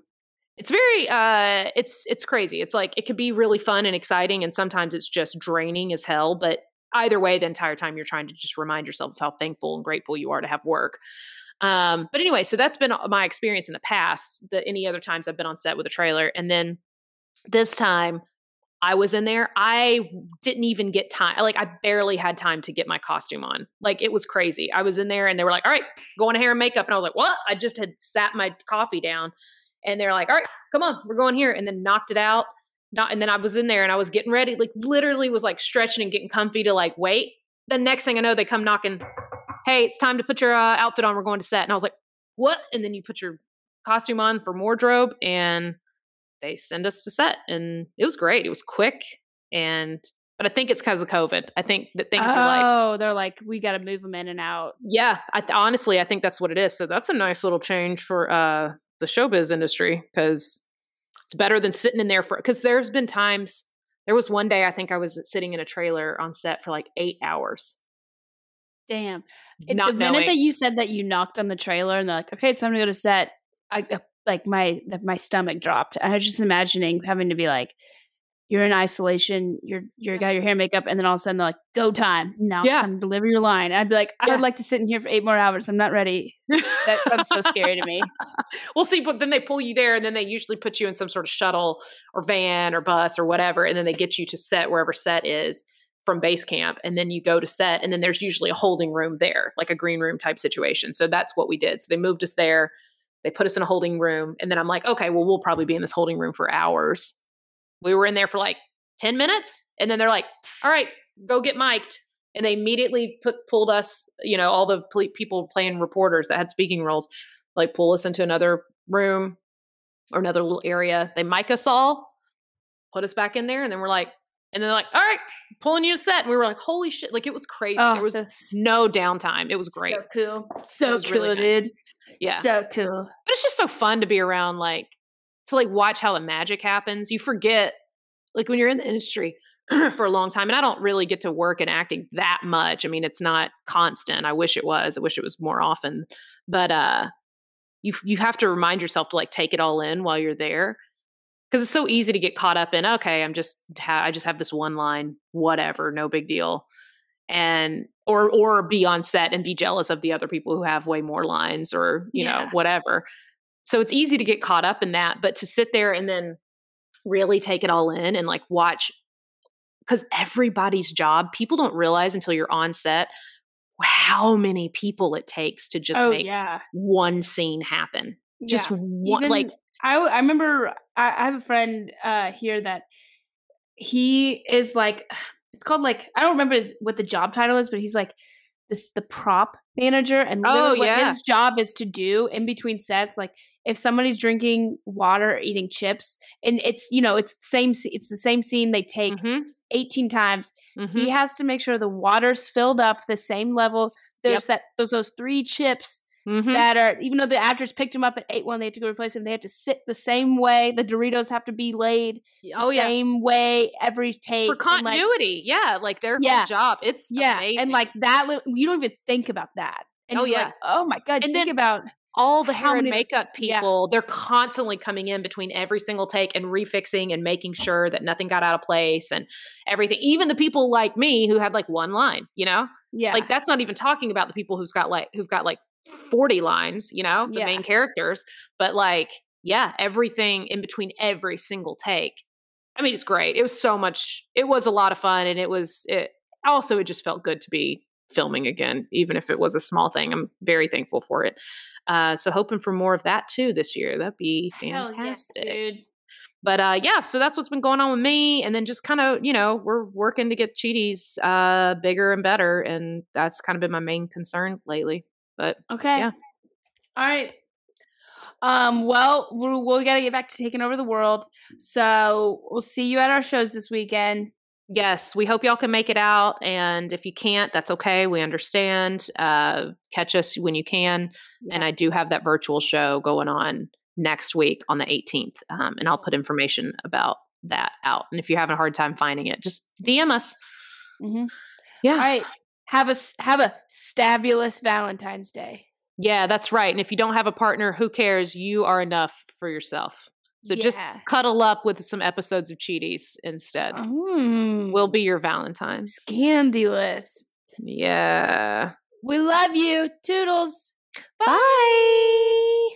it's 0.58 0.70
very 0.70 1.08
uh, 1.08 1.70
it's 1.76 2.02
it's 2.06 2.24
crazy. 2.24 2.60
It's 2.60 2.74
like 2.74 2.92
it 2.96 3.06
could 3.06 3.16
be 3.16 3.30
really 3.30 3.58
fun 3.58 3.86
and 3.86 3.94
exciting, 3.94 4.42
and 4.42 4.54
sometimes 4.54 4.94
it's 4.94 5.08
just 5.08 5.38
draining 5.38 5.92
as 5.92 6.04
hell. 6.04 6.34
But 6.34 6.58
either 6.92 7.20
way, 7.20 7.38
the 7.38 7.46
entire 7.46 7.76
time 7.76 7.96
you're 7.96 8.04
trying 8.04 8.26
to 8.28 8.34
just 8.34 8.58
remind 8.58 8.86
yourself 8.86 9.12
of 9.12 9.18
how 9.18 9.30
thankful 9.30 9.76
and 9.76 9.84
grateful 9.84 10.16
you 10.16 10.32
are 10.32 10.40
to 10.40 10.48
have 10.48 10.64
work. 10.64 10.98
Um, 11.60 12.08
but 12.10 12.20
anyway, 12.20 12.44
so 12.44 12.56
that's 12.56 12.76
been 12.76 12.92
my 13.08 13.24
experience 13.24 13.68
in 13.68 13.72
the 13.72 13.80
past. 13.80 14.44
The 14.50 14.66
any 14.66 14.86
other 14.86 15.00
times 15.00 15.28
I've 15.28 15.36
been 15.36 15.46
on 15.46 15.58
set 15.58 15.76
with 15.76 15.86
a 15.86 15.90
trailer, 15.90 16.32
and 16.34 16.50
then 16.50 16.78
this 17.46 17.70
time 17.70 18.22
I 18.82 18.94
was 18.94 19.14
in 19.14 19.24
there. 19.24 19.50
I 19.56 20.10
didn't 20.42 20.64
even 20.64 20.90
get 20.90 21.12
time. 21.12 21.36
Like 21.40 21.56
I 21.56 21.68
barely 21.84 22.16
had 22.16 22.36
time 22.36 22.62
to 22.62 22.72
get 22.72 22.88
my 22.88 22.98
costume 22.98 23.44
on. 23.44 23.68
Like 23.80 24.02
it 24.02 24.10
was 24.10 24.26
crazy. 24.26 24.72
I 24.72 24.82
was 24.82 24.98
in 24.98 25.06
there 25.06 25.28
and 25.28 25.38
they 25.38 25.44
were 25.44 25.50
like, 25.50 25.64
"All 25.64 25.72
right, 25.72 25.84
going 26.18 26.34
to 26.34 26.40
hair 26.40 26.50
and 26.50 26.58
makeup." 26.58 26.86
And 26.86 26.94
I 26.94 26.96
was 26.96 27.02
like, 27.02 27.16
"What?" 27.16 27.36
I 27.48 27.54
just 27.54 27.76
had 27.76 27.94
sat 27.98 28.34
my 28.34 28.56
coffee 28.68 29.00
down 29.00 29.32
and 29.84 30.00
they're 30.00 30.12
like, 30.12 30.28
"All 30.28 30.36
right, 30.36 30.46
come 30.72 30.82
on, 30.82 31.00
we're 31.06 31.16
going 31.16 31.34
here." 31.34 31.52
And 31.52 31.66
then 31.66 31.82
knocked 31.82 32.10
it 32.10 32.16
out. 32.16 32.46
Not 32.92 33.12
and 33.12 33.20
then 33.20 33.28
I 33.28 33.36
was 33.36 33.56
in 33.56 33.66
there 33.66 33.82
and 33.82 33.92
I 33.92 33.96
was 33.96 34.10
getting 34.10 34.32
ready, 34.32 34.56
like 34.56 34.70
literally 34.74 35.30
was 35.30 35.42
like 35.42 35.60
stretching 35.60 36.02
and 36.02 36.12
getting 36.12 36.28
comfy 36.28 36.62
to 36.64 36.72
like 36.72 36.96
wait. 36.96 37.32
The 37.68 37.78
next 37.78 38.04
thing 38.04 38.16
I 38.16 38.22
know, 38.22 38.34
they 38.34 38.44
come 38.44 38.64
knocking, 38.64 39.00
"Hey, 39.66 39.84
it's 39.84 39.98
time 39.98 40.18
to 40.18 40.24
put 40.24 40.40
your 40.40 40.54
uh, 40.54 40.76
outfit 40.76 41.04
on. 41.04 41.14
We're 41.14 41.22
going 41.22 41.40
to 41.40 41.46
set." 41.46 41.64
And 41.64 41.72
I 41.72 41.74
was 41.74 41.82
like, 41.82 41.94
"What?" 42.36 42.58
And 42.72 42.82
then 42.82 42.94
you 42.94 43.02
put 43.02 43.20
your 43.20 43.38
costume 43.88 44.20
on 44.20 44.40
for 44.44 44.52
wardrobe 44.52 45.14
and 45.22 45.76
they 46.42 46.56
send 46.56 46.86
us 46.86 47.02
to 47.02 47.10
set 47.10 47.36
and 47.48 47.86
it 47.96 48.04
was 48.04 48.16
great. 48.16 48.44
It 48.44 48.50
was 48.50 48.62
quick 48.62 49.02
and 49.52 49.98
but 50.36 50.48
I 50.48 50.54
think 50.54 50.70
it's 50.70 50.80
because 50.80 51.02
of 51.02 51.08
COVID. 51.08 51.48
I 51.56 51.62
think 51.62 51.88
that 51.96 52.10
things 52.10 52.26
oh, 52.28 52.32
are 52.32 52.36
like 52.36 52.64
oh, 52.64 52.96
they're 52.96 53.12
like, 53.12 53.38
we 53.44 53.58
got 53.58 53.72
to 53.72 53.80
move 53.80 54.02
them 54.02 54.14
in 54.14 54.28
and 54.28 54.38
out. 54.38 54.74
yeah. 54.80 55.18
I 55.32 55.40
th- 55.40 55.50
honestly 55.52 55.98
I 55.98 56.04
think 56.04 56.22
that's 56.22 56.40
what 56.40 56.50
it 56.50 56.58
is. 56.58 56.76
So 56.76 56.86
that's 56.86 57.08
a 57.08 57.14
nice 57.14 57.42
little 57.42 57.58
change 57.58 58.02
for 58.02 58.30
uh 58.30 58.72
the 59.00 59.06
showbiz 59.06 59.50
industry 59.50 60.02
because 60.12 60.62
it's 61.24 61.34
better 61.34 61.60
than 61.60 61.72
sitting 61.72 62.00
in 62.00 62.08
there 62.08 62.22
for 62.22 62.36
because 62.36 62.62
there's 62.62 62.90
been 62.90 63.06
times 63.06 63.64
there 64.06 64.14
was 64.14 64.30
one 64.30 64.48
day 64.48 64.64
I 64.64 64.72
think 64.72 64.90
I 64.90 64.96
was 64.96 65.20
sitting 65.30 65.52
in 65.52 65.60
a 65.60 65.64
trailer 65.64 66.18
on 66.20 66.34
set 66.34 66.64
for 66.64 66.70
like 66.70 66.86
eight 66.96 67.18
hours. 67.22 67.74
Damn. 68.88 69.22
Not 69.68 69.88
the 69.88 69.98
minute 69.98 70.24
that 70.26 70.36
you 70.36 70.52
said 70.52 70.78
that 70.78 70.88
you 70.88 71.04
knocked 71.04 71.38
on 71.38 71.48
the 71.48 71.56
trailer 71.56 71.98
and 71.98 72.08
they're 72.08 72.16
like, 72.16 72.32
okay, 72.32 72.50
it's 72.50 72.60
time 72.60 72.72
to 72.72 72.78
go 72.78 72.86
to 72.86 72.94
set, 72.94 73.32
I 73.70 73.86
uh, 73.90 73.98
like 74.26 74.46
my 74.46 74.80
my 75.02 75.16
stomach 75.16 75.60
dropped. 75.60 75.98
I 76.00 76.10
was 76.10 76.24
just 76.24 76.40
imagining 76.40 77.02
having 77.04 77.28
to 77.28 77.34
be 77.34 77.48
like, 77.48 77.74
you're 78.48 78.64
in 78.64 78.72
isolation, 78.72 79.58
you're 79.62 79.82
you're 79.96 80.16
got 80.18 80.30
your 80.30 80.40
hair 80.42 80.52
and 80.52 80.58
makeup, 80.58 80.84
and 80.88 80.98
then 80.98 81.04
all 81.06 81.14
of 81.14 81.18
a 81.18 81.22
sudden 81.22 81.36
they're 81.36 81.48
like, 81.48 81.56
go 81.74 81.92
time. 81.92 82.34
Now 82.38 82.64
Yeah. 82.64 82.78
it's 82.78 82.86
time 82.86 82.94
to 82.94 83.00
deliver 83.00 83.26
your 83.26 83.40
line. 83.40 83.72
I'd 83.72 83.88
be 83.90 83.94
like, 83.94 84.14
I 84.20 84.26
Yeah. 84.28 84.34
would 84.34 84.40
like 84.40 84.56
to 84.56 84.62
sit 84.62 84.80
in 84.80 84.88
here 84.88 85.00
for 85.00 85.08
eight 85.08 85.24
more 85.24 85.36
hours. 85.36 85.68
I'm 85.68 85.76
not 85.76 85.92
ready. 85.92 86.34
That 86.48 86.98
sounds 87.08 87.28
so 87.28 87.40
scary 87.42 87.76
to 87.78 87.84
me. 87.84 88.02
We'll 88.74 88.86
see, 88.86 89.00
but 89.02 89.18
then 89.18 89.28
they 89.30 89.40
pull 89.40 89.60
you 89.60 89.74
there, 89.74 89.94
and 89.94 90.02
then 90.04 90.14
they 90.14 90.22
usually 90.22 90.56
put 90.56 90.80
you 90.80 90.88
in 90.88 90.94
some 90.94 91.08
sort 91.10 91.26
of 91.26 91.30
shuttle 91.30 91.82
or 92.14 92.22
van 92.22 92.74
or 92.74 92.80
bus 92.80 93.18
or 93.18 93.26
whatever, 93.26 93.64
and 93.66 93.76
then 93.76 93.84
they 93.84 93.92
get 93.92 94.16
you 94.18 94.24
to 94.26 94.36
set 94.38 94.70
wherever 94.70 94.92
set 94.94 95.26
is 95.26 95.66
from 96.06 96.18
base 96.20 96.44
camp, 96.44 96.78
and 96.82 96.96
then 96.96 97.10
you 97.10 97.22
go 97.22 97.38
to 97.40 97.46
set, 97.46 97.82
and 97.84 97.92
then 97.92 98.00
there's 98.00 98.22
usually 98.22 98.48
a 98.48 98.54
holding 98.54 98.90
room 98.92 99.18
there, 99.20 99.52
like 99.58 99.68
a 99.68 99.74
green 99.74 100.00
room 100.00 100.18
type 100.18 100.38
situation. 100.38 100.94
So 100.94 101.06
that's 101.06 101.36
what 101.36 101.48
we 101.48 101.58
did. 101.58 101.82
So 101.82 101.88
they 101.90 101.98
moved 101.98 102.24
us 102.24 102.32
there, 102.34 102.72
they 103.24 103.30
put 103.30 103.46
us 103.46 103.56
in 103.56 103.62
a 103.62 103.66
holding 103.66 103.98
room, 103.98 104.34
and 104.40 104.50
then 104.50 104.56
I'm 104.58 104.68
like, 104.68 104.86
okay, 104.86 105.10
well, 105.10 105.26
we'll 105.26 105.40
probably 105.40 105.66
be 105.66 105.74
in 105.74 105.82
this 105.82 105.92
holding 105.92 106.16
room 106.18 106.32
for 106.32 106.50
hours. 106.50 107.12
We 107.82 107.94
were 107.94 108.06
in 108.06 108.14
there 108.14 108.26
for 108.26 108.38
like 108.38 108.56
ten 109.00 109.16
minutes, 109.16 109.66
and 109.78 109.90
then 109.90 109.98
they're 109.98 110.08
like, 110.08 110.24
all 110.62 110.70
right, 110.70 110.88
go 111.26 111.40
get 111.40 111.56
mic'd. 111.56 111.98
And 112.34 112.44
they 112.44 112.52
immediately 112.52 113.18
put 113.22 113.36
pulled 113.48 113.70
us, 113.70 114.08
you 114.22 114.36
know, 114.36 114.50
all 114.50 114.66
the 114.66 114.82
ple- 114.92 115.08
people 115.14 115.48
playing 115.52 115.80
reporters 115.80 116.28
that 116.28 116.38
had 116.38 116.50
speaking 116.50 116.82
roles, 116.82 117.08
like 117.56 117.74
pull 117.74 117.92
us 117.92 118.04
into 118.04 118.22
another 118.22 118.62
room 118.88 119.36
or 120.12 120.20
another 120.20 120.42
little 120.42 120.62
area. 120.64 121.12
They 121.16 121.22
mic 121.22 121.50
us 121.50 121.66
all, 121.66 122.12
put 122.92 123.04
us 123.04 123.14
back 123.14 123.34
in 123.36 123.46
there, 123.46 123.64
and 123.64 123.72
then 123.72 123.80
we're 123.80 123.88
like, 123.88 124.08
and 124.52 124.62
they're 124.62 124.72
like, 124.72 124.86
all 124.94 125.00
right, 125.00 125.18
pulling 125.60 125.84
you 125.84 125.96
to 125.96 126.02
set. 126.02 126.20
And 126.22 126.30
we 126.30 126.36
were 126.36 126.44
like, 126.44 126.58
holy 126.58 126.90
shit, 126.90 127.12
like 127.12 127.26
it 127.26 127.34
was 127.34 127.46
crazy. 127.46 127.78
Oh, 127.80 127.94
there 127.94 128.02
was 128.02 128.16
no 128.52 128.88
downtime. 128.88 129.50
It 129.50 129.56
was 129.56 129.68
great. 129.68 129.94
So 129.94 130.02
cool. 130.12 130.48
So 130.64 130.98
cool, 130.98 131.12
really 131.12 131.34
nice. 131.34 131.62
dude. 131.62 131.70
yeah. 132.20 132.40
So 132.40 132.64
cool. 132.72 133.08
but 133.26 133.32
it's 133.32 133.42
just 133.42 133.56
so 133.56 133.66
fun 133.66 134.00
to 134.00 134.06
be 134.06 134.20
around, 134.20 134.58
like 134.58 134.86
to 135.48 135.56
like 135.56 135.68
watch 135.68 136.00
how 136.00 136.14
the 136.14 136.20
magic 136.20 136.62
happens. 136.62 137.10
You 137.10 137.18
forget, 137.18 137.74
like 138.34 138.48
when 138.48 138.58
you're 138.58 138.68
in 138.68 138.78
the 138.78 138.88
industry 138.88 139.36
for 139.96 140.04
a 140.04 140.10
long 140.10 140.30
time, 140.30 140.48
and 140.48 140.56
I 140.56 140.60
don't 140.60 140.80
really 140.80 141.06
get 141.06 141.22
to 141.22 141.32
work 141.32 141.60
in 141.60 141.68
acting 141.68 142.08
that 142.12 142.40
much. 142.44 142.84
I 142.84 142.88
mean, 142.88 143.04
it's 143.04 143.20
not 143.20 143.50
constant. 143.66 144.26
I 144.26 144.32
wish 144.32 144.56
it 144.56 144.64
was. 144.64 144.96
I 144.96 145.00
wish 145.00 145.18
it 145.18 145.24
was 145.24 145.40
more 145.40 145.60
often. 145.60 146.06
But 146.46 146.70
uh 146.70 147.08
you 147.82 147.92
you 148.04 148.16
have 148.16 148.36
to 148.38 148.48
remind 148.48 148.82
yourself 148.82 149.10
to 149.10 149.16
like 149.16 149.30
take 149.30 149.54
it 149.54 149.60
all 149.60 149.80
in 149.80 150.02
while 150.04 150.18
you're 150.18 150.34
there. 150.34 150.76
Because 151.50 151.62
it's 151.62 151.72
so 151.72 151.88
easy 151.88 152.12
to 152.12 152.18
get 152.18 152.36
caught 152.36 152.58
up 152.58 152.74
in, 152.74 152.84
okay, 152.84 153.24
I'm 153.24 153.32
just 153.32 153.56
ha- 153.78 154.04
I 154.04 154.10
just 154.10 154.26
have 154.26 154.38
this 154.38 154.52
one 154.52 154.76
line, 154.76 155.16
whatever, 155.32 155.90
no 155.90 156.08
big 156.08 156.28
deal. 156.28 156.66
And 157.28 157.86
or 158.06 158.30
or 158.30 158.62
be 158.62 158.84
on 158.84 159.02
set 159.04 159.32
and 159.32 159.44
be 159.44 159.54
jealous 159.54 159.90
of 159.90 160.00
the 160.00 160.12
other 160.12 160.28
people 160.28 160.56
who 160.56 160.62
have 160.62 160.86
way 160.86 161.00
more 161.02 161.24
lines 161.24 161.72
or, 161.72 162.08
you 162.12 162.24
know, 162.24 162.48
whatever. 162.52 163.04
So 163.68 163.80
it's 163.82 163.92
easy 163.92 164.16
to 164.16 164.24
get 164.24 164.40
caught 164.40 164.64
up 164.64 164.82
in 164.82 164.92
that, 164.92 165.18
but 165.20 165.36
to 165.36 165.46
sit 165.46 165.74
there 165.74 165.92
and 165.92 166.08
then 166.08 166.38
really 167.04 167.38
take 167.38 167.62
it 167.62 167.68
all 167.68 167.90
in 167.90 168.16
and 168.16 168.26
like 168.26 168.40
watch 168.48 168.90
because 169.80 170.06
everybody's 170.10 170.90
job, 170.90 171.32
people 171.32 171.58
don't 171.58 171.74
realize 171.74 172.14
until 172.14 172.32
you're 172.32 172.50
on 172.50 172.72
set 172.72 173.08
how 173.82 174.36
many 174.36 174.70
people 174.70 175.14
it 175.16 175.26
takes 175.26 175.68
to 175.68 175.80
just 175.80 176.00
oh 176.00 176.08
make 176.12 176.24
yeah. 176.24 176.60
one 176.72 177.22
scene 177.22 177.60
happen. 177.60 178.16
Just 178.48 178.70
Yeah. 178.70 178.78
one, 178.78 179.24
Even- 179.24 179.30
like 179.30 179.50
I 179.84 180.16
remember 180.16 180.72
I, 180.96 181.10
I 181.10 181.24
have 181.26 181.34
a 181.34 181.40
friend 181.40 181.92
uh, 182.02 182.32
here 182.32 182.62
that 182.62 182.84
he 183.74 184.44
is 184.48 184.74
like 184.74 185.04
it's 185.52 185.62
called 185.62 185.82
like 185.82 186.06
I 186.16 186.22
don't 186.22 186.32
remember 186.32 186.54
his, 186.54 186.72
what 186.80 186.96
the 186.96 187.02
job 187.02 187.34
title 187.34 187.58
is, 187.58 187.68
but 187.68 187.80
he's 187.80 187.94
like 187.94 188.14
this 188.70 188.92
the 188.92 189.02
prop 189.02 189.58
manager, 189.76 190.22
and 190.22 190.42
Oh, 190.46 190.52
literally 190.54 190.78
what 190.78 190.86
yeah. 190.86 191.08
his 191.08 191.20
job 191.20 191.58
is 191.58 191.74
to 191.74 191.84
do 191.84 192.28
in 192.32 192.46
between 192.46 192.78
sets, 192.78 193.18
like 193.18 193.32
if 193.68 193.76
somebody's 193.78 194.18
drinking 194.18 194.78
water, 194.86 195.28
or 195.34 195.38
eating 195.38 195.68
chips, 195.70 196.16
and 196.42 196.60
it's 196.64 196.88
you 196.90 197.00
know 197.02 197.16
it's 197.16 197.34
the 197.34 197.46
same 197.56 197.72
it's 197.84 198.08
the 198.08 198.16
same 198.28 198.42
scene 198.42 198.72
they 198.72 198.82
take 198.82 199.14
mhm, 199.14 199.40
eighteen 199.70 200.08
times. 200.08 200.52
mhm. 200.78 200.90
He 200.90 201.10
has 201.10 201.34
to 201.34 201.44
make 201.44 201.60
sure 201.60 201.76
the 201.78 201.88
water's 202.06 202.48
filled 202.48 202.80
up 202.80 202.98
the 203.06 203.16
same 203.16 203.54
level. 203.54 203.92
There's 204.24 204.46
that 204.46 204.62
those 204.78 204.90
those 204.90 205.10
three 205.16 205.44
chips 205.44 206.04
mhm. 206.26 206.44
that 206.60 206.76
are 206.76 206.98
even 207.00 207.18
though 207.18 207.26
the 207.34 207.42
actors 207.50 207.72
picked 207.72 207.94
him 207.94 208.04
up 208.04 208.14
at 208.16 208.24
eight 208.30 208.44
one, 208.46 208.58
they 208.60 208.66
have 208.66 208.74
to 208.74 208.80
go 208.80 208.88
replace 208.88 209.14
him. 209.16 209.24
They 209.24 209.30
have 209.32 209.40
to 209.42 209.48
sit 209.48 209.80
the 209.86 209.94
same 209.94 210.36
way. 210.40 210.72
The 210.76 210.84
Doritos 210.84 211.28
have 211.30 211.44
to 211.44 211.52
be 211.52 211.72
laid 211.72 212.20
the 212.42 212.54
oh 212.56 212.70
yeah, 212.70 212.84
same 212.86 213.22
way 213.22 213.70
every 213.82 214.12
take. 214.12 214.48
for 214.48 214.52
and, 214.52 214.84
like, 214.84 214.98
continuity, 214.98 215.42
yeah, 215.44 215.78
like 215.80 216.00
their 216.00 216.18
Yeah. 216.20 216.44
job. 216.46 216.78
It's 216.82 217.08
yeah, 217.10 217.36
amazing. 217.38 217.58
and 217.60 217.70
like 217.70 217.90
that, 218.00 218.26
you 218.46 218.66
don't 218.66 218.82
even 218.82 218.96
think 219.06 219.28
about 219.28 219.50
that. 219.56 219.84
And 220.10 220.18
Oh, 220.18 220.24
yeah. 220.24 220.44
like, 220.46 220.54
oh 220.64 220.84
my 220.86 220.98
god, 221.06 221.22
And 221.24 221.34
think 221.34 221.46
then- 221.46 221.48
about 221.50 221.82
all 222.14 222.42
the 222.42 222.52
hair 222.52 222.74
and 222.76 222.84
many 222.84 222.88
of 222.88 222.94
those- 222.94 223.12
makeup 223.12 223.28
yeah. 223.38 223.56
people, 223.56 223.88
they're 223.88 224.02
constantly 224.02 224.76
coming 224.76 225.08
in 225.08 225.22
between 225.22 225.52
every 225.52 225.78
single 225.78 226.06
take 226.06 226.32
and 226.34 226.46
refixing 226.46 227.12
and 227.12 227.22
making 227.22 227.52
sure 227.52 227.88
that 227.90 228.02
nothing 228.02 228.28
got 228.28 228.42
out 228.42 228.54
of 228.54 228.62
place 228.62 229.12
and 229.12 229.26
everything. 229.66 229.98
Even 230.00 230.28
the 230.28 230.34
people 230.34 230.70
like 230.70 230.96
me 230.96 231.28
who 231.28 231.38
had 231.38 231.52
like 231.54 231.68
one 231.68 231.92
line, 231.92 232.26
you 232.34 232.44
know, 232.46 232.66
yeah, 232.92 233.12
like 233.12 233.28
that's 233.28 233.46
not 233.46 233.60
even 233.60 233.74
talking 233.74 234.10
about 234.10 234.26
the 234.26 234.34
people 234.34 234.56
who's 234.56 234.72
got 234.72 234.90
like 234.90 235.08
who've 235.14 235.28
got 235.28 235.44
like 235.44 235.58
40 236.10 236.40
lines, 236.40 236.88
you 236.92 237.02
know, 237.02 237.28
the 237.30 237.38
Yeah. 237.40 237.46
main 237.46 237.62
characters, 237.62 238.24
but 238.58 238.74
like 238.74 239.10
yeah, 239.44 239.72
everything 239.78 240.46
in 240.48 240.60
between 240.60 240.90
every 240.98 241.36
single 241.36 241.76
take. 241.76 242.14
I 242.76 242.82
mean, 242.82 242.92
it's 242.94 243.04
great. 243.04 243.36
It 243.36 243.42
was 243.42 243.58
so 243.60 243.78
much 243.78 244.24
it 244.34 244.48
was 244.48 244.66
a 244.66 244.70
lot 244.70 244.92
of 244.92 244.98
fun 244.98 245.26
and 245.26 245.38
it 245.38 245.48
was 245.48 245.82
it 245.88 246.10
also 246.46 246.78
it 246.78 246.84
just 246.84 247.04
felt 247.04 247.22
good 247.22 247.40
to 247.42 247.50
be 247.50 247.82
filming 248.10 248.46
again 248.46 248.86
even 248.92 249.16
if 249.16 249.30
it 249.30 249.38
was 249.38 249.54
a 249.54 249.60
small 249.60 249.90
thing. 249.90 250.12
I'm 250.12 250.30
very 250.42 250.68
thankful 250.68 251.00
for 251.00 251.24
it. 251.24 251.38
Uh 251.86 252.16
so 252.16 252.30
hoping 252.30 252.58
for 252.58 252.72
more 252.72 252.94
of 252.94 253.02
that 253.04 253.28
too 253.28 253.52
this 253.52 253.76
year. 253.76 253.98
That'd 253.98 254.16
be 254.16 254.52
fantastic 254.60 255.84
but 256.42 256.60
uh 256.60 256.78
yeah 256.82 257.00
so 257.00 257.18
that's 257.18 257.36
what's 257.36 257.48
been 257.48 257.60
going 257.60 257.80
on 257.80 257.90
with 257.90 258.00
me 258.00 258.44
and 258.44 258.54
then 258.54 258.64
just 258.64 258.84
kind 258.84 259.00
of 259.00 259.24
you 259.24 259.32
know 259.32 259.56
we're 259.56 259.84
working 259.84 260.30
to 260.30 260.36
get 260.36 260.56
cheaties 260.56 261.18
uh 261.22 261.74
bigger 261.82 262.12
and 262.12 262.22
better 262.22 262.60
and 262.60 263.02
that's 263.12 263.40
kind 263.40 263.56
of 263.56 263.60
been 263.60 263.72
my 263.72 263.80
main 263.80 264.06
concern 264.06 264.60
lately 264.64 265.04
but 265.36 265.56
Okay, 265.70 265.98
Yeah. 265.98 266.10
all 266.96 267.06
right. 267.06 267.32
Um, 268.40 268.84
well, 268.86 269.28
we 269.32 269.84
got 269.84 269.94
to 269.94 270.00
get 270.00 270.12
back 270.12 270.28
to 270.28 270.36
taking 270.36 270.60
over 270.60 270.76
the 270.76 270.84
world. 270.84 271.26
So 271.58 272.40
we'll 272.50 272.62
see 272.62 272.84
you 272.86 272.98
at 272.98 273.10
our 273.10 273.22
shows 273.22 273.52
this 273.52 273.70
weekend. 273.70 274.30
Yes 274.68 275.16
we 275.16 275.24
hope 275.24 275.42
y'all 275.42 275.56
can 275.56 275.70
make 275.70 275.88
it 275.88 275.96
out 275.96 276.36
and 276.42 276.92
if 276.92 277.06
you 277.06 277.12
can't 277.12 277.52
that's 277.52 277.70
okay 277.70 278.06
we 278.06 278.20
understand 278.20 279.08
uh 279.18 279.66
catch 279.92 280.14
us 280.14 280.36
when 280.36 280.54
you 280.54 280.62
can 280.64 281.10
and 281.50 281.64
i 281.64 281.70
do 281.70 281.90
have 281.90 282.10
that 282.10 282.22
virtual 282.22 282.60
show 282.60 283.00
going 283.00 283.28
on 283.28 283.68
next 283.96 284.34
week 284.34 284.62
on 284.68 284.78
the 284.78 284.84
18th 284.84 285.38
um, 285.50 285.74
and 285.78 285.88
i'll 285.88 285.98
put 285.98 286.12
information 286.14 286.72
about 286.84 287.16
that 287.42 287.72
out 287.84 288.04
and 288.12 288.18
if 288.20 288.28
you're 288.28 288.38
having 288.38 288.54
a 288.54 288.56
hard 288.56 288.74
time 288.74 288.96
finding 288.96 289.26
it 289.26 289.40
just 289.42 289.70
dm 289.82 290.10
us 290.10 290.34
Mm-hmm. 291.02 291.26
yeah 291.82 291.92
All 291.92 291.98
right, 291.98 292.24
have 292.64 292.88
a 292.88 292.96
have 293.20 293.40
a 293.40 293.54
stabulous 293.68 294.60
Valentine's 294.60 295.30
Day. 295.30 295.66
Yeah, 295.96 296.26
that's 296.26 296.52
right. 296.52 296.72
And 296.72 296.80
if 296.80 296.90
you 296.90 296.96
don't 296.96 297.14
have 297.14 297.26
a 297.26 297.32
partner, 297.32 297.72
who 297.72 297.88
cares? 297.88 298.34
You 298.34 298.64
are 298.64 298.80
enough 298.80 299.24
for 299.38 299.48
yourself. 299.48 300.08
So 300.48 300.54
just 300.56 300.78
cuddle 301.06 301.42
up 301.42 301.64
with 301.64 301.84
some 301.84 302.02
episodes 302.02 302.50
of 302.50 302.58
Cheaties 302.58 303.16
instead. 303.22 303.74
Mm, 303.74 304.72
Will 304.72 304.88
be 304.88 305.00
your 305.02 305.18
Valentine's. 305.18 305.94
scandalous. 305.94 307.24
Yeah. 307.58 308.72
We 309.02 309.18
love 309.18 309.54
you. 309.54 309.90
Toodles. 310.04 310.72
Bye. 311.24 312.68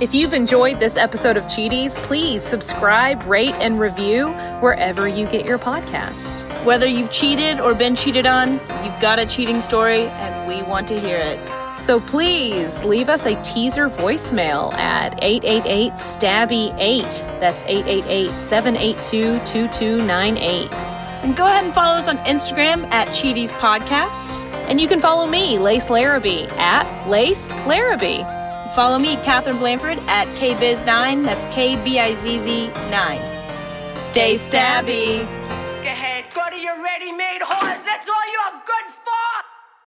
If 0.00 0.12
you've 0.14 0.34
enjoyed 0.34 0.80
this 0.80 0.96
episode 0.96 1.36
of 1.36 1.44
Cheaties, 1.44 1.96
please 1.98 2.42
subscribe, 2.42 3.22
rate, 3.24 3.54
and 3.54 3.78
review 3.78 4.28
wherever 4.60 5.06
you 5.06 5.26
get 5.26 5.46
your 5.46 5.58
podcasts. 5.58 6.42
Whether 6.64 6.88
you've 6.88 7.10
cheated 7.12 7.60
or 7.60 7.74
been 7.74 7.94
cheated 7.94 8.26
on, 8.26 8.54
you've 8.84 9.00
got 9.00 9.18
a 9.20 9.26
cheating 9.26 9.60
story, 9.60 10.02
and 10.06 10.48
we 10.48 10.62
want 10.68 10.88
to 10.88 10.98
hear 10.98 11.18
it. 11.18 11.38
So 11.76 12.00
please 12.00 12.84
leave 12.84 13.08
us 13.08 13.26
a 13.26 13.40
teaser 13.42 13.88
voicemail 13.88 14.72
at 14.74 15.22
888 15.22 15.92
Stabby 15.92 16.74
8. 16.78 17.02
That's 17.40 17.64
888 17.64 18.38
782 18.38 19.38
2298. 19.40 20.72
And 21.24 21.36
go 21.36 21.46
ahead 21.46 21.64
and 21.64 21.74
follow 21.74 21.96
us 21.96 22.08
on 22.08 22.18
Instagram 22.18 22.84
at 22.90 23.08
Cheaties 23.08 23.50
Podcast. 23.50 24.38
And 24.68 24.80
you 24.80 24.88
can 24.88 25.00
follow 25.00 25.26
me, 25.26 25.58
Lace 25.58 25.90
Larrabee, 25.90 26.46
at 26.56 27.08
Lace 27.08 27.50
Larrabee. 27.66 28.22
Follow 28.74 28.98
me, 28.98 29.16
Catherine 29.16 29.58
Blanford, 29.58 29.98
at 30.06 30.26
KBizz9. 30.38 31.24
That's 31.24 31.44
K 31.54 31.82
B 31.84 31.98
I 31.98 32.14
Z 32.14 32.38
Z 32.38 32.68
9. 32.68 33.86
Stay 33.86 34.34
stabby. 34.34 35.20
Go 35.20 35.88
ahead, 35.88 36.24
go 36.34 36.48
to 36.50 36.58
your 36.58 36.82
ready-made 36.82 37.42
horse. 37.42 37.80
That's 37.80 38.08
all 38.08 38.26
you're 38.32 38.62
good 38.64 38.94